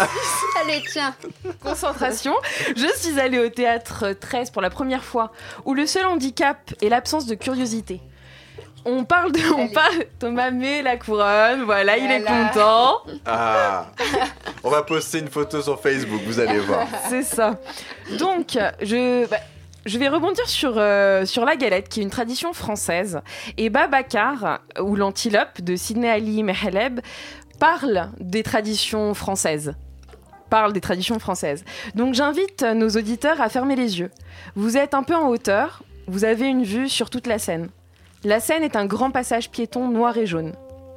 Allez, 0.64 0.82
tiens. 0.90 1.14
Concentration. 1.62 2.34
Je 2.76 2.86
suis 2.96 3.20
allée 3.20 3.38
au 3.38 3.48
théâtre 3.48 4.12
13 4.18 4.50
pour 4.50 4.62
la 4.62 4.70
première 4.70 5.04
fois, 5.04 5.32
où 5.64 5.74
le 5.74 5.86
seul 5.86 6.06
handicap 6.06 6.58
est 6.82 6.88
l'absence 6.88 7.26
de 7.26 7.34
curiosité. 7.34 8.00
On 8.86 9.04
parle 9.04 9.32
de. 9.32 9.40
On 9.54 9.68
parle, 9.68 10.06
Thomas 10.18 10.50
met 10.50 10.80
la 10.80 10.96
couronne, 10.96 11.64
voilà, 11.64 11.98
il 11.98 12.10
est 12.10 12.20
Voilà. 12.20 12.48
content. 12.48 13.00
Ah 13.26 13.86
On 14.64 14.70
va 14.70 14.82
poster 14.82 15.18
une 15.18 15.28
photo 15.28 15.60
sur 15.60 15.78
Facebook, 15.82 16.22
vous 16.26 16.40
allez 16.40 16.60
voir. 16.60 16.86
C'est 17.10 17.22
ça. 17.22 17.58
Donc, 18.18 18.56
je, 18.80 19.26
bah, 19.26 19.36
je 19.86 19.98
vais 19.98 20.08
rebondir 20.08 20.48
sur, 20.48 20.74
euh, 20.76 21.24
sur 21.24 21.44
la 21.44 21.56
galette, 21.56 21.88
qui 21.88 22.00
est 22.00 22.02
une 22.02 22.10
tradition 22.10 22.52
française. 22.52 23.20
Et 23.56 23.70
Babacar, 23.70 24.60
ou 24.80 24.96
l'antilope 24.96 25.60
de 25.60 25.76
Sidney 25.76 26.08
Ali 26.08 26.42
Meheleb, 26.42 27.00
parle 27.58 28.10
des 28.18 28.42
traditions 28.42 29.14
françaises. 29.14 29.74
Parle 30.50 30.72
des 30.72 30.80
traditions 30.80 31.18
françaises. 31.18 31.64
Donc, 31.94 32.14
j'invite 32.14 32.62
nos 32.62 32.88
auditeurs 32.90 33.40
à 33.40 33.48
fermer 33.48 33.76
les 33.76 34.00
yeux. 34.00 34.10
Vous 34.56 34.76
êtes 34.76 34.94
un 34.94 35.02
peu 35.02 35.14
en 35.14 35.28
hauteur, 35.28 35.82
vous 36.08 36.24
avez 36.24 36.46
une 36.46 36.64
vue 36.64 36.88
sur 36.88 37.08
toute 37.08 37.26
la 37.26 37.38
Seine. 37.38 37.68
La 38.24 38.40
Seine 38.40 38.64
est 38.64 38.76
un 38.76 38.84
grand 38.84 39.10
passage 39.10 39.50
piéton 39.50 39.88
noir 39.88 40.18
et 40.18 40.26
jaune. 40.26 40.52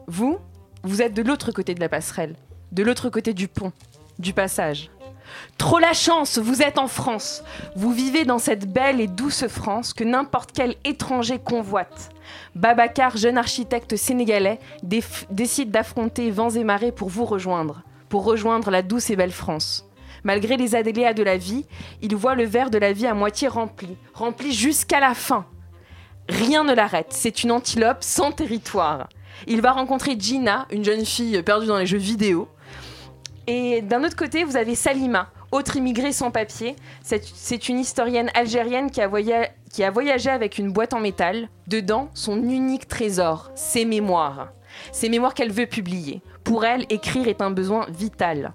Vous, 0.08 0.40
vous 0.84 1.02
êtes 1.02 1.14
de 1.14 1.22
l'autre 1.22 1.52
côté 1.52 1.76
de 1.76 1.80
la 1.80 1.88
passerelle, 1.88 2.36
de 2.72 2.84
l'autre 2.84 3.10
côté 3.10 3.34
du 3.34 3.48
pont, 3.48 3.72
du 4.20 4.34
passage. 4.34 4.90
Trop 5.58 5.80
la 5.80 5.94
chance, 5.94 6.38
vous 6.38 6.62
êtes 6.62 6.78
en 6.78 6.88
France. 6.88 7.44
Vous 7.76 7.92
vivez 7.92 8.26
dans 8.26 8.40
cette 8.40 8.72
belle 8.72 9.00
et 9.00 9.08
douce 9.08 9.48
France 9.48 9.94
que 9.94 10.04
n'importe 10.04 10.52
quel 10.54 10.76
étranger 10.84 11.40
convoite. 11.40 12.10
Babacar, 12.56 13.18
jeune 13.18 13.38
architecte 13.38 13.96
sénégalais, 13.96 14.60
décide 14.84 15.72
d'affronter 15.72 16.32
vents 16.32 16.50
et 16.50 16.64
marées 16.64 16.92
pour 16.92 17.10
vous 17.10 17.26
rejoindre, 17.26 17.84
pour 18.10 18.24
rejoindre 18.24 18.72
la 18.72 18.82
douce 18.82 19.10
et 19.10 19.16
belle 19.16 19.32
France. 19.32 19.86
Malgré 20.24 20.56
les 20.56 20.76
aléas 20.76 21.14
de 21.14 21.24
la 21.24 21.38
vie, 21.38 21.66
il 22.02 22.16
voit 22.16 22.36
le 22.36 22.46
verre 22.46 22.70
de 22.70 22.78
la 22.78 22.94
vie 22.94 23.08
à 23.08 23.14
moitié 23.14 23.48
rempli, 23.48 23.98
rempli 24.14 24.54
jusqu'à 24.54 25.00
la 25.00 25.14
fin. 25.14 25.46
Rien 26.30 26.64
ne 26.64 26.74
l'arrête, 26.74 27.08
c'est 27.10 27.44
une 27.44 27.52
antilope 27.52 28.02
sans 28.04 28.32
territoire. 28.32 29.10
Il 29.48 29.62
va 29.62 29.72
rencontrer 29.74 30.16
Gina, 30.18 30.68
une 30.72 30.86
jeune 30.86 31.06
fille 31.06 31.42
perdue 31.44 31.68
dans 31.68 31.78
les 31.78 31.86
jeux 31.86 31.98
vidéo. 31.98 32.48
Et 33.48 33.82
d'un 33.82 34.04
autre 34.04 34.16
côté, 34.16 34.44
vous 34.44 34.56
avez 34.56 34.76
Salima, 34.76 35.30
autre 35.52 35.76
immigrée 35.76 36.14
sans 36.14 36.32
papier. 36.32 36.76
C'est 37.02 37.70
une 37.70 37.80
historienne 37.80 38.32
algérienne 38.34 38.90
qui 38.90 39.02
a, 39.02 39.08
voya- 39.08 39.50
qui 39.72 39.84
a 39.84 39.92
voyagé 39.92 40.30
avec 40.30 40.58
une 40.58 40.72
boîte 40.72 40.94
en 40.94 41.00
métal. 41.00 41.50
Dedans, 41.68 42.10
son 42.14 42.38
unique 42.42 42.88
trésor, 42.88 43.52
ses 43.56 43.86
mémoires. 43.86 44.50
Ses 44.92 45.10
mémoires 45.10 45.34
qu'elle 45.34 45.52
veut 45.52 45.68
publier. 45.68 46.22
Pour 46.44 46.66
elle, 46.66 46.86
écrire 46.90 47.28
est 47.28 47.42
un 47.42 47.52
besoin 47.52 47.86
vital. 47.90 48.54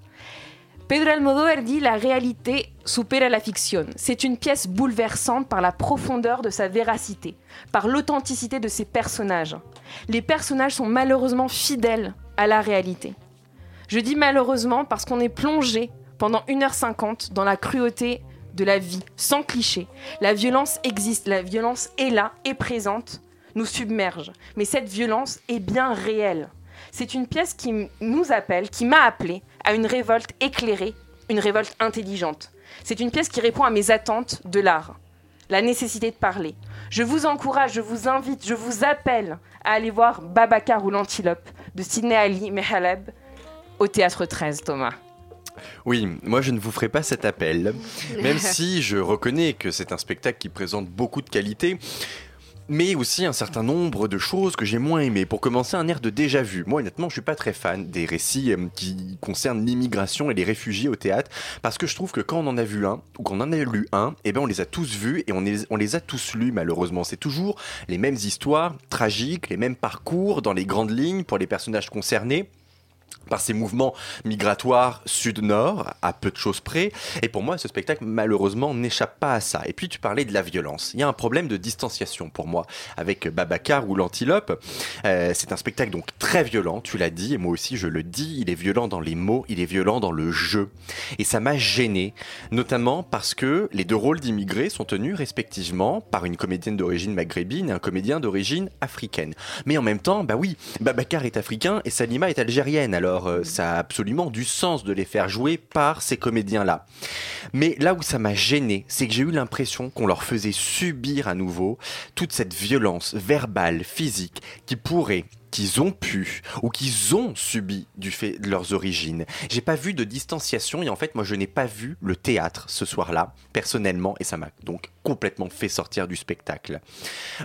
Pedro 0.87 1.09
Almodóvar 1.11 1.61
dit 1.61 1.79
la 1.79 1.93
réalité 1.93 2.73
supera 2.83 3.29
la 3.29 3.39
fiction. 3.39 3.85
C'est 3.95 4.23
une 4.23 4.37
pièce 4.37 4.67
bouleversante 4.67 5.47
par 5.47 5.61
la 5.61 5.71
profondeur 5.71 6.41
de 6.41 6.49
sa 6.49 6.67
véracité, 6.67 7.37
par 7.71 7.87
l'authenticité 7.87 8.59
de 8.59 8.67
ses 8.67 8.85
personnages. 8.85 9.55
Les 10.07 10.23
personnages 10.23 10.73
sont 10.73 10.87
malheureusement 10.87 11.47
fidèles 11.47 12.15
à 12.37 12.47
la 12.47 12.61
réalité. 12.61 13.13
Je 13.89 13.97
dis 13.97 14.15
malheureusement 14.15 14.85
parce 14.85 15.03
qu'on 15.03 15.19
est 15.19 15.29
plongé 15.29 15.89
pendant 16.19 16.41
1h50 16.47 17.33
dans 17.33 17.43
la 17.43 17.57
cruauté 17.57 18.21
de 18.53 18.63
la 18.63 18.77
vie, 18.77 19.03
sans 19.15 19.41
cliché. 19.41 19.87
La 20.21 20.35
violence 20.35 20.79
existe, 20.83 21.27
la 21.27 21.41
violence 21.41 21.89
est 21.97 22.11
là, 22.11 22.33
est 22.45 22.53
présente, 22.53 23.19
nous 23.55 23.65
submerge. 23.65 24.31
Mais 24.55 24.65
cette 24.65 24.87
violence 24.87 25.39
est 25.49 25.59
bien 25.59 25.91
réelle. 25.91 26.49
C'est 26.91 27.15
une 27.15 27.25
pièce 27.25 27.55
qui 27.55 27.89
nous 27.99 28.31
appelle, 28.31 28.69
qui 28.69 28.85
m'a 28.85 29.01
appelé 29.01 29.41
à 29.65 29.73
une 29.73 29.87
révolte 29.87 30.33
éclairée, 30.39 30.93
une 31.27 31.39
révolte 31.39 31.75
intelligente. 31.79 32.51
C'est 32.83 32.99
une 32.99 33.09
pièce 33.09 33.29
qui 33.29 33.41
répond 33.41 33.63
à 33.63 33.71
mes 33.71 33.89
attentes 33.89 34.45
de 34.45 34.59
l'art, 34.59 34.99
la 35.49 35.63
nécessité 35.63 36.11
de 36.11 36.15
parler. 36.15 36.53
Je 36.91 37.01
vous 37.01 37.25
encourage, 37.25 37.73
je 37.73 37.81
vous 37.81 38.07
invite, 38.07 38.45
je 38.45 38.53
vous 38.53 38.83
appelle 38.83 39.39
à 39.63 39.71
aller 39.71 39.89
voir 39.89 40.21
Babacar 40.21 40.85
ou 40.85 40.91
l'Antilope 40.91 41.49
de 41.73 41.81
Sidney 41.81 42.15
Ali 42.15 42.51
Mehaleb 42.51 43.09
au 43.79 43.87
théâtre 43.87 44.25
13, 44.25 44.61
Thomas. 44.61 44.93
Oui, 45.85 46.07
moi 46.23 46.41
je 46.41 46.51
ne 46.51 46.59
vous 46.59 46.71
ferai 46.71 46.89
pas 46.89 47.03
cet 47.03 47.25
appel, 47.25 47.73
même 48.21 48.37
si 48.37 48.81
je 48.81 48.97
reconnais 48.97 49.53
que 49.53 49.71
c'est 49.71 49.91
un 49.91 49.97
spectacle 49.97 50.37
qui 50.37 50.49
présente 50.49 50.87
beaucoup 50.87 51.21
de 51.21 51.29
qualités. 51.29 51.77
Mais 52.71 52.93
aussi 52.93 53.25
un 53.25 53.33
certain 53.33 53.63
nombre 53.63 54.07
de 54.07 54.19
choses 54.19 54.55
que 54.55 54.63
j'ai 54.63 54.77
moins 54.77 54.99
aimées. 54.99 55.25
Pour 55.25 55.41
commencer, 55.41 55.75
un 55.75 55.87
air 55.87 55.99
de 55.99 56.11
déjà 56.11 56.43
vu. 56.43 56.63
Moi, 56.67 56.81
honnêtement, 56.81 57.09
je 57.09 57.13
suis 57.13 57.21
pas 57.23 57.33
très 57.33 57.51
fan 57.51 57.89
des 57.89 58.05
récits 58.05 58.53
euh, 58.53 58.67
qui 58.75 59.17
concernent 59.21 59.65
l'immigration 59.65 60.29
et 60.29 60.35
les 60.35 60.43
réfugiés 60.43 60.87
au 60.87 60.95
théâtre, 60.95 61.31
parce 61.63 61.79
que 61.79 61.87
je 61.87 61.95
trouve 61.95 62.11
que 62.11 62.21
quand 62.21 62.37
on 62.37 62.45
en 62.45 62.59
a 62.59 62.63
vu 62.63 62.85
un, 62.85 63.01
ou 63.17 63.23
qu'on 63.23 63.41
en 63.41 63.51
a 63.51 63.55
lu 63.55 63.87
un, 63.91 64.13
eh 64.23 64.31
ben 64.33 64.41
on 64.41 64.45
les 64.45 64.61
a 64.61 64.67
tous 64.67 64.95
vus 64.95 65.23
et 65.25 65.31
on 65.31 65.41
les, 65.41 65.65
on 65.71 65.77
les 65.77 65.95
a 65.95 65.99
tous 65.99 66.35
lus, 66.35 66.51
malheureusement. 66.51 67.03
C'est 67.03 67.17
toujours 67.17 67.59
les 67.87 67.97
mêmes 67.97 68.13
histoires 68.13 68.75
tragiques, 68.91 69.49
les 69.49 69.57
mêmes 69.57 69.75
parcours 69.75 70.43
dans 70.43 70.53
les 70.53 70.67
grandes 70.67 70.91
lignes 70.91 71.23
pour 71.23 71.39
les 71.39 71.47
personnages 71.47 71.89
concernés 71.89 72.51
par 73.29 73.41
ces 73.41 73.53
mouvements 73.53 73.93
migratoires 74.25 75.01
sud-nord, 75.05 75.93
à 76.01 76.13
peu 76.13 76.31
de 76.31 76.37
choses 76.37 76.59
près. 76.59 76.91
Et 77.21 77.29
pour 77.29 77.43
moi, 77.43 77.57
ce 77.57 77.67
spectacle, 77.67 78.03
malheureusement, 78.03 78.73
n'échappe 78.73 79.19
pas 79.19 79.33
à 79.33 79.39
ça. 79.39 79.61
Et 79.65 79.73
puis, 79.73 79.89
tu 79.89 79.99
parlais 79.99 80.25
de 80.25 80.33
la 80.33 80.41
violence. 80.41 80.91
Il 80.93 80.99
y 80.99 81.03
a 81.03 81.07
un 81.07 81.13
problème 81.13 81.47
de 81.47 81.57
distanciation 81.57 82.29
pour 82.29 82.47
moi 82.47 82.65
avec 82.97 83.27
Babacar 83.27 83.89
ou 83.89 83.95
l'Antilope. 83.95 84.61
Euh, 85.05 85.31
c'est 85.33 85.51
un 85.51 85.57
spectacle 85.57 85.91
donc 85.91 86.07
très 86.17 86.43
violent, 86.43 86.81
tu 86.81 86.97
l'as 86.97 87.09
dit, 87.09 87.33
et 87.33 87.37
moi 87.37 87.51
aussi 87.51 87.77
je 87.77 87.87
le 87.87 88.03
dis. 88.03 88.37
Il 88.39 88.49
est 88.49 88.55
violent 88.55 88.87
dans 88.87 88.99
les 88.99 89.15
mots, 89.15 89.45
il 89.49 89.59
est 89.59 89.65
violent 89.65 89.99
dans 89.99 90.11
le 90.11 90.31
jeu. 90.31 90.69
Et 91.17 91.23
ça 91.23 91.39
m'a 91.39 91.57
gêné, 91.57 92.13
notamment 92.51 93.03
parce 93.03 93.33
que 93.33 93.69
les 93.71 93.83
deux 93.83 93.95
rôles 93.95 94.19
d'immigrés 94.19 94.69
sont 94.69 94.85
tenus 94.85 95.15
respectivement 95.15 96.01
par 96.01 96.25
une 96.25 96.37
comédienne 96.37 96.77
d'origine 96.77 97.13
maghrébine 97.13 97.69
et 97.69 97.73
un 97.73 97.79
comédien 97.79 98.19
d'origine 98.19 98.69
africaine. 98.81 99.33
Mais 99.65 99.77
en 99.77 99.81
même 99.81 99.99
temps, 99.99 100.23
bah 100.23 100.35
oui, 100.35 100.57
Babacar 100.79 101.25
est 101.25 101.37
africain 101.37 101.81
et 101.85 101.89
Salima 101.89 102.29
est 102.29 102.39
algérienne. 102.39 102.93
Alors 102.93 103.18
euh, 103.27 103.43
ça 103.43 103.73
a 103.73 103.77
absolument 103.77 104.29
du 104.29 104.43
sens 104.43 104.83
de 104.83 104.93
les 104.93 105.05
faire 105.05 105.29
jouer 105.29 105.57
par 105.57 106.01
ces 106.01 106.17
comédiens-là. 106.17 106.85
Mais 107.53 107.75
là 107.79 107.93
où 107.93 108.01
ça 108.01 108.19
m'a 108.19 108.33
gêné, 108.33 108.85
c'est 108.87 109.07
que 109.07 109.13
j'ai 109.13 109.23
eu 109.23 109.31
l'impression 109.31 109.89
qu'on 109.89 110.07
leur 110.07 110.23
faisait 110.23 110.51
subir 110.51 111.27
à 111.27 111.35
nouveau 111.35 111.77
toute 112.15 112.31
cette 112.31 112.53
violence 112.53 113.15
verbale, 113.15 113.83
physique, 113.83 114.41
qui 114.65 114.75
pourrait 114.75 115.25
qu'ils 115.51 115.81
ont 115.81 115.91
pu 115.91 116.41
ou 116.61 116.69
qu'ils 116.69 117.15
ont 117.15 117.33
subi 117.35 117.87
du 117.97 118.11
fait 118.11 118.39
de 118.39 118.49
leurs 118.49 118.73
origines. 118.73 119.25
J'ai 119.49 119.61
pas 119.61 119.75
vu 119.75 119.93
de 119.93 120.03
distanciation 120.03 120.83
et 120.83 120.89
en 120.89 120.95
fait 120.95 121.15
moi 121.15 121.23
je 121.23 121.35
n'ai 121.35 121.47
pas 121.47 121.65
vu 121.65 121.97
le 122.01 122.15
théâtre 122.15 122.65
ce 122.67 122.85
soir-là 122.85 123.33
personnellement 123.53 124.15
et 124.19 124.23
ça 124.23 124.37
m'a 124.37 124.49
donc 124.63 124.91
complètement 125.03 125.49
fait 125.49 125.69
sortir 125.69 126.07
du 126.07 126.15
spectacle. 126.15 126.81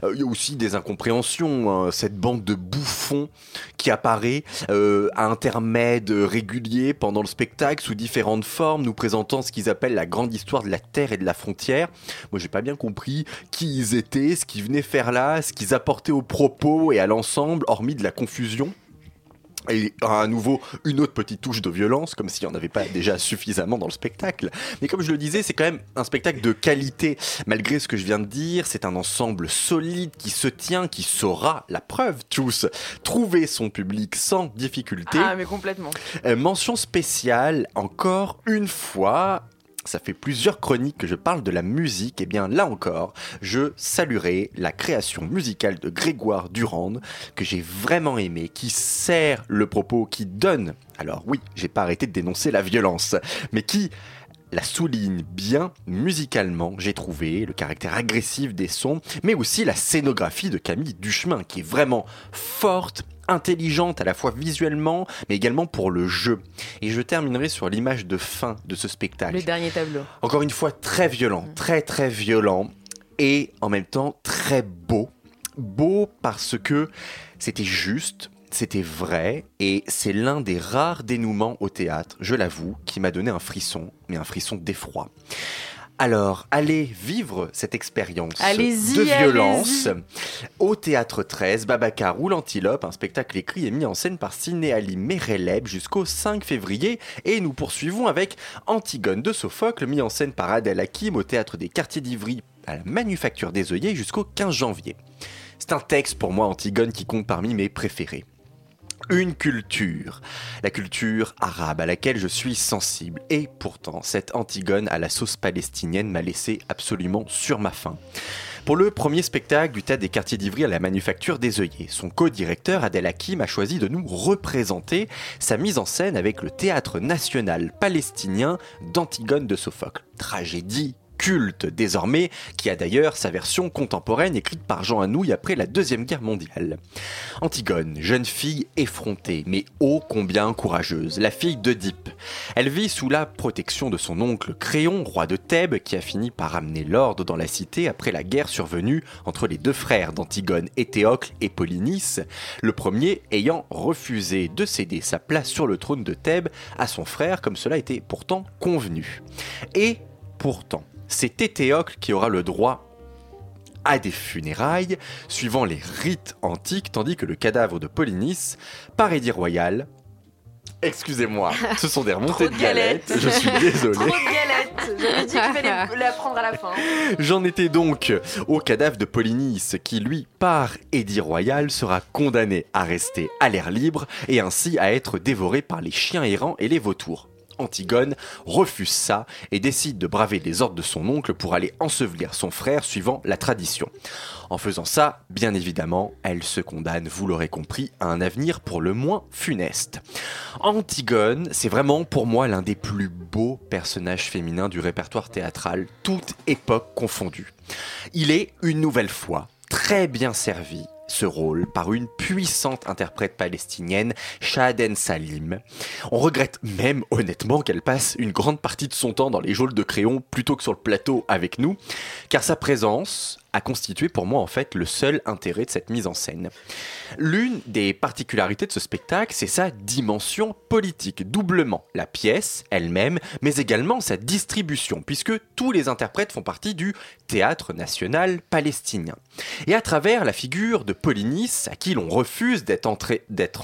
Euh, 0.02 0.12
Il 0.14 0.20
y 0.20 0.22
a 0.22 0.26
aussi 0.26 0.56
des 0.56 0.74
incompréhensions, 0.74 1.70
hein, 1.70 1.90
cette 1.90 2.16
bande 2.16 2.44
de 2.44 2.54
bouffons 2.54 3.28
qui 3.76 3.90
apparaît 3.90 4.44
euh, 4.70 5.08
à 5.14 5.26
intermèdes 5.26 6.10
réguliers 6.10 6.94
pendant 6.94 7.20
le 7.20 7.26
spectacle 7.26 7.82
sous 7.82 7.94
différentes 7.94 8.44
formes, 8.44 8.82
nous 8.82 8.94
présentant 8.94 9.42
ce 9.42 9.52
qu'ils 9.52 9.70
appellent 9.70 9.94
la 9.94 10.06
grande 10.06 10.34
histoire 10.34 10.62
de 10.62 10.68
la 10.68 10.78
terre 10.78 11.12
et 11.12 11.16
de 11.16 11.24
la 11.24 11.34
frontière. 11.34 11.88
Moi 12.32 12.38
j'ai 12.38 12.48
pas 12.48 12.62
bien 12.62 12.76
compris 12.76 13.24
qui 13.50 13.78
ils 13.78 13.94
étaient, 13.94 14.36
ce 14.36 14.44
qu'ils 14.44 14.64
venaient 14.64 14.82
faire 14.82 15.12
là, 15.12 15.40
ce 15.40 15.52
qu'ils 15.52 15.74
apportaient 15.74 16.12
au 16.12 16.22
propos 16.22 16.92
et 16.92 16.98
à 16.98 17.06
l'ensemble, 17.06 17.64
hormis 17.68 17.93
de 17.94 18.02
la 18.02 18.10
confusion. 18.10 18.72
Et 19.70 19.94
à 20.02 20.26
nouveau, 20.26 20.60
une 20.84 21.00
autre 21.00 21.14
petite 21.14 21.40
touche 21.40 21.62
de 21.62 21.70
violence, 21.70 22.14
comme 22.14 22.28
s'il 22.28 22.46
n'y 22.46 22.52
en 22.52 22.54
avait 22.54 22.68
pas 22.68 22.84
déjà 22.84 23.16
suffisamment 23.16 23.78
dans 23.78 23.86
le 23.86 23.92
spectacle. 23.92 24.50
Mais 24.82 24.88
comme 24.88 25.00
je 25.00 25.10
le 25.10 25.16
disais, 25.16 25.42
c'est 25.42 25.54
quand 25.54 25.64
même 25.64 25.80
un 25.96 26.04
spectacle 26.04 26.42
de 26.42 26.52
qualité. 26.52 27.16
Malgré 27.46 27.78
ce 27.78 27.88
que 27.88 27.96
je 27.96 28.04
viens 28.04 28.18
de 28.18 28.26
dire, 28.26 28.66
c'est 28.66 28.84
un 28.84 28.94
ensemble 28.94 29.48
solide 29.48 30.10
qui 30.18 30.28
se 30.28 30.48
tient, 30.48 30.86
qui 30.86 31.02
saura, 31.02 31.64
la 31.70 31.80
preuve 31.80 32.24
tous, 32.28 32.66
trouver 33.04 33.46
son 33.46 33.70
public 33.70 34.16
sans 34.16 34.52
difficulté. 34.54 35.18
Ah, 35.18 35.34
mais 35.34 35.46
complètement. 35.46 35.90
Euh, 36.26 36.36
mention 36.36 36.76
spéciale, 36.76 37.66
encore 37.74 38.42
une 38.46 38.68
fois, 38.68 39.44
ça 39.84 39.98
fait 39.98 40.14
plusieurs 40.14 40.60
chroniques 40.60 40.98
que 40.98 41.06
je 41.06 41.14
parle 41.14 41.42
de 41.42 41.50
la 41.50 41.62
musique, 41.62 42.20
et 42.20 42.26
bien 42.26 42.48
là 42.48 42.66
encore, 42.66 43.14
je 43.42 43.72
saluerai 43.76 44.50
la 44.56 44.72
création 44.72 45.22
musicale 45.22 45.78
de 45.78 45.90
Grégoire 45.90 46.48
Durand, 46.48 46.94
que 47.34 47.44
j'ai 47.44 47.60
vraiment 47.60 48.18
aimé, 48.18 48.48
qui 48.48 48.70
sert 48.70 49.44
le 49.48 49.66
propos, 49.66 50.06
qui 50.06 50.26
donne, 50.26 50.74
alors 50.98 51.22
oui, 51.26 51.40
j'ai 51.54 51.68
pas 51.68 51.82
arrêté 51.82 52.06
de 52.06 52.12
dénoncer 52.12 52.50
la 52.50 52.62
violence, 52.62 53.16
mais 53.52 53.62
qui 53.62 53.90
la 54.52 54.62
souligne 54.62 55.22
bien 55.22 55.72
musicalement, 55.86 56.74
j'ai 56.78 56.94
trouvé, 56.94 57.44
le 57.44 57.52
caractère 57.52 57.94
agressif 57.94 58.54
des 58.54 58.68
sons, 58.68 59.00
mais 59.22 59.34
aussi 59.34 59.64
la 59.64 59.74
scénographie 59.74 60.50
de 60.50 60.58
Camille 60.58 60.94
Duchemin, 60.94 61.42
qui 61.42 61.60
est 61.60 61.64
vraiment 61.64 62.06
forte, 62.30 63.02
intelligente 63.28 64.00
à 64.00 64.04
la 64.04 64.14
fois 64.14 64.32
visuellement, 64.36 65.06
mais 65.28 65.36
également 65.36 65.66
pour 65.66 65.90
le 65.90 66.08
jeu. 66.08 66.40
Et 66.82 66.90
je 66.90 67.00
terminerai 67.00 67.48
sur 67.48 67.68
l'image 67.68 68.06
de 68.06 68.16
fin 68.16 68.56
de 68.66 68.74
ce 68.74 68.88
spectacle. 68.88 69.36
Le 69.36 69.42
dernier 69.42 69.70
tableau. 69.70 70.00
Encore 70.22 70.42
une 70.42 70.50
fois, 70.50 70.72
très 70.72 71.08
violent, 71.08 71.46
très 71.54 71.82
très 71.82 72.08
violent, 72.08 72.70
et 73.18 73.52
en 73.60 73.68
même 73.68 73.84
temps 73.84 74.16
très 74.22 74.62
beau. 74.62 75.10
Beau 75.56 76.10
parce 76.20 76.56
que 76.58 76.90
c'était 77.38 77.64
juste, 77.64 78.30
c'était 78.50 78.82
vrai, 78.82 79.44
et 79.60 79.84
c'est 79.86 80.12
l'un 80.12 80.40
des 80.40 80.58
rares 80.58 81.04
dénouements 81.04 81.56
au 81.60 81.68
théâtre, 81.68 82.16
je 82.20 82.34
l'avoue, 82.34 82.76
qui 82.86 82.98
m'a 82.98 83.10
donné 83.10 83.30
un 83.30 83.38
frisson, 83.38 83.92
mais 84.08 84.16
un 84.16 84.24
frisson 84.24 84.56
d'effroi. 84.56 85.10
Alors, 85.98 86.48
allez 86.50 86.82
vivre 86.82 87.48
cette 87.52 87.76
expérience 87.76 88.34
de 88.34 89.02
violence 89.02 89.88
au 90.58 90.74
Théâtre 90.74 91.22
13, 91.22 91.66
Babacar 91.66 92.20
ou 92.20 92.28
l'Antilope, 92.28 92.84
un 92.84 92.90
spectacle 92.90 93.38
écrit 93.38 93.66
et 93.66 93.70
mis 93.70 93.86
en 93.86 93.94
scène 93.94 94.18
par 94.18 94.32
Sidney 94.32 94.72
Ali 94.72 94.96
Mereleb 94.96 95.68
jusqu'au 95.68 96.04
5 96.04 96.42
février. 96.42 96.98
Et 97.24 97.40
nous 97.40 97.52
poursuivons 97.52 98.08
avec 98.08 98.36
Antigone 98.66 99.22
de 99.22 99.32
Sophocle, 99.32 99.86
mis 99.86 100.00
en 100.00 100.08
scène 100.08 100.32
par 100.32 100.50
Adèle 100.50 100.80
Hakim 100.80 101.14
au 101.14 101.22
Théâtre 101.22 101.56
des 101.56 101.68
Quartiers 101.68 102.02
d'Ivry 102.02 102.42
à 102.66 102.76
la 102.76 102.82
Manufacture 102.84 103.52
des 103.52 103.72
œillets 103.72 103.94
jusqu'au 103.94 104.24
15 104.24 104.52
janvier. 104.52 104.96
C'est 105.60 105.72
un 105.72 105.80
texte 105.80 106.18
pour 106.18 106.32
moi, 106.32 106.46
Antigone, 106.46 106.92
qui 106.92 107.04
compte 107.04 107.26
parmi 107.26 107.54
mes 107.54 107.68
préférés 107.68 108.24
une 109.10 109.34
culture, 109.34 110.20
la 110.62 110.70
culture 110.70 111.34
arabe 111.40 111.80
à 111.80 111.86
laquelle 111.86 112.18
je 112.18 112.28
suis 112.28 112.54
sensible. 112.54 113.20
Et 113.30 113.48
pourtant, 113.58 114.02
cette 114.02 114.34
Antigone 114.34 114.88
à 114.88 114.98
la 114.98 115.08
sauce 115.08 115.36
palestinienne 115.36 116.10
m'a 116.10 116.22
laissé 116.22 116.58
absolument 116.68 117.24
sur 117.28 117.58
ma 117.58 117.70
faim. 117.70 117.96
Pour 118.64 118.76
le 118.76 118.90
premier 118.90 119.20
spectacle 119.20 119.74
du 119.74 119.82
Théâtre 119.82 120.00
des 120.00 120.08
Quartiers 120.08 120.38
d'Ivry 120.38 120.64
à 120.64 120.68
la 120.68 120.80
Manufacture 120.80 121.38
des 121.38 121.60
œillets, 121.60 121.88
son 121.88 122.08
co-directeur 122.08 122.82
Adel 122.82 123.04
Hakim 123.04 123.42
a 123.42 123.46
choisi 123.46 123.78
de 123.78 123.88
nous 123.88 124.06
représenter 124.06 125.08
sa 125.38 125.58
mise 125.58 125.76
en 125.76 125.84
scène 125.84 126.16
avec 126.16 126.42
le 126.42 126.50
Théâtre 126.50 126.98
national 126.98 127.74
palestinien 127.78 128.56
d'Antigone 128.94 129.46
de 129.46 129.56
Sophocle. 129.56 130.04
Tragédie 130.16 130.94
culte 131.18 131.66
désormais, 131.66 132.30
qui 132.56 132.70
a 132.70 132.76
d'ailleurs 132.76 133.16
sa 133.16 133.30
version 133.30 133.70
contemporaine 133.70 134.36
écrite 134.36 134.62
par 134.62 134.84
Jean 134.84 135.00
Anouilh 135.00 135.32
après 135.32 135.56
la 135.56 135.66
Deuxième 135.66 136.04
Guerre 136.04 136.22
mondiale. 136.22 136.78
Antigone, 137.40 137.96
jeune 138.00 138.24
fille 138.24 138.66
effrontée, 138.76 139.44
mais 139.46 139.64
ô 139.80 140.00
combien 140.00 140.52
courageuse, 140.52 141.18
la 141.18 141.30
fille 141.30 141.56
d'Oedipe. 141.56 142.10
Elle 142.56 142.68
vit 142.68 142.88
sous 142.88 143.08
la 143.08 143.26
protection 143.26 143.90
de 143.90 143.96
son 143.96 144.20
oncle 144.20 144.54
Créon, 144.54 145.04
roi 145.04 145.26
de 145.26 145.36
Thèbes, 145.36 145.78
qui 145.78 145.96
a 145.96 146.00
fini 146.00 146.30
par 146.30 146.52
ramener 146.52 146.84
l'ordre 146.84 147.24
dans 147.24 147.36
la 147.36 147.46
cité 147.46 147.88
après 147.88 148.12
la 148.12 148.22
guerre 148.22 148.48
survenue 148.48 149.02
entre 149.24 149.46
les 149.46 149.58
deux 149.58 149.72
frères 149.72 150.12
d'Antigone, 150.12 150.68
Éthéocle 150.76 151.32
et 151.40 151.48
Polynice, 151.48 152.20
le 152.62 152.72
premier 152.72 153.22
ayant 153.30 153.66
refusé 153.70 154.48
de 154.48 154.64
céder 154.64 155.00
sa 155.00 155.18
place 155.18 155.48
sur 155.48 155.66
le 155.66 155.78
trône 155.78 156.04
de 156.04 156.14
Thèbes 156.14 156.48
à 156.78 156.86
son 156.86 157.04
frère 157.04 157.40
comme 157.40 157.56
cela 157.56 157.76
était 157.76 158.02
pourtant 158.06 158.44
convenu. 158.60 159.22
Et 159.74 159.98
pourtant, 160.38 160.84
c'est 161.14 161.40
Éthéocle 161.40 161.96
qui 162.00 162.12
aura 162.12 162.28
le 162.28 162.42
droit 162.42 162.90
à 163.84 163.98
des 163.98 164.10
funérailles 164.10 164.98
suivant 165.28 165.64
les 165.64 165.80
rites 166.02 166.36
antiques, 166.42 166.90
tandis 166.92 167.16
que 167.16 167.26
le 167.26 167.34
cadavre 167.34 167.78
de 167.78 167.86
Polynice, 167.86 168.58
par 168.96 169.12
édit 169.12 169.30
royal, 169.30 169.86
excusez-moi, 170.82 171.52
ce 171.78 171.88
sont 171.88 172.02
des 172.02 172.14
remontées 172.14 172.48
de 172.48 172.56
galettes, 172.56 173.12
je 173.16 173.28
suis 173.28 173.50
désolé. 173.60 173.94
Trop 173.94 174.06
de 174.06 174.10
galettes. 174.10 175.00
J'avais 175.00 175.24
dit 175.24 175.32
qu'il 175.32 175.40
fallait 175.40 175.98
la 175.98 176.12
prendre 176.16 176.38
à 176.38 176.42
la 176.42 176.58
fin. 176.58 176.72
J'en 177.18 177.44
étais 177.44 177.68
donc 177.68 178.12
au 178.48 178.58
cadavre 178.58 178.96
de 178.96 179.04
Polynice 179.04 179.76
qui, 179.84 180.00
lui, 180.00 180.26
par 180.38 180.76
édit 180.92 181.20
royal, 181.20 181.70
sera 181.70 182.00
condamné 182.00 182.66
à 182.72 182.84
rester 182.84 183.30
à 183.40 183.48
l'air 183.48 183.70
libre 183.70 184.06
et 184.28 184.40
ainsi 184.40 184.78
à 184.78 184.92
être 184.92 185.18
dévoré 185.18 185.62
par 185.62 185.80
les 185.80 185.92
chiens 185.92 186.24
errants 186.24 186.56
et 186.58 186.68
les 186.68 186.78
vautours. 186.78 187.28
Antigone 187.58 188.14
refuse 188.46 188.90
ça 188.90 189.26
et 189.50 189.60
décide 189.60 189.98
de 189.98 190.06
braver 190.06 190.40
les 190.40 190.62
ordres 190.62 190.74
de 190.74 190.82
son 190.82 191.08
oncle 191.08 191.34
pour 191.34 191.54
aller 191.54 191.72
ensevelir 191.80 192.34
son 192.34 192.50
frère 192.50 192.84
suivant 192.84 193.22
la 193.24 193.36
tradition. 193.36 193.88
En 194.50 194.58
faisant 194.58 194.84
ça, 194.84 195.24
bien 195.30 195.54
évidemment, 195.54 196.12
elle 196.22 196.42
se 196.42 196.60
condamne, 196.60 197.08
vous 197.08 197.26
l'aurez 197.26 197.48
compris, 197.48 197.90
à 198.00 198.06
un 198.06 198.20
avenir 198.20 198.60
pour 198.60 198.80
le 198.80 198.94
moins 198.94 199.24
funeste. 199.30 200.00
Antigone, 200.60 201.48
c'est 201.52 201.68
vraiment 201.68 202.04
pour 202.04 202.26
moi 202.26 202.48
l'un 202.48 202.62
des 202.62 202.74
plus 202.74 203.08
beaux 203.08 203.58
personnages 203.70 204.30
féminins 204.30 204.68
du 204.68 204.80
répertoire 204.80 205.30
théâtral, 205.30 205.86
toute 206.02 206.34
époque 206.46 206.94
confondue. 206.94 207.52
Il 208.12 208.30
est, 208.30 208.52
une 208.62 208.80
nouvelle 208.80 209.08
fois, 209.08 209.48
très 209.70 210.06
bien 210.06 210.32
servi 210.32 210.84
ce 211.06 211.26
rôle 211.26 211.66
par 211.72 211.92
une 211.92 212.08
puissante 212.08 212.88
interprète 212.88 213.36
palestinienne, 213.36 214.14
Shaden 214.40 214.96
Salim. 214.96 215.60
On 216.10 216.18
regrette 216.18 216.58
même 216.62 217.04
honnêtement 217.10 217.60
qu'elle 217.60 217.82
passe 217.82 218.16
une 218.18 218.32
grande 218.32 218.60
partie 218.60 218.88
de 218.88 218.94
son 218.94 219.12
temps 219.12 219.30
dans 219.30 219.40
les 219.40 219.54
geôles 219.54 219.74
de 219.74 219.82
crayon 219.82 220.22
plutôt 220.30 220.56
que 220.56 220.62
sur 220.62 220.72
le 220.72 220.78
plateau 220.78 221.24
avec 221.28 221.58
nous, 221.58 221.76
car 222.28 222.42
sa 222.42 222.56
présence 222.56 223.38
a 223.54 223.60
constitué 223.60 224.08
pour 224.10 224.26
moi 224.26 224.42
en 224.42 224.46
fait 224.46 224.74
le 224.74 224.84
seul 224.84 225.22
intérêt 225.24 225.64
de 225.64 225.70
cette 225.70 225.88
mise 225.88 226.06
en 226.06 226.12
scène. 226.12 226.50
L'une 227.16 227.60
des 227.66 227.94
particularités 227.94 228.66
de 228.66 228.72
ce 228.72 228.80
spectacle, 228.80 229.32
c'est 229.34 229.46
sa 229.46 229.70
dimension 229.70 230.54
politique, 230.68 231.30
doublement 231.30 231.84
la 231.94 232.06
pièce 232.06 232.64
elle-même, 232.70 233.18
mais 233.40 233.54
également 233.56 234.00
sa 234.00 234.16
distribution, 234.16 235.02
puisque 235.02 235.32
tous 235.54 235.70
les 235.70 235.88
interprètes 235.88 236.32
font 236.32 236.42
partie 236.42 236.74
du 236.74 236.94
théâtre 237.28 237.72
national 237.72 238.40
palestinien. 238.42 239.14
Et 239.68 239.74
à 239.74 239.80
travers 239.80 240.24
la 240.24 240.32
figure 240.32 240.84
de 240.84 240.92
Polynice, 240.92 241.68
à 241.68 241.76
qui 241.76 241.94
l'on 241.94 242.08
refuse 242.08 242.64
d'être 242.64 242.86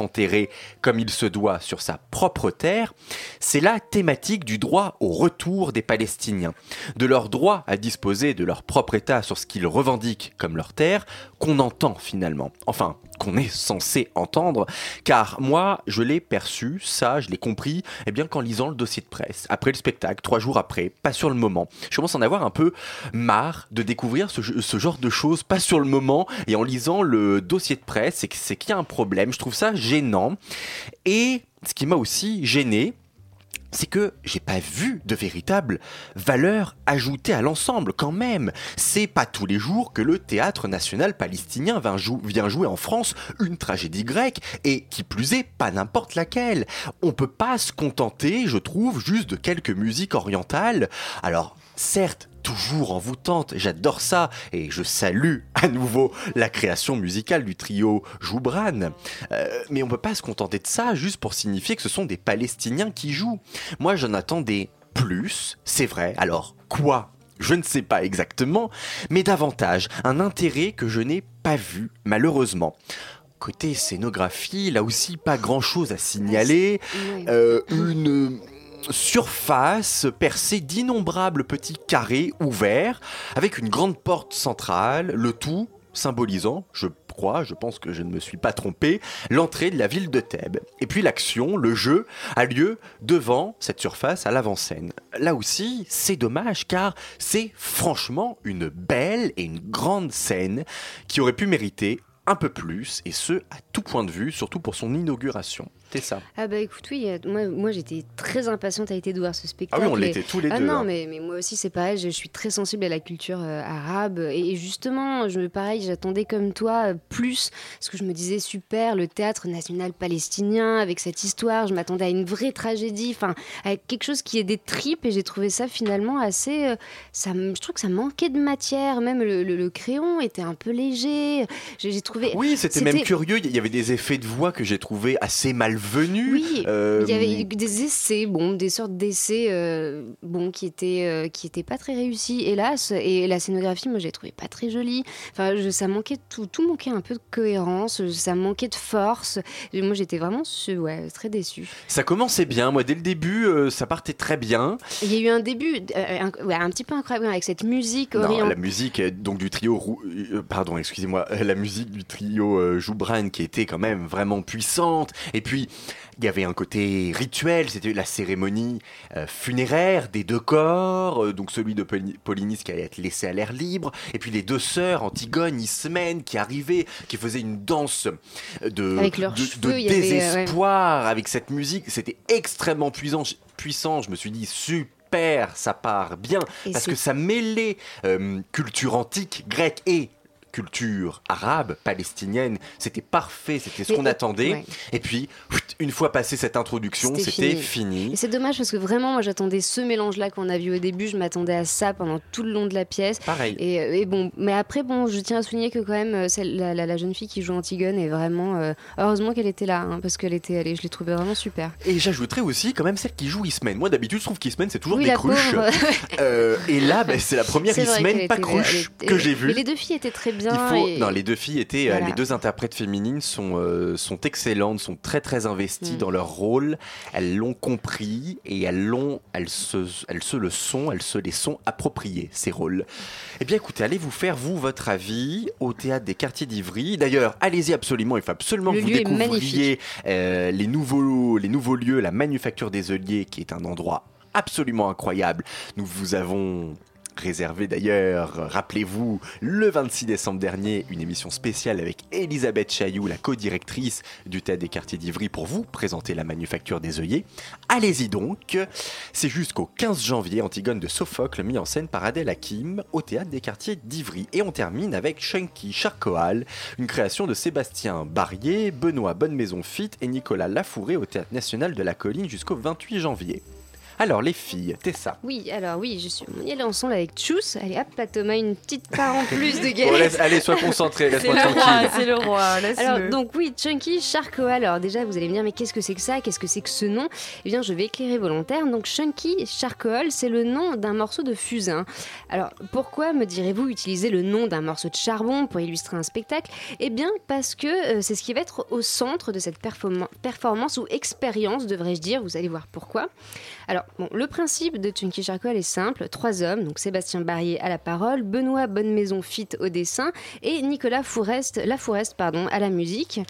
enterré 0.03 0.51
comme 0.83 1.01
il 1.01 1.11
se 1.11 1.27
doit 1.27 1.59
sur 1.59 1.83
sa 1.83 1.99
propre 2.11 2.53
terre, 2.53 2.95
c'est 3.41 3.61
la 3.61 3.81
thématique 3.81 4.45
du 4.45 4.59
droit 4.59 4.97
au 5.01 5.09
retour 5.09 5.73
des 5.73 5.83
Palestiniens, 5.83 6.55
de 6.95 7.07
leur 7.07 7.29
droit 7.29 7.65
à 7.67 7.77
disposer 7.77 8.35
de 8.35 8.45
leur 8.45 8.63
propre 8.63 8.95
État 8.95 9.23
sur 9.23 9.37
ce 9.37 9.47
qu'ils 9.47 9.67
revendiquent 9.81 10.35
comme 10.37 10.57
leur 10.57 10.73
terre 10.75 11.07
qu'on 11.39 11.59
entend 11.59 11.95
finalement. 11.95 12.53
Enfin, 12.67 12.97
qu'on 13.19 13.37
est 13.37 13.49
censé 13.49 14.09
entendre, 14.15 14.67
car 15.05 15.41
moi, 15.41 15.83
je 15.87 16.03
l'ai 16.03 16.21
perçu, 16.21 16.81
ça, 16.83 17.21
je 17.21 17.29
l'ai 17.29 17.37
compris, 17.37 17.83
eh 18.07 18.13
bien, 18.13 18.27
qu'en 18.27 18.41
lisant 18.41 18.69
le 18.69 18.75
dossier 18.75 19.03
de 19.03 19.09
presse, 19.09 19.47
après 19.49 19.73
le 19.73 19.77
spectacle, 19.77 20.21
trois 20.23 20.39
jours 20.39 20.59
après, 20.59 20.91
pas 21.03 21.13
sur 21.13 21.29
le 21.29 21.35
moment. 21.35 21.69
Je 21.91 21.97
commence 21.97 22.15
à 22.15 22.19
en 22.19 22.23
avoir 22.23 22.45
un 22.45 22.51
peu 22.51 22.73
marre 23.13 23.69
de 23.71 23.83
découvrir 23.83 24.31
ce, 24.31 24.43
ce 24.43 24.79
genre 24.79 24.99
de 24.99 25.11
choses, 25.11 25.43
pas 25.43 25.61
sur 25.61 25.81
le 25.81 25.87
moment, 25.87 26.27
et 26.47 26.57
en 26.57 26.63
lisant 26.63 27.03
le 27.03 27.41
dossier 27.41 27.77
de 27.77 27.83
presse, 27.85 28.27
c'est 28.33 28.57
qu'il 28.57 28.71
y 28.71 28.73
a 28.73 28.79
un 28.79 28.85
problème. 28.85 29.33
Je 29.33 29.39
trouve 29.39 29.55
ça 29.55 29.75
gênant. 29.75 30.37
Et 31.05 31.43
ce 31.67 31.75
qui 31.75 31.87
m'a 31.87 31.97
aussi 31.97 32.45
gêné, 32.47 32.95
c'est 33.73 33.87
que 33.87 34.15
j'ai 34.25 34.41
pas 34.41 34.59
vu 34.59 35.03
de 35.05 35.15
véritable 35.15 35.81
valeur 36.17 36.77
ajoutée 36.87 37.33
à 37.33 37.43
l'ensemble 37.43 37.93
quand 37.93 38.13
même. 38.13 38.53
C'est 38.77 39.07
pas 39.07 39.27
tous 39.27 39.47
les 39.47 39.59
jours 39.59 39.93
que 39.93 40.03
le 40.03 40.19
théâtre 40.19 40.69
national 40.69 41.17
palestinien 41.17 41.79
vient, 41.81 41.97
jou- 41.97 42.21
vient 42.25 42.49
jouer 42.49 42.67
en 42.67 42.77
France 42.77 43.15
une 43.39 43.57
tragédie 43.57 44.05
grecque 44.05 44.41
et 44.65 44.83
qui 44.85 45.03
plus 45.03 45.35
est 45.35 45.45
pas 45.45 45.71
n'importe 45.71 46.15
laquelle. 46.15 46.67
On 47.03 47.13
peut 47.13 47.27
pas 47.27 47.59
se 47.59 47.73
contenter, 47.73 48.47
je 48.47 48.59
trouve, 48.59 49.05
juste 49.05 49.29
de 49.31 49.37
quelques 49.37 49.71
musiques 49.71 50.15
orientales. 50.15 50.89
Alors, 51.23 51.57
certes, 51.77 52.29
toujours 52.43 52.93
envoûtante, 52.93 53.55
j'adore 53.57 54.01
ça 54.01 54.31
et 54.53 54.71
je 54.71 54.83
salue 54.83 55.39
à 55.55 55.69
nouveau 55.69 56.13
la 56.35 56.49
création 56.49 56.97
musicale 56.97 57.45
du 57.45 57.57
trio 57.57 58.03
Joubran. 58.21 58.91
Euh, 59.33 59.49
mais 59.71 59.83
on 59.83 59.89
peut 59.89 59.97
pas 59.97 60.15
se 60.15 60.23
contenter 60.23 60.59
de 60.59 60.67
ça 60.67 60.95
juste 60.95 61.19
pour 61.19 61.35
signifier 61.35 61.77
que 61.77 61.83
ce 61.83 61.89
sont 61.89 62.05
des 62.05 62.17
Palestiniens 62.17 62.91
qui 62.91 63.13
jouent. 63.13 63.41
Moi 63.79 63.97
j'en 63.97 64.15
attendais 64.15 64.71
plus, 64.95 65.59
c'est 65.65 65.87
vrai. 65.87 66.15
Alors 66.17 66.57
quoi? 66.69 67.13
Je 67.39 67.55
ne 67.55 67.63
sais 67.63 67.83
pas 67.83 68.05
exactement, 68.05 68.71
mais 69.09 69.23
davantage 69.23 69.89
un 70.05 70.21
intérêt 70.21 70.73
que 70.73 70.89
je 70.89 71.01
n'ai 71.01 71.23
pas 71.43 71.57
vu 71.57 71.91
malheureusement. 72.05 72.77
Côté 73.39 73.73
scénographie, 73.73 74.71
là 74.71 74.83
aussi 74.83 75.17
pas 75.17 75.39
grand 75.39 75.63
chose 75.63 75.93
à 75.93 75.97
signaler. 75.97 76.79
Euh, 77.29 77.63
une 77.71 78.39
surface 78.91 80.07
percée 80.19 80.61
d'innombrables 80.61 81.45
petits 81.45 81.77
carrés 81.87 82.33
ouverts 82.41 83.01
avec 83.37 83.59
une 83.59 83.69
grande 83.69 83.99
porte 83.99 84.33
centrale, 84.33 85.13
le 85.15 85.33
tout 85.33 85.69
symbolisant, 85.93 86.67
je 86.73 86.87
crois, 87.09 87.45
je 87.45 87.55
pense 87.55 87.79
que 87.79 87.93
je 87.93 88.03
ne 88.03 88.11
me 88.11 88.21
suis 88.21 88.37
pas 88.37 88.53
trompé, 88.53 89.01
l'entrée 89.29 89.71
de 89.71 89.79
la 89.79 89.87
ville 89.87 90.11
de 90.11 90.21
Thèbes. 90.21 90.59
Et 90.81 90.87
puis 90.87 91.03
l'action, 91.03 91.57
le 91.57 91.75
jeu, 91.75 92.07
a 92.37 92.45
lieu 92.45 92.79
devant 93.03 93.57
cette 93.61 93.81
surface 93.81 94.27
à 94.27 94.31
l'avant-scène. 94.31 94.93
Là 95.19 95.35
aussi, 95.35 95.87
c'est 95.89 96.17
dommage 96.17 96.67
car 96.67 96.95
c'est 97.19 97.53
franchement 97.57 98.39
une 98.45 98.69
belle 98.69 99.33
et 99.37 99.43
une 99.43 99.61
grande 99.61 100.13
scène 100.13 100.65
qui 101.09 101.21
aurait 101.21 101.33
pu 101.33 101.47
mériter 101.47 102.01
un 102.27 102.37
peu 102.37 102.49
plus, 102.49 103.03
et 103.05 103.13
ce, 103.13 103.43
à 103.51 103.57
tout 103.73 103.83
point 103.83 104.05
de 104.05 104.11
vue, 104.11 104.31
surtout 104.31 104.61
pour 104.61 104.77
son 104.77 104.95
inauguration. 104.95 105.69
C'est 105.93 106.03
ça. 106.03 106.21
Ah 106.37 106.47
bah 106.47 106.59
écoute, 106.59 106.85
oui, 106.91 107.05
euh, 107.07 107.19
moi, 107.27 107.49
moi 107.49 107.73
j'étais 107.73 108.05
très 108.17 108.49
impatiente 108.49 108.91
à 108.91 108.95
l'idée 108.95 109.13
de 109.13 109.19
voir 109.21 109.35
ce 109.35 109.47
spectacle. 109.49 109.83
Ah 109.83 109.87
oui, 109.87 109.93
on 109.93 109.97
l'était 109.97 110.23
tous 110.23 110.41
les 110.41 110.51
ah 110.51 110.59
deux, 110.59 110.67
non, 110.67 110.75
hein. 110.75 110.85
mais, 110.85 111.07
mais 111.09 111.21
moi 111.21 111.37
aussi 111.37 111.57
c'est 111.57 111.71
pareil, 111.71 111.99
je, 111.99 112.05
je 112.05 112.15
suis 112.15 112.29
très 112.29 112.51
sensible 112.51 112.85
à 112.85 112.89
la 112.89 113.01
culture 113.01 113.41
euh, 113.41 113.63
arabe. 113.63 114.19
Et, 114.19 114.51
et 114.51 114.57
justement, 114.57 115.29
je, 115.29 115.47
pareil, 115.47 115.83
j'attendais 115.83 116.25
comme 116.25 116.53
toi 116.53 116.91
euh, 116.91 116.95
plus, 117.09 117.51
parce 117.79 117.89
que 117.89 117.97
je 117.99 118.05
me 118.05 118.13
disais 118.13 118.39
super, 118.39 118.95
le 118.95 119.09
théâtre 119.09 119.49
national 119.49 119.93
palestinien, 119.93 120.79
avec 120.79 121.01
cette 121.01 121.25
histoire, 121.25 121.67
je 121.67 121.75
m'attendais 121.75 122.05
à 122.05 122.09
une 122.09 122.25
vraie 122.25 122.53
tragédie, 122.53 123.13
enfin, 123.15 123.35
à 123.65 123.77
quelque 123.77 124.05
chose 124.05 124.23
qui 124.23 124.39
est 124.39 124.45
des 124.45 124.59
tripes, 124.59 125.05
et 125.05 125.11
j'ai 125.11 125.23
trouvé 125.23 125.51
ça 125.51 125.67
finalement 125.69 126.19
assez... 126.21 126.67
euh, 126.67 126.77
ça, 127.13 127.31
je 127.35 127.61
trouve 127.61 127.75
que 127.75 127.81
ça 127.81 127.89
manquait 127.89 128.29
de 128.29 128.39
matière, 128.39 129.01
même 129.01 129.21
le, 129.23 129.43
le- 129.43 129.57
le 129.57 129.71
crayon 129.71 130.21
était 130.21 130.43
un 130.43 130.55
peu 130.55 130.71
léger. 130.71 131.47
J'ai 131.79 132.01
trouvé... 132.01 132.33
Oui, 132.35 132.57
c'était 132.57 132.81
même 132.81 133.03
curieux. 133.03 133.39
Il 133.39 133.51
y 133.55 133.59
avait 133.59 133.69
des 133.69 133.93
effets 133.93 134.19
de 134.19 134.27
voix 134.27 134.53
que 134.53 134.65
j'ai 134.65 134.79
trouvé 134.79 135.17
assez 135.21 135.53
Oui, 136.33 136.65
Euh, 136.67 137.05
il 137.07 137.11
y 137.11 137.15
avait 137.17 137.41
eu 137.41 137.45
des 137.45 137.83
essais, 137.83 138.27
bon, 138.27 138.53
des 138.53 138.69
sortes 138.71 138.97
d'essais, 138.97 139.47
euh, 139.51 140.03
bon, 140.23 140.51
qui 140.51 140.67
étaient, 140.67 141.07
euh, 141.07 141.29
qui 141.29 141.47
étaient 141.47 141.63
pas 141.63 141.79
très 141.79 141.95
réussis, 141.95 142.43
hélas. 142.43 142.93
Et 142.93 143.27
la 143.27 143.41
scénographie, 143.41 143.89
moi, 143.89 143.99
j'ai 143.99 144.13
trouvé 144.13 144.33
pas 144.33 144.47
très 144.49 144.71
jolie. 144.71 145.05
Enfin, 145.33 145.57
je- 145.57 145.71
ça 145.71 145.89
manquait 145.89 146.19
tout, 146.29 146.47
tout 146.47 146.67
manquait 146.67 146.91
un 146.91 147.01
peu 147.01 147.15
de 147.15 147.21
cohérence, 147.31 148.07
ça 148.11 148.35
manquait 148.35 148.69
de 148.69 148.75
force. 148.75 149.39
Et 149.73 149.83
moi, 149.83 149.95
j'étais 149.95 150.19
vraiment, 150.19 150.43
ouais, 150.69 151.09
très 151.11 151.29
déçue. 151.29 151.69
Ça 151.89 152.03
commençait 152.03 152.45
bien. 152.45 152.71
Moi, 152.71 152.83
dès 152.85 152.95
le 152.95 153.01
début, 153.03 153.47
euh, 153.47 153.71
ça 153.71 153.87
partait 153.87 154.13
très 154.13 154.37
bien. 154.37 154.77
Il 155.03 155.13
y 155.13 155.17
a 155.17 155.21
eu 155.21 155.29
un 155.29 155.41
début, 155.41 155.77
euh, 155.97 156.19
un, 156.21 156.45
ouais, 156.47 156.55
un 156.55 156.71
petit 156.71 156.85
peu 156.85 156.95
incroyable 156.95 157.27
avec 157.27 157.45
cette 157.45 157.65
musique 157.65 158.15
Non, 158.15 158.49
la 158.49 158.55
musique 158.55 159.01
euh, 159.01 159.11
donc 159.11 159.39
du 159.39 159.51
trio, 159.51 159.99
euh, 160.33 160.43
pardon, 160.43 160.77
excusez-moi, 160.77 161.27
euh, 161.31 161.45
la 161.45 161.55
musique 161.55 161.91
du 161.91 162.05
trio 162.05 162.59
euh, 162.59 162.79
Joubran 162.79 163.29
qui 163.31 163.43
était 163.43 163.67
quand 163.67 163.79
même 163.79 164.07
vraiment 164.07 164.43
puissante. 164.43 165.11
Et 165.35 165.41
puis 165.41 165.69
il 166.19 166.25
y 166.25 166.29
avait 166.29 166.45
un 166.45 166.53
côté 166.53 167.13
rituel, 167.15 167.71
c'était 167.71 167.95
la 167.95 168.05
cérémonie 168.05 168.81
euh, 169.17 169.27
funéraire 169.27 170.09
des 170.09 170.23
deux 170.23 170.39
corps, 170.39 171.25
euh, 171.25 171.33
donc 171.33 171.51
celui 171.51 171.75
de 171.75 171.83
Polynice 171.83 172.63
qui 172.63 172.73
allait 172.73 172.83
être 172.83 172.99
laissé 172.99 173.27
à 173.27 173.33
l'air 173.33 173.53
libre, 173.53 173.91
et 174.13 174.19
puis 174.19 174.31
les 174.31 174.43
deux 174.43 174.59
sœurs 174.59 175.03
Antigone, 175.03 175.59
Ismène 175.59 176.23
qui 176.23 176.37
arrivaient, 176.37 176.87
qui 177.09 177.17
faisaient 177.17 177.41
une 177.41 177.65
danse 177.65 178.07
euh, 178.63 178.69
de, 178.69 178.99
Avec 178.99 179.17
leurs 179.17 179.33
de, 179.33 179.39
cheveux, 179.39 179.73
de 179.73 179.79
il 179.79 179.85
y 179.85 179.89
avait, 179.89 179.97
ouais. 179.97 180.03
désespoir 180.03 181.07
avec 181.07 181.27
cette 181.27 181.51
musique. 181.51 181.85
C'était 181.89 182.19
extrêmement 182.29 182.91
puissant. 182.91 183.23
puissant. 183.57 184.03
Je 184.03 184.11
me 184.11 184.17
suis 184.17 184.31
dit 184.31 184.47
super, 184.47 185.57
ça 185.57 185.73
part 185.73 186.19
bien 186.19 186.41
Et 186.67 186.73
parce 186.73 186.85
que 186.85 186.95
ça 186.95 187.15
mêlait 187.15 187.79
euh, 188.05 188.41
culture 188.53 188.95
antique 188.95 189.45
grecque 189.49 189.83
et 189.87 190.11
culture 190.53 191.23
arabe, 191.29 191.77
palestinienne, 191.85 192.59
c'était 192.79 193.01
parfait, 193.01 193.59
c'était 193.59 193.85
ce 193.85 193.93
qu'on 193.93 194.07
euh, 194.07 194.11
attendait. 194.11 194.53
ouais. 194.53 194.65
Et 194.93 194.99
puis, 195.01 195.29
une 195.79 195.91
fois 195.91 196.13
passée 196.13 196.37
cette 196.37 196.57
introduction, 196.57 197.15
C'était 197.15 197.31
fini. 197.57 197.63
fini. 197.63 198.13
Et 198.13 198.17
c'est 198.17 198.29
dommage 198.29 198.57
parce 198.59 198.71
que 198.71 198.77
vraiment, 198.77 199.13
moi, 199.13 199.23
j'attendais 199.23 199.61
ce 199.61 199.81
mélange-là 199.81 200.31
qu'on 200.31 200.49
a 200.49 200.59
vu 200.59 200.75
au 200.75 200.79
début. 200.79 201.09
Je 201.09 201.17
m'attendais 201.17 201.55
à 201.55 201.65
ça 201.65 201.95
pendant 201.95 202.21
tout 202.33 202.43
le 202.43 202.53
long 202.53 202.67
de 202.67 202.75
la 202.75 202.85
pièce. 202.85 203.19
Pareil. 203.21 203.55
Et, 203.59 204.01
et 204.01 204.07
bon, 204.07 204.31
mais 204.37 204.53
après, 204.53 204.83
bon, 204.83 205.07
je 205.07 205.19
tiens 205.21 205.39
à 205.39 205.43
souligner 205.43 205.71
que 205.71 205.79
quand 205.79 205.93
même, 205.93 206.15
euh, 206.15 206.29
celle- 206.29 206.57
la, 206.57 206.75
la- 206.75 206.87
la 206.87 206.97
jeune 206.97 207.15
fille 207.15 207.29
qui 207.29 207.43
joue 207.43 207.55
Antigone 207.55 207.99
est 207.99 208.09
vraiment. 208.09 208.57
euh, 208.57 208.73
heureusement 208.99 209.33
qu'elle 209.35 209.47
était 209.47 209.67
là, 209.67 209.81
hein, 209.81 209.99
parce 210.03 210.17
qu'elle 210.17 210.35
était, 210.35 210.59
allée, 210.59 210.77
je 210.77 210.83
l'ai 210.83 210.89
trouvée 210.89 211.15
vraiment 211.15 211.35
super. 211.35 211.71
Et 211.87 211.99
j'ajouterais 211.99 212.41
aussi 212.41 212.75
quand 212.75 212.85
même 212.85 212.97
celle 212.97 213.15
qui 213.15 213.29
joue 213.29 213.45
Ismène. 213.45 213.79
Moi 213.79 213.89
d'habitude 213.91 214.19
je 214.19 214.25
trouve 214.25 214.39
qu'Ismène 214.39 214.71
c'est 214.71 214.79
toujours 214.79 214.99
Oui, 214.99 215.05
des 215.05 215.13
cruches. 215.13 215.55
Euh, 216.21 216.57
et 216.69 216.81
là 216.81 217.05
ben, 217.05 217.19
c'est 217.19 217.37
la 217.37 217.45
première 217.45 217.77
Ismène 217.79 218.27
pas 218.27 218.35
était- 218.37 218.41
cruche 218.43 218.91
elle 219.01 219.07
que 219.09 219.19
j'ai 219.19 219.35
vue. 219.35 219.49
Mais 219.49 219.53
les 219.55 219.65
deux 219.65 219.77
filles 219.77 219.97
étaient 219.97 220.11
très 220.11 220.33
bien. 220.41 220.53
Il 220.53 220.69
faut... 220.81 220.87
et- 220.89 220.99
Non, 220.99 221.09
les 221.11 221.23
deux 221.23 221.37
filles 221.37 221.61
étaient, 221.61 221.89
euh, 221.89 221.93
Voilà. 221.93 222.07
les 222.07 222.13
deux 222.13 222.33
interprètes 222.33 222.75
féminines 222.75 223.21
sont, 223.21 223.53
euh, 223.57 223.97
sont 223.97 224.21
excellentes, 224.23 224.81
sont 224.81 224.97
très 225.01 225.21
très 225.21 225.47
investies 225.47 225.93
Mm. 225.95 225.99
dans 225.99 226.11
leur 226.11 226.27
rôle. 226.29 226.79
Elles 227.13 227.37
l'ont 227.37 227.55
compris 227.55 228.39
et 228.45 228.63
elles 228.63 228.85
l'ont, 228.87 229.21
elles 229.33 229.49
se, 229.49 229.87
elles 230.09 230.23
se 230.23 230.37
le 230.37 230.51
sont, 230.51 230.91
elles 230.93 231.03
se 231.03 231.19
les 231.19 231.31
sont 231.31 231.59
appropriés 231.67 232.29
ces 232.33 232.51
rôles. 232.51 232.87
Eh 233.41 233.45
bien, 233.45 233.57
écoutez, 233.57 233.85
allez 233.85 233.99
vous 233.99 234.11
faire 234.11 234.37
vous 234.37 234.57
votre 234.59 234.89
avis 234.89 235.49
au 235.61 235.73
théâtre 235.73 236.05
des 236.05 236.15
Quartiers 236.15 236.47
d'Ivry. 236.47 236.97
D'ailleurs, 236.97 237.37
allez-y 237.41 237.73
absolument. 237.73 238.17
Il 238.17 238.23
faut 238.23 238.31
absolument 238.33 238.73
Le 238.73 238.79
que 238.79 238.83
vous 238.85 238.91
découvriez 238.91 239.79
euh, 240.07 240.51
les 240.51 240.67
nouveaux, 240.67 241.39
les 241.39 241.49
nouveaux 241.49 241.77
lieux, 241.77 242.01
la 242.01 242.11
Manufacture 242.11 242.71
des 242.71 242.91
Œilliers, 242.91 243.25
qui 243.25 243.41
est 243.41 243.53
un 243.53 243.65
endroit 243.65 244.05
absolument 244.35 244.89
incroyable. 244.91 245.45
Nous 245.77 245.85
vous 245.85 246.15
avons 246.15 246.75
réservé 247.21 247.69
d'ailleurs, 247.69 248.51
rappelez-vous, 248.51 249.21
le 249.41 249.71
26 249.71 250.07
décembre 250.07 250.41
dernier, 250.41 250.87
une 250.91 251.01
émission 251.01 251.31
spéciale 251.31 251.79
avec 251.79 251.99
Elisabeth 252.11 252.73
Chailloux, 252.73 253.07
la 253.07 253.17
co-directrice 253.17 254.03
du 254.27 254.43
Théâtre 254.43 254.61
des 254.61 254.69
Quartiers 254.69 254.99
d'Ivry, 254.99 255.29
pour 255.29 255.47
vous 255.47 255.63
présenter 255.63 256.15
la 256.15 256.25
Manufacture 256.25 256.81
des 256.81 256.99
œillets. 256.99 257.25
Allez-y 257.69 258.09
donc, 258.09 258.59
c'est 259.13 259.29
jusqu'au 259.29 259.71
15 259.77 260.03
janvier, 260.03 260.43
Antigone 260.43 260.81
de 260.81 260.89
Sophocle, 260.89 261.43
mis 261.43 261.59
en 261.59 261.65
scène 261.65 261.89
par 261.89 262.05
Adèle 262.05 262.29
Hakim, 262.29 262.83
au 262.93 263.03
Théâtre 263.03 263.31
des 263.31 263.41
Quartiers 263.41 263.77
d'Ivry. 263.77 264.27
Et 264.33 264.43
on 264.43 264.51
termine 264.51 264.95
avec 264.95 265.21
Chunky 265.21 265.73
Charcoal, 265.73 266.47
une 266.79 266.87
création 266.87 267.27
de 267.27 267.35
Sébastien 267.35 268.07
Barrier, 268.07 268.71
Benoît 268.71 269.15
Bonnemaison 269.15 269.63
Fit 269.63 269.91
et 270.01 270.09
Nicolas 270.09 270.49
Lafouré 270.49 270.97
au 270.97 271.05
Théâtre 271.05 271.33
National 271.33 271.75
de 271.75 271.83
la 271.83 271.95
Colline 271.95 272.29
jusqu'au 272.29 272.57
28 272.57 273.01
janvier. 273.01 273.43
Alors 274.03 274.23
les 274.23 274.33
filles, 274.33 274.77
Tessa. 274.83 275.19
Oui, 275.23 275.51
alors 275.51 275.79
oui, 275.79 276.01
je 276.03 276.09
suis. 276.09 276.25
Allait 276.51 276.63
ensemble 276.63 276.95
avec 276.95 277.13
Tchous. 277.15 277.59
Allez 277.61 277.77
hop, 277.79 277.87
là, 277.99 278.07
Thomas, 278.07 278.35
une 278.39 278.57
petite 278.57 278.89
part 278.89 279.15
en 279.15 279.25
plus 279.27 279.61
de 279.61 279.69
galette. 279.69 279.89
Bon, 279.93 279.99
laisse- 279.99 280.19
allez, 280.19 280.41
sois 280.41 280.57
concentré, 280.57 281.11
laisse-moi 281.11 281.35
C'est 281.37 281.45
le 281.45 281.53
roi, 281.53 281.63
tranquille. 281.63 281.91
c'est 281.95 282.05
le 282.07 282.15
roi, 282.15 282.61
laisse-le. 282.61 282.87
Alors 282.87 283.11
donc 283.11 283.31
oui, 283.35 283.53
Chunky 283.57 284.01
Charcoal. 284.01 284.65
Alors 284.65 284.81
déjà 284.81 285.05
vous 285.05 285.19
allez 285.19 285.29
me 285.29 285.35
dire 285.35 285.43
mais 285.45 285.53
qu'est-ce 285.53 285.75
que 285.75 285.83
c'est 285.83 285.95
que 285.95 286.01
ça? 286.01 286.23
Qu'est-ce 286.23 286.39
que 286.39 286.47
c'est 286.47 286.63
que 286.63 286.71
ce 286.71 286.87
nom? 286.87 287.09
Eh 287.45 287.51
bien 287.51 287.61
je 287.61 287.75
vais 287.75 287.85
éclairer 287.85 288.17
volontaire. 288.17 288.65
Donc 288.67 288.87
Chunky 288.87 289.45
Charcoal, 289.47 290.11
c'est 290.11 290.31
le 290.31 290.45
nom 290.45 290.77
d'un 290.77 290.95
morceau 290.95 291.23
de 291.23 291.35
fusain. 291.35 291.85
Alors 292.31 292.51
pourquoi 292.73 293.13
me 293.13 293.27
direz-vous 293.27 293.69
utiliser 293.69 294.09
le 294.09 294.23
nom 294.23 294.47
d'un 294.47 294.63
morceau 294.63 294.89
de 294.89 294.95
charbon 294.97 295.47
pour 295.47 295.61
illustrer 295.61 295.99
un 295.99 296.03
spectacle? 296.03 296.51
Eh 296.79 296.89
bien 296.89 297.11
parce 297.27 297.55
que 297.55 297.97
euh, 297.97 298.01
c'est 298.01 298.15
ce 298.15 298.23
qui 298.23 298.33
va 298.33 298.41
être 298.41 298.67
au 298.71 298.81
centre 298.81 299.31
de 299.31 299.39
cette 299.39 299.61
performa- 299.63 300.09
performance 300.23 300.79
ou 300.79 300.87
expérience 300.89 301.67
devrais-je 301.67 302.01
dire. 302.01 302.23
Vous 302.23 302.39
allez 302.39 302.49
voir 302.49 302.67
pourquoi. 302.67 303.09
Alors 303.69 303.85
le 304.13 304.27
principe 304.27 304.79
de 304.79 304.91
Chunky 304.91 305.23
Charcoal 305.23 305.57
est 305.57 305.63
simple. 305.63 306.09
Trois 306.09 306.43
hommes, 306.43 306.65
donc 306.65 306.79
Sébastien 306.79 307.21
Barrier 307.21 307.61
à 307.61 307.69
la 307.69 307.79
parole, 307.79 308.23
Benoît 308.23 308.67
Bonnemaison 308.67 309.23
fit 309.23 309.49
au 309.59 309.69
dessin 309.69 310.13
et 310.43 310.63
Nicolas 310.63 311.03
Fourest, 311.03 311.61
Lafourest 311.65 312.15
pardon, 312.15 312.47
à 312.49 312.59
la 312.59 312.71
musique. 312.71 313.21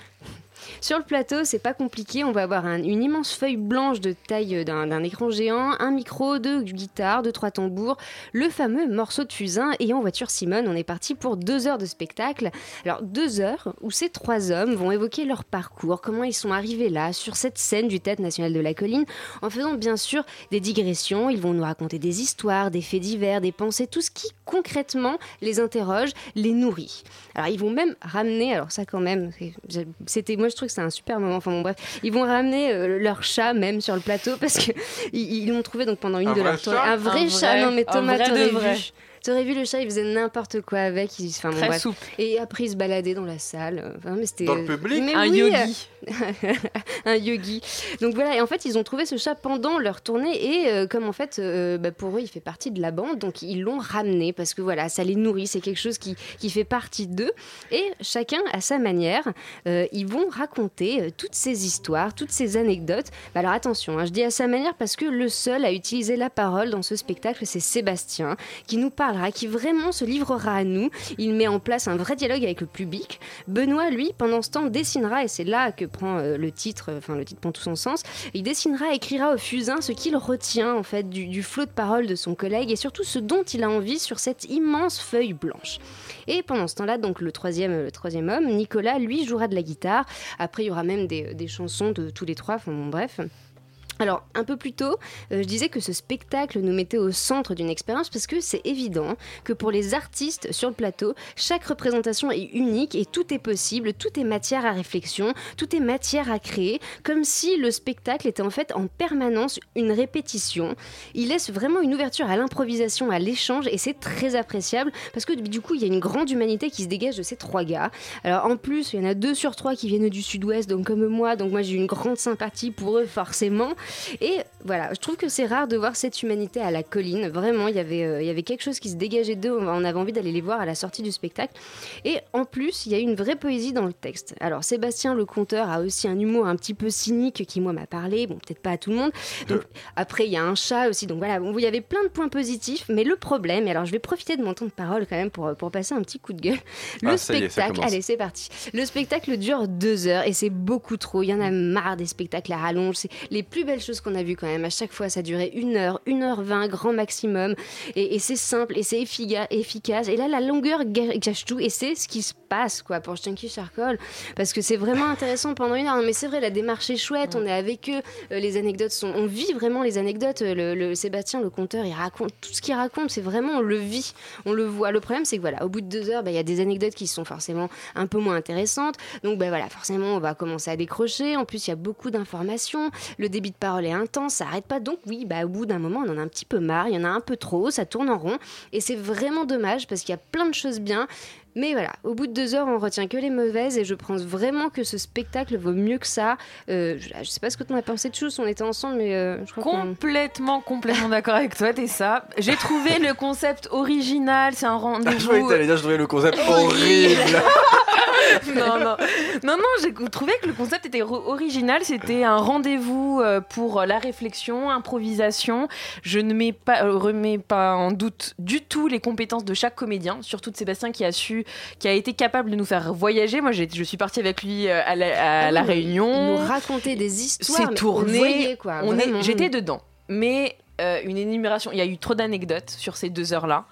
Sur 0.80 0.98
le 0.98 1.04
plateau, 1.04 1.44
c'est 1.44 1.58
pas 1.58 1.74
compliqué. 1.74 2.24
On 2.24 2.32
va 2.32 2.42
avoir 2.42 2.66
un- 2.66 2.82
une 2.82 3.02
immense 3.02 3.32
feuille 3.32 3.56
blanche 3.56 4.00
de 4.00 4.14
taille 4.26 4.64
d'un 4.64 4.86
d'un 4.86 5.02
écran 5.02 5.30
géant, 5.30 5.72
un 5.78 5.90
micro, 5.90 6.38
deux 6.38 6.62
guitares, 6.62 7.22
deux 7.22 7.32
trois 7.32 7.50
tambours, 7.50 7.96
le 8.32 8.48
fameux 8.48 8.88
morceau 8.88 9.24
de 9.24 9.32
fusain 9.32 9.72
et 9.78 9.92
en 9.92 10.00
voiture 10.00 10.30
Simone. 10.30 10.66
On 10.68 10.74
est 10.74 10.84
parti 10.84 11.14
pour 11.14 11.36
deux 11.36 11.66
heures 11.66 11.78
de 11.78 11.86
spectacle. 11.86 12.50
Alors 12.84 13.02
deux 13.02 13.40
heures 13.40 13.74
où 13.80 13.90
ces 13.90 14.08
trois 14.08 14.50
hommes 14.52 14.74
vont 14.74 14.90
évoquer 14.90 15.24
leur 15.24 15.44
parcours, 15.44 16.00
comment 16.00 16.24
ils 16.24 16.34
sont 16.34 16.52
arrivés 16.52 16.88
là, 16.88 17.12
sur 17.12 17.36
cette 17.36 17.58
scène 17.58 17.88
du 17.88 18.00
Théâtre 18.00 18.22
national 18.22 18.52
de 18.52 18.60
la 18.60 18.74
colline, 18.74 19.04
en 19.42 19.50
faisant 19.50 19.74
bien 19.74 19.96
sûr 19.96 20.24
des 20.50 20.60
digressions. 20.60 21.30
Ils 21.30 21.40
vont 21.40 21.52
nous 21.52 21.62
raconter 21.62 21.98
des 21.98 22.20
histoires, 22.20 22.70
des 22.70 22.82
faits 22.82 23.00
divers, 23.00 23.40
des 23.40 23.52
pensées, 23.52 23.86
tout 23.86 24.00
ce 24.00 24.10
qui 24.10 24.28
concrètement 24.44 25.18
les 25.40 25.60
interroge, 25.60 26.10
les 26.34 26.52
nourrit. 26.52 27.04
Alors 27.34 27.48
ils 27.48 27.58
vont 27.58 27.70
même 27.70 27.94
ramener, 28.02 28.54
alors 28.54 28.72
ça 28.72 28.84
quand 28.84 29.00
même, 29.00 29.30
c'était, 30.06 30.36
moi 30.36 30.48
je 30.48 30.56
trouve 30.60 30.68
que 30.68 30.74
c'est 30.74 30.80
un 30.80 30.90
super 30.90 31.20
moment. 31.20 31.36
Enfin 31.36 31.50
bon 31.50 31.62
bref, 31.62 31.76
ils 32.02 32.12
vont 32.12 32.22
ramener 32.22 32.72
euh, 32.72 32.98
leur 32.98 33.22
chat 33.22 33.52
même 33.52 33.80
sur 33.80 33.94
le 33.94 34.00
plateau 34.00 34.32
parce 34.40 34.58
que 34.58 34.72
ils, 35.12 35.48
l'ont 35.48 35.62
trouvé 35.62 35.84
donc 35.86 35.98
pendant 35.98 36.18
une 36.18 36.28
Un 36.28 36.32
de 36.34 36.42
leurs 36.42 36.60
tournées. 36.60 36.78
chat 36.78 36.84
Un 36.84 36.96
vrai 36.96 37.20
Un 37.20 37.28
chat, 37.28 37.52
vrai- 37.56 37.64
non 37.64 37.70
mais 37.72 37.84
Thomas, 37.84 38.18
t'aurais 38.18 38.48
vrai. 38.48 38.74
vu. 38.74 38.80
T'aurais 39.22 39.44
vu 39.44 39.54
le 39.54 39.64
chat, 39.66 39.80
il 39.80 39.84
faisait 39.84 40.14
n'importe 40.14 40.62
quoi 40.62 40.78
avec. 40.78 41.18
Il, 41.18 41.28
enfin, 41.28 41.50
bon, 41.50 41.56
Très 41.58 41.66
bref. 41.68 41.82
souple. 41.82 42.06
Et 42.18 42.38
après, 42.38 42.64
il 42.64 42.70
se 42.70 42.76
baladait 42.76 43.12
dans 43.12 43.26
la 43.26 43.38
salle. 43.38 43.94
Enfin, 43.98 44.16
mais 44.18 44.24
c'était 44.24 44.44
Dans 44.44 44.54
le 44.54 44.64
public 44.64 45.02
Mais 45.04 45.14
Un 45.14 45.28
oui, 45.28 45.38
yogi. 45.38 45.88
un 47.04 47.16
yogi. 47.16 47.60
Donc 48.00 48.14
voilà, 48.14 48.36
et 48.36 48.40
en 48.40 48.46
fait, 48.46 48.64
ils 48.64 48.78
ont 48.78 48.82
trouvé 48.82 49.06
ce 49.06 49.16
chat 49.16 49.34
pendant 49.34 49.78
leur 49.78 50.00
tournée 50.00 50.62
et 50.62 50.68
euh, 50.68 50.86
comme 50.86 51.08
en 51.08 51.12
fait, 51.12 51.38
euh, 51.38 51.78
bah, 51.78 51.92
pour 51.92 52.16
eux, 52.16 52.20
il 52.20 52.28
fait 52.28 52.40
partie 52.40 52.70
de 52.70 52.80
la 52.80 52.90
bande, 52.90 53.18
donc 53.18 53.42
ils 53.42 53.62
l'ont 53.62 53.78
ramené 53.78 54.32
parce 54.32 54.54
que 54.54 54.62
voilà, 54.62 54.88
ça 54.88 55.04
les 55.04 55.16
nourrit, 55.16 55.46
c'est 55.46 55.60
quelque 55.60 55.80
chose 55.80 55.98
qui, 55.98 56.16
qui 56.38 56.50
fait 56.50 56.64
partie 56.64 57.06
d'eux. 57.06 57.32
Et 57.70 57.84
chacun, 58.00 58.40
à 58.52 58.60
sa 58.60 58.78
manière, 58.78 59.24
euh, 59.66 59.86
ils 59.92 60.06
vont 60.06 60.28
raconter 60.28 61.12
toutes 61.16 61.34
ces 61.34 61.66
histoires, 61.66 62.14
toutes 62.14 62.30
ces 62.30 62.56
anecdotes. 62.56 63.06
Bah, 63.34 63.40
alors 63.40 63.52
attention, 63.52 63.98
hein, 63.98 64.06
je 64.06 64.10
dis 64.10 64.22
à 64.22 64.30
sa 64.30 64.46
manière 64.46 64.74
parce 64.74 64.96
que 64.96 65.04
le 65.04 65.28
seul 65.28 65.64
à 65.64 65.72
utiliser 65.72 66.16
la 66.16 66.30
parole 66.30 66.70
dans 66.70 66.82
ce 66.82 66.96
spectacle, 66.96 67.46
c'est 67.46 67.60
Sébastien, 67.60 68.36
qui 68.66 68.76
nous 68.76 68.90
parlera, 68.90 69.30
qui 69.32 69.46
vraiment 69.46 69.92
se 69.92 70.04
livrera 70.04 70.56
à 70.56 70.64
nous. 70.64 70.90
Il 71.18 71.34
met 71.34 71.48
en 71.48 71.60
place 71.60 71.88
un 71.88 71.96
vrai 71.96 72.16
dialogue 72.16 72.44
avec 72.44 72.60
le 72.60 72.66
public. 72.66 73.20
Benoît, 73.48 73.90
lui, 73.90 74.12
pendant 74.16 74.42
ce 74.42 74.50
temps, 74.50 74.66
dessinera, 74.66 75.24
et 75.24 75.28
c'est 75.28 75.44
là 75.44 75.72
que 75.72 75.84
prend 75.90 76.18
euh, 76.18 76.36
le 76.36 76.50
titre, 76.50 76.90
euh, 76.90 76.98
enfin 76.98 77.16
le 77.16 77.24
titre 77.24 77.40
prend 77.40 77.52
tout 77.52 77.62
son 77.62 77.76
sens, 77.76 78.02
il 78.34 78.42
dessinera, 78.42 78.94
écrira 78.94 79.34
au 79.34 79.38
fusain 79.38 79.80
ce 79.80 79.92
qu'il 79.92 80.16
retient 80.16 80.74
en 80.74 80.82
fait 80.82 81.08
du, 81.08 81.42
flot 81.42 81.64
de 81.64 81.70
paroles 81.70 82.06
de 82.06 82.14
son 82.14 82.34
collègue 82.34 82.70
et 82.70 82.76
surtout 82.76 83.04
ce 83.04 83.18
dont 83.18 83.42
il 83.42 83.64
a 83.64 83.70
envie 83.70 83.98
sur 83.98 84.18
cette 84.18 84.44
immense 84.44 85.00
feuille 85.00 85.32
blanche. 85.32 85.78
Et 86.26 86.42
pendant 86.42 86.68
ce 86.68 86.74
temps-là, 86.76 86.98
donc 86.98 87.20
le 87.20 87.32
troisième, 87.32 87.84
le 87.84 87.90
troisième 87.90 88.28
homme, 88.28 88.46
Nicolas, 88.46 88.98
lui, 88.98 89.24
jouera 89.24 89.48
de 89.48 89.54
la 89.54 89.62
guitare. 89.62 90.04
Après, 90.38 90.64
il 90.64 90.66
y 90.66 90.70
aura 90.70 90.84
même 90.84 91.06
des, 91.06 91.34
des 91.34 91.48
chansons 91.48 91.90
de 91.90 92.10
tous 92.10 92.24
les 92.24 92.34
trois, 92.34 92.56
enfin 92.56 92.72
bon, 92.72 92.86
bref. 92.86 93.20
Alors, 94.00 94.22
un 94.34 94.44
peu 94.44 94.56
plus 94.56 94.72
tôt, 94.72 94.96
euh, 95.30 95.42
je 95.42 95.46
disais 95.46 95.68
que 95.68 95.78
ce 95.78 95.92
spectacle 95.92 96.58
nous 96.60 96.72
mettait 96.72 96.96
au 96.96 97.12
centre 97.12 97.54
d'une 97.54 97.68
expérience 97.68 98.08
parce 98.08 98.26
que 98.26 98.40
c'est 98.40 98.62
évident 98.64 99.14
que 99.44 99.52
pour 99.52 99.70
les 99.70 99.92
artistes 99.92 100.52
sur 100.52 100.70
le 100.70 100.74
plateau, 100.74 101.14
chaque 101.36 101.64
représentation 101.64 102.30
est 102.30 102.48
unique 102.54 102.94
et 102.94 103.04
tout 103.04 103.32
est 103.34 103.38
possible, 103.38 103.92
tout 103.92 104.18
est 104.18 104.24
matière 104.24 104.64
à 104.64 104.72
réflexion, 104.72 105.34
tout 105.58 105.76
est 105.76 105.80
matière 105.80 106.32
à 106.32 106.38
créer, 106.38 106.80
comme 107.02 107.24
si 107.24 107.58
le 107.58 107.70
spectacle 107.70 108.26
était 108.26 108.42
en 108.42 108.48
fait 108.48 108.72
en 108.74 108.86
permanence 108.86 109.60
une 109.76 109.92
répétition. 109.92 110.76
Il 111.14 111.28
laisse 111.28 111.50
vraiment 111.50 111.82
une 111.82 111.92
ouverture 111.92 112.30
à 112.30 112.38
l'improvisation, 112.38 113.10
à 113.10 113.18
l'échange 113.18 113.66
et 113.70 113.76
c'est 113.76 114.00
très 114.00 114.34
appréciable 114.34 114.92
parce 115.12 115.26
que 115.26 115.34
du 115.34 115.60
coup, 115.60 115.74
il 115.74 115.82
y 115.82 115.84
a 115.84 115.88
une 115.88 116.00
grande 116.00 116.30
humanité 116.30 116.70
qui 116.70 116.84
se 116.84 116.88
dégage 116.88 117.18
de 117.18 117.22
ces 117.22 117.36
trois 117.36 117.64
gars. 117.64 117.90
Alors, 118.24 118.46
en 118.46 118.56
plus, 118.56 118.94
il 118.94 119.00
y 119.00 119.04
en 119.04 119.08
a 119.08 119.14
deux 119.14 119.34
sur 119.34 119.56
trois 119.56 119.76
qui 119.76 119.88
viennent 119.88 120.08
du 120.08 120.22
sud-ouest, 120.22 120.70
donc 120.70 120.86
comme 120.86 121.06
moi, 121.06 121.36
donc 121.36 121.50
moi 121.50 121.60
j'ai 121.60 121.74
une 121.74 121.86
grande 121.86 122.16
sympathie 122.16 122.70
pour 122.70 122.96
eux, 122.96 123.04
forcément. 123.04 123.74
Et 124.20 124.38
voilà, 124.64 124.92
je 124.92 124.98
trouve 124.98 125.16
que 125.16 125.28
c'est 125.28 125.46
rare 125.46 125.68
de 125.68 125.76
voir 125.76 125.96
cette 125.96 126.22
humanité 126.22 126.60
à 126.60 126.70
la 126.70 126.82
colline. 126.82 127.28
Vraiment, 127.28 127.68
il 127.68 127.76
y 127.76 127.78
avait, 127.78 128.04
euh, 128.04 128.22
il 128.22 128.26
y 128.26 128.30
avait 128.30 128.42
quelque 128.42 128.62
chose 128.62 128.78
qui 128.80 128.90
se 128.90 128.96
dégageait 128.96 129.36
d'eux. 129.36 129.56
On 129.58 129.84
avait 129.84 129.98
envie 129.98 130.12
d'aller 130.12 130.32
les 130.32 130.40
voir 130.40 130.60
à 130.60 130.66
la 130.66 130.74
sortie 130.74 131.02
du 131.02 131.12
spectacle. 131.12 131.54
Et 132.04 132.18
en 132.32 132.44
plus, 132.44 132.86
il 132.86 132.92
y 132.92 132.94
a 132.94 132.98
une 132.98 133.14
vraie 133.14 133.36
poésie 133.36 133.72
dans 133.72 133.86
le 133.86 133.92
texte. 133.92 134.34
Alors, 134.40 134.64
Sébastien 134.64 135.14
le 135.14 135.24
conteur 135.24 135.68
a 135.70 135.80
aussi 135.80 136.08
un 136.08 136.18
humour 136.18 136.46
un 136.46 136.56
petit 136.56 136.74
peu 136.74 136.90
cynique 136.90 137.44
qui, 137.46 137.60
moi, 137.60 137.72
m'a 137.72 137.86
parlé. 137.86 138.26
Bon, 138.26 138.34
peut-être 138.34 138.60
pas 138.60 138.70
à 138.70 138.78
tout 138.78 138.90
le 138.90 138.96
monde. 138.96 139.12
Donc, 139.48 139.62
après, 139.96 140.26
il 140.26 140.32
y 140.32 140.36
a 140.36 140.42
un 140.42 140.54
chat 140.54 140.88
aussi. 140.88 141.06
Donc 141.06 141.18
voilà, 141.18 141.40
bon, 141.40 141.56
il 141.56 141.62
y 141.62 141.66
avait 141.66 141.80
plein 141.80 142.02
de 142.02 142.08
points 142.08 142.28
positifs. 142.28 142.86
Mais 142.88 143.04
le 143.04 143.16
problème, 143.16 143.66
et 143.66 143.70
alors 143.70 143.84
je 143.84 143.92
vais 143.92 143.98
profiter 143.98 144.36
de 144.36 144.42
mon 144.42 144.54
temps 144.54 144.64
de 144.64 144.70
parole 144.70 145.06
quand 145.06 145.16
même 145.16 145.30
pour, 145.30 145.54
pour 145.56 145.70
passer 145.70 145.94
un 145.94 146.02
petit 146.02 146.18
coup 146.18 146.32
de 146.32 146.40
gueule. 146.40 146.58
Le 147.02 147.10
Ah, 147.10 147.14
est, 147.14 147.18
ça 147.18 147.34
spectacle, 147.34 147.80
allez, 147.82 148.02
c'est 148.02 148.16
parti. 148.16 148.48
Le 148.72 148.84
spectacle 148.84 149.36
dure 149.36 149.68
deux 149.68 150.06
heures 150.06 150.26
et 150.26 150.32
c'est 150.32 150.50
beaucoup 150.50 150.96
trop. 150.96 151.22
Il 151.22 151.28
y 151.28 151.34
en 151.34 151.40
a 151.40 151.50
marre 151.50 151.96
des 151.96 152.06
spectacles 152.06 152.52
à 152.52 152.58
rallonge. 152.58 152.96
C'est 152.96 153.10
les 153.30 153.42
plus 153.42 153.64
belles 153.64 153.79
choses 153.80 154.00
qu'on 154.00 154.14
a 154.14 154.22
vues 154.22 154.36
quand 154.36 154.46
même. 154.46 154.64
À 154.64 154.70
chaque 154.70 154.92
fois, 154.92 155.08
ça 155.08 155.22
durait 155.22 155.50
une 155.54 155.76
heure, 155.76 156.00
une 156.06 156.22
heure 156.22 156.42
vingt, 156.42 156.68
grand 156.68 156.92
maximum. 156.92 157.54
Et, 157.96 158.14
et 158.14 158.18
c'est 158.18 158.36
simple 158.36 158.78
et 158.78 158.82
c'est 158.82 159.00
efficace. 159.00 160.08
Et 160.08 160.16
là, 160.16 160.28
la 160.28 160.40
longueur 160.40 160.84
gâche 160.84 161.44
tout. 161.44 161.58
Et 161.58 161.68
c'est 161.70 161.94
ce 161.94 162.06
qui 162.08 162.22
se 162.22 162.34
passe, 162.48 162.82
quoi, 162.82 163.00
pour 163.00 163.16
Chunky 163.16 163.48
Charcoal. 163.48 163.98
Parce 164.36 164.52
que 164.52 164.60
c'est 164.60 164.76
vraiment 164.76 165.06
intéressant 165.06 165.54
pendant 165.54 165.74
une 165.74 165.86
heure. 165.86 165.96
Non, 165.96 166.02
mais 166.04 166.12
c'est 166.12 166.26
vrai, 166.26 166.40
la 166.40 166.50
démarche 166.50 166.90
est 166.90 166.96
chouette. 166.96 167.36
On 167.36 167.46
est 167.46 167.52
avec 167.52 167.88
eux. 167.88 168.02
Euh, 168.32 168.38
les 168.38 168.56
anecdotes 168.56 168.92
sont. 168.92 169.12
On 169.14 169.26
vit 169.26 169.52
vraiment 169.52 169.82
les 169.82 169.98
anecdotes. 169.98 170.42
Le, 170.42 170.74
le- 170.74 170.94
Sébastien, 170.94 171.40
le 171.40 171.50
conteur, 171.50 171.84
il 171.86 171.92
raconte 171.92 172.32
tout 172.40 172.52
ce 172.52 172.60
qu'il 172.60 172.74
raconte. 172.74 173.10
C'est 173.10 173.20
vraiment, 173.20 173.54
on 173.54 173.60
le 173.60 173.76
vit. 173.76 174.12
On 174.44 174.52
le 174.52 174.64
voit. 174.64 174.90
Le 174.90 175.00
problème, 175.00 175.24
c'est 175.24 175.36
que 175.36 175.40
voilà, 175.40 175.64
au 175.64 175.68
bout 175.68 175.80
de 175.80 175.86
deux 175.86 176.10
heures, 176.10 176.22
bah, 176.22 176.30
il 176.30 176.34
y 176.34 176.38
a 176.38 176.42
des 176.42 176.60
anecdotes 176.60 176.94
qui 176.94 177.06
sont 177.06 177.24
forcément 177.24 177.70
un 177.94 178.06
peu 178.06 178.18
moins 178.18 178.36
intéressantes. 178.36 178.96
Donc, 179.22 179.38
bah, 179.38 179.48
voilà, 179.48 179.68
forcément, 179.68 180.14
on 180.16 180.20
va 180.20 180.34
commencer 180.34 180.70
à 180.70 180.76
décrocher. 180.76 181.36
En 181.36 181.44
plus, 181.44 181.66
il 181.66 181.70
y 181.70 181.72
a 181.72 181.76
beaucoup 181.76 182.10
d'informations. 182.10 182.90
Le 183.18 183.28
débit 183.28 183.50
de 183.50 183.56
parole 183.56 183.69
est 183.78 183.92
intense. 183.92 184.34
Ça 184.34 184.46
arrête 184.46 184.66
pas. 184.66 184.80
Donc, 184.80 184.98
oui, 185.06 185.24
bah, 185.24 185.44
au 185.44 185.48
bout 185.48 185.66
d'un 185.66 185.78
moment, 185.78 186.02
on 186.06 186.10
en 186.10 186.18
a 186.18 186.20
un 186.20 186.28
petit 186.28 186.44
peu 186.44 186.58
marre. 186.58 186.88
Il 186.88 186.94
y 186.94 186.98
en 186.98 187.04
a 187.04 187.08
un 187.08 187.20
peu 187.20 187.36
trop. 187.36 187.70
Ça 187.70 187.86
tourne 187.86 188.10
en 188.10 188.18
rond. 188.18 188.38
Et 188.72 188.80
c'est 188.80 188.96
vraiment 188.96 189.44
dommage 189.44 189.86
parce 189.86 190.02
qu'il 190.02 190.10
y 190.10 190.18
a 190.18 190.22
plein 190.32 190.46
de 190.46 190.54
choses 190.54 190.80
bien. 190.80 191.06
Mais 191.56 191.72
voilà, 191.72 191.92
au 192.04 192.14
bout 192.14 192.26
de 192.26 192.32
deux 192.32 192.54
heures, 192.54 192.66
on 192.68 192.78
retient 192.78 193.06
que 193.08 193.16
les 193.16 193.30
mauvaises 193.30 193.76
et 193.78 193.84
je 193.84 193.94
pense 193.94 194.22
vraiment 194.22 194.68
que 194.70 194.84
ce 194.84 194.98
spectacle 194.98 195.56
vaut 195.56 195.72
mieux 195.72 195.98
que 195.98 196.06
ça. 196.06 196.36
Euh, 196.68 196.96
je, 196.98 197.08
je 197.22 197.28
sais 197.28 197.40
pas 197.40 197.50
ce 197.50 197.56
que 197.56 197.64
tu 197.64 197.72
en 197.72 197.76
as 197.76 197.82
pensé 197.82 198.08
de 198.08 198.14
Chous, 198.14 198.38
on 198.38 198.46
était 198.46 198.62
ensemble, 198.62 198.96
mais 198.96 199.14
euh, 199.14 199.44
je 199.46 199.52
crois. 199.52 199.72
Complètement, 199.72 200.60
complètement 200.60 201.08
d'accord 201.08 201.34
avec 201.34 201.56
toi, 201.56 201.72
Tessa. 201.72 202.24
J'ai 202.38 202.56
trouvé 202.56 202.98
le 202.98 203.14
concept 203.14 203.68
original, 203.70 204.54
c'est 204.54 204.66
un 204.66 204.78
Je 204.78 204.82
rendez-vous. 204.82 205.48
t'allais 205.48 205.66
dire, 205.66 205.76
je 205.76 205.82
trouvais 205.82 205.96
le 205.96 206.06
concept 206.06 206.38
horrible. 206.48 207.20
non, 208.54 208.78
non, 208.78 208.96
non, 209.44 209.56
non, 209.56 209.64
j'ai 209.82 209.92
trouvé 210.10 210.32
que 210.42 210.46
le 210.46 210.52
concept 210.52 210.86
était 210.86 211.02
original. 211.02 211.82
C'était 211.84 212.24
un 212.24 212.36
rendez-vous 212.36 213.20
euh, 213.22 213.40
pour 213.40 213.82
la 213.84 213.98
réflexion, 213.98 214.70
improvisation. 214.70 215.68
Je 216.02 216.20
ne 216.20 216.34
mets 216.34 216.52
pas, 216.52 216.82
remets 216.82 217.38
pas 217.38 217.74
en 217.74 217.90
doute 217.92 218.34
du 218.38 218.60
tout 218.60 218.88
les 218.88 219.00
compétences 219.00 219.44
de 219.44 219.54
chaque 219.54 219.74
comédien, 219.74 220.18
surtout 220.22 220.50
de 220.50 220.56
Sébastien 220.56 220.92
qui 220.92 221.04
a 221.04 221.12
su, 221.12 221.39
qui 221.78 221.88
a 221.88 221.92
été 221.92 222.12
capable 222.12 222.50
de 222.50 222.56
nous 222.56 222.64
faire 222.64 222.92
voyager. 222.92 223.40
Moi, 223.40 223.52
je 223.52 223.82
suis 223.82 223.96
partie 223.96 224.20
avec 224.20 224.42
lui 224.42 224.68
euh, 224.68 224.80
à 224.84 224.96
la, 224.96 225.06
à 225.06 225.46
Ah 225.46 225.50
la 225.50 225.62
Réunion. 225.62 226.36
Il 226.36 226.42
nous 226.42 226.48
racontait 226.48 226.96
des 226.96 227.24
histoires. 227.24 227.68
C'est 227.68 227.74
tourné. 227.74 228.56
J'étais 229.22 229.48
dedans. 229.48 229.82
Mais 230.08 230.56
euh, 230.80 231.00
une 231.04 231.18
énumération, 231.18 231.70
il 231.72 231.78
y 231.78 231.82
a 231.82 231.86
eu 231.86 231.98
trop 231.98 232.14
d'anecdotes 232.14 232.70
sur 232.70 232.96
ces 232.96 233.10
deux 233.10 233.32
heures-là. 233.32 233.66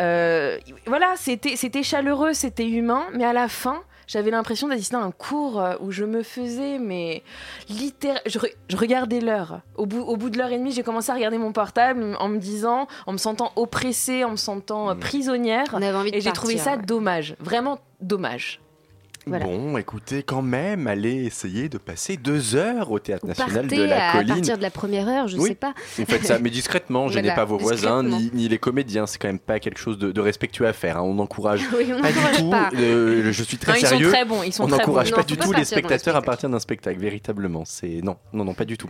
Euh, 0.00 0.58
voilà, 0.86 1.14
c'était 1.16 1.82
chaleureux, 1.82 2.32
c'était 2.32 2.68
humain, 2.68 3.06
mais 3.14 3.24
à 3.24 3.32
la 3.32 3.48
fin, 3.48 3.82
j'avais 4.10 4.32
l'impression 4.32 4.66
d'assister 4.66 4.96
à 4.96 4.98
un 4.98 5.12
cours 5.12 5.60
euh, 5.60 5.74
où 5.80 5.92
je 5.92 6.04
me 6.04 6.24
faisais, 6.24 6.78
mais 6.80 7.22
littéralement, 7.68 8.20
je, 8.26 8.40
re- 8.40 8.54
je 8.68 8.76
regardais 8.76 9.20
l'heure. 9.20 9.60
Au 9.76 9.86
bout, 9.86 10.00
au 10.00 10.16
bout 10.16 10.30
de 10.30 10.36
l'heure 10.36 10.50
et 10.50 10.58
demie, 10.58 10.72
j'ai 10.72 10.82
commencé 10.82 11.12
à 11.12 11.14
regarder 11.14 11.38
mon 11.38 11.52
portable 11.52 12.16
en 12.18 12.28
me 12.28 12.38
disant, 12.38 12.88
en 13.06 13.12
me 13.12 13.18
sentant 13.18 13.52
oppressée, 13.54 14.24
en 14.24 14.32
me 14.32 14.36
sentant 14.36 14.90
euh, 14.90 14.94
prisonnière. 14.96 15.66
On 15.72 15.80
avait 15.80 15.96
envie 15.96 16.10
de 16.10 16.16
et 16.16 16.20
j'ai 16.20 16.32
trouvé 16.32 16.58
ça 16.58 16.72
ouais. 16.72 16.82
dommage, 16.84 17.36
vraiment 17.38 17.78
dommage. 18.00 18.60
Bon, 19.26 19.76
écoutez, 19.76 20.22
quand 20.22 20.40
même, 20.42 20.86
allez 20.86 21.24
essayer 21.26 21.68
de 21.68 21.78
passer 21.78 22.16
deux 22.16 22.56
heures 22.56 22.90
au 22.90 22.98
Théâtre 22.98 23.24
Ou 23.24 23.28
National 23.28 23.66
de 23.68 23.82
la 23.82 24.08
à 24.10 24.12
Colline. 24.16 24.34
partir 24.34 24.56
de 24.56 24.62
la 24.62 24.70
première 24.70 25.08
heure, 25.08 25.28
je 25.28 25.36
Oui. 25.36 25.50
sais 25.50 25.54
pas. 25.54 25.74
Vous 25.98 26.06
faites 26.06 26.24
ça, 26.24 26.38
mais 26.38 26.48
discrètement. 26.50 27.08
Gênez 27.08 27.28
Voilà, 27.28 27.34
pas 27.36 27.44
vos 27.44 27.58
voisins 27.58 28.02
ni, 28.02 28.30
ni 28.32 28.48
les 28.48 28.58
comédiens. 28.58 29.06
C'est 29.06 29.18
quand 29.18 29.28
même 29.28 29.38
pas 29.38 29.60
quelque 29.60 29.78
chose 29.78 29.98
de, 29.98 30.10
de 30.10 30.20
respectueux 30.20 30.66
à 30.66 30.72
faire. 30.72 30.96
hein. 30.96 31.02
On 31.04 31.18
encourage 31.18 31.60
Oui, 31.76 31.92
on 31.94 32.00
pas 32.00 32.10
du 32.12 32.18
n'encourage 32.18 32.36
tout. 32.38 32.50
pas. 32.50 32.70
euh, 32.76 33.30
je 33.30 33.42
suis 33.42 33.58
très 33.58 33.72
Non, 33.72 33.78
ils 33.78 33.82
sont 33.82 33.86
sérieux. 33.88 34.08
très 34.08 34.24
bons, 34.24 34.42
ils 34.42 34.52
sont 34.52 34.64
on 34.64 34.68
n'encourage 34.68 35.10
pas 35.10 35.18
Non, 35.18 35.22
du 35.26 35.36
tout 35.36 35.50
pas 35.52 35.58
les 35.58 35.64
spectateurs 35.64 36.16
à 36.16 36.22
partir 36.22 36.48
d'un 36.48 36.58
spectacle. 36.58 36.98
Véritablement, 36.98 37.64
c'est 37.66 38.00
non, 38.02 38.16
non, 38.32 38.44
non, 38.44 38.54
pas 38.54 38.64
du 38.64 38.78
tout. 38.78 38.88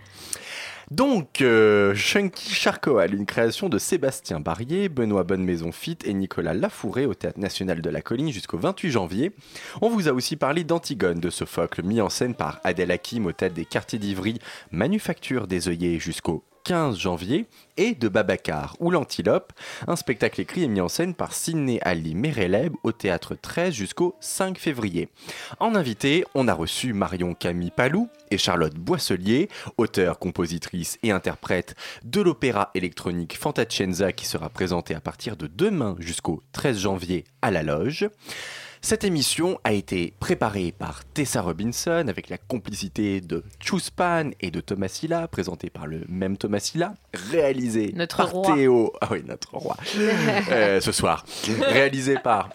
Donc, 0.91 1.41
euh, 1.41 1.95
Chunky 1.95 2.53
Charcoal, 2.53 3.15
une 3.15 3.25
création 3.25 3.69
de 3.69 3.79
Sébastien 3.79 4.41
Barrier, 4.41 4.89
Benoît 4.89 5.23
Bonnemaison 5.23 5.71
Fit 5.71 5.99
et 6.05 6.13
Nicolas 6.13 6.53
Lafouré 6.53 7.07
au 7.07 7.15
Théâtre 7.15 7.39
National 7.39 7.81
de 7.81 7.91
la 7.91 8.03
Colline 8.03 8.33
jusqu'au 8.33 8.59
28 8.59 8.91
janvier. 8.91 9.31
On 9.83 9.89
vous 9.89 10.09
a 10.09 10.13
aussi 10.13 10.35
parlé 10.35 10.65
d'Antigone 10.65 11.21
de 11.21 11.31
Sophocle, 11.31 11.85
mis 11.85 12.01
en 12.01 12.09
scène 12.09 12.35
par 12.35 12.61
Adèle 12.65 12.91
Hakim 12.91 13.27
au 13.27 13.33
Théâtre 13.33 13.55
des 13.55 13.67
Quartiers 13.67 14.01
d'Ivry, 14.01 14.41
Manufacture 14.73 15.47
des 15.47 15.69
œillets 15.69 16.01
jusqu'au 16.01 16.43
15 16.65 16.99
janvier, 16.99 17.47
et 17.77 17.95
de 17.95 18.09
Babacar 18.09 18.77
ou 18.79 18.91
l'Antilope, 18.91 19.53
un 19.87 19.97
spectacle 19.97 20.41
écrit 20.41 20.65
et 20.65 20.69
mis 20.69 20.83
en 20.83 20.89
scène 20.89 21.15
par 21.15 21.33
Sidney 21.33 21.79
Ali 21.83 22.15
Mereleb 22.15 22.75
au 22.83 22.93
théâtre 22.93 23.35
13 23.41 23.73
jusqu'au 23.73 24.17
5 24.21 24.59
février. 24.59 25.09
En 25.61 25.75
invité, 25.75 26.25
on 26.35 26.47
a 26.47 26.53
reçu 26.53 26.93
Marion 26.93 27.33
Camille 27.33 27.71
Palou 27.71 28.09
et 28.31 28.37
Charlotte 28.39 28.75
Boisselier, 28.75 29.49
auteure, 29.79 30.19
compositrice 30.19 30.99
et 31.03 31.11
interprète 31.11 31.75
de 32.05 32.21
l'opéra 32.21 32.71
électronique 32.75 33.39
Fantacenza 33.39 34.13
qui 34.13 34.27
sera 34.27 34.51
présenté 34.51 34.95
à 34.95 35.01
partir 35.01 35.37
de 35.37 35.47
demain 35.47 35.97
jusqu'au 35.99 36.43
13 36.53 36.79
janvier 36.79 37.25
à 37.41 37.51
la 37.51 37.63
loge. 37.63 38.09
Cette 38.83 39.05
émission 39.05 39.61
a 39.63 39.73
été 39.73 40.15
préparée 40.21 40.73
par 40.77 41.05
Tessa 41.05 41.43
Robinson 41.43 42.07
avec 42.09 42.31
la 42.31 42.39
complicité 42.39 43.21
de 43.21 43.45
Chuspan 43.61 44.31
et 44.41 44.51
de 44.51 44.61
Thomas 44.61 44.89
Silla, 44.89 45.29
présentée 45.29 45.69
par 45.69 45.87
le 45.87 46.03
même 46.09 46.39
Thomas 46.39 46.61
Silla, 46.61 46.95
réalisée 47.31 47.93
Notre 47.95 48.17
par 48.17 48.31
roi. 48.31 48.55
Théo, 48.55 48.93
ah 49.03 49.09
oui 49.11 49.23
notre 49.27 49.55
roi, 49.55 49.77
Euh, 50.51 50.81
ce 50.81 50.93
soir, 50.93 51.25
réalisée 51.61 52.17
par 52.25 52.49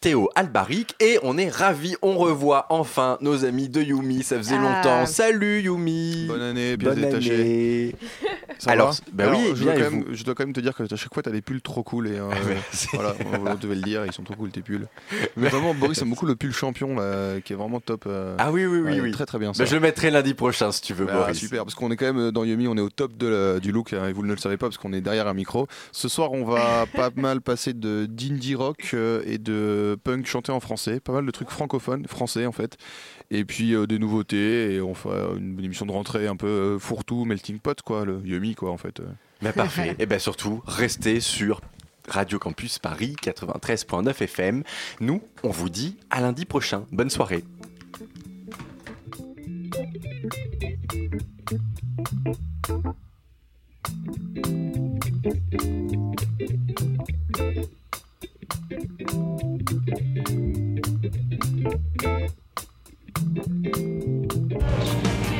Théo 0.00 0.30
Albaric 0.34 0.94
et 1.00 1.18
on 1.22 1.36
est 1.36 1.50
ravis, 1.50 1.94
on 2.00 2.16
revoit 2.16 2.64
enfin 2.70 3.18
nos 3.20 3.44
amis 3.44 3.68
de 3.68 3.82
Yumi, 3.82 4.22
ça 4.22 4.38
faisait 4.38 4.56
Ah. 4.58 4.62
longtemps. 4.62 5.04
Salut 5.06 5.60
Yumi 5.60 6.24
Bonne 6.26 6.40
année, 6.40 6.76
bien 6.78 6.90
Bonne 6.94 7.00
détaché. 7.02 7.34
année. 7.34 7.94
Alors, 8.66 8.94
bah 9.12 9.24
Alors, 9.24 9.40
oui, 9.40 9.46
je, 9.54 9.62
bien, 9.62 9.64
dois 9.64 9.74
quand 9.74 9.90
même, 9.90 10.04
vous 10.04 10.14
je 10.14 10.24
dois 10.24 10.34
quand 10.34 10.44
même 10.44 10.52
te 10.54 10.60
dire 10.60 10.74
que 10.74 10.82
à 10.84 10.96
chaque 10.96 11.12
fois 11.12 11.22
t'as 11.22 11.30
des 11.30 11.42
pulls 11.42 11.60
trop 11.60 11.82
cool 11.82 12.08
et 12.08 12.18
euh, 12.18 12.28
voilà, 12.94 13.14
on, 13.46 13.54
devait 13.56 13.74
le 13.74 13.82
dire, 13.82 14.06
ils 14.06 14.12
sont 14.12 14.22
trop 14.22 14.34
cool 14.34 14.50
tes 14.50 14.62
pulls. 14.62 14.86
Mais 15.36 15.48
vraiment, 15.48 15.74
Boris 15.74 16.00
aime 16.00 16.08
beaucoup 16.10 16.26
le 16.26 16.36
pull 16.36 16.52
champion 16.52 16.94
là, 16.96 17.40
qui 17.44 17.52
est 17.52 17.56
vraiment 17.56 17.80
top. 17.80 18.04
euh. 18.06 18.36
Ah 18.38 18.52
oui, 18.52 18.64
oui, 18.66 18.78
oui, 18.80 18.92
Ouais, 18.92 19.00
oui. 19.00 19.10
Très 19.10 19.26
très 19.26 19.38
bien. 19.38 19.52
Bah, 19.56 19.64
je 19.66 19.74
le 19.74 19.80
mettrai 19.80 20.10
lundi 20.10 20.32
prochain 20.34 20.72
si 20.72 20.80
tu 20.82 20.94
veux, 20.94 21.04
Bah, 21.06 21.14
Boris. 21.20 21.36
super, 21.38 21.64
parce 21.64 21.74
qu'on 21.74 21.90
est 21.90 21.96
quand 21.96 22.06
même 22.06 22.18
euh, 22.28 22.32
dans 22.32 22.44
Yumi, 22.44 22.68
on 22.68 22.76
est 22.76 22.80
au 22.82 22.90
top 22.90 23.16
de 23.18 23.26
la- 23.26 23.60
du 23.60 23.70
look, 23.72 23.92
hein, 23.92 24.08
et 24.08 24.12
vous 24.12 24.24
ne 24.24 24.32
le 24.32 24.38
savez 24.38 24.56
pas 24.56 24.66
parce 24.66 24.78
qu'on 24.78 24.92
est 24.94 25.00
derrière 25.02 25.26
un 25.26 25.34
micro. 25.34 25.66
Ce 25.92 26.08
soir, 26.08 26.32
on 26.32 26.44
va 26.44 26.86
pas 26.94 27.10
mal 27.16 27.40
passer 27.42 27.72
de 27.74 28.06
d'indie 28.06 28.54
rock 28.54 28.90
euh, 28.94 29.22
et 29.26 29.38
de 29.38 29.79
punk 30.02 30.26
chanté 30.26 30.52
en 30.52 30.60
français, 30.60 31.00
pas 31.00 31.12
mal 31.12 31.26
de 31.26 31.30
trucs 31.30 31.50
francophones, 31.50 32.06
français 32.06 32.46
en 32.46 32.52
fait, 32.52 32.76
et 33.30 33.44
puis 33.44 33.74
euh, 33.74 33.86
des 33.86 33.98
nouveautés, 33.98 34.74
et 34.74 34.80
on 34.80 34.94
fera 34.94 35.34
une, 35.36 35.58
une 35.58 35.64
émission 35.64 35.86
de 35.86 35.92
rentrée 35.92 36.26
un 36.26 36.36
peu 36.36 36.46
euh, 36.46 36.78
fourre-tout, 36.78 37.24
melting 37.24 37.58
pot, 37.58 37.80
quoi, 37.82 38.04
le 38.04 38.20
Yumi, 38.24 38.54
quoi, 38.54 38.70
en 38.70 38.76
fait. 38.76 39.00
euh. 39.00 39.04
Bah, 39.42 39.52
parfait. 39.52 39.96
et 39.98 40.06
bien 40.06 40.18
surtout, 40.18 40.62
restez 40.66 41.20
sur 41.20 41.60
Radio 42.08 42.38
Campus 42.38 42.78
Paris 42.78 43.16
93.9 43.22 44.22
FM. 44.22 44.62
Nous, 45.00 45.22
on 45.42 45.50
vous 45.50 45.68
dit 45.68 45.96
à 46.10 46.20
lundi 46.20 46.44
prochain. 46.44 46.84
Bonne 46.92 47.10
soirée. 47.10 47.44
Thank 57.42 57.64
you. 57.64 57.79
Thank 58.70 59.00
you. 65.34 65.39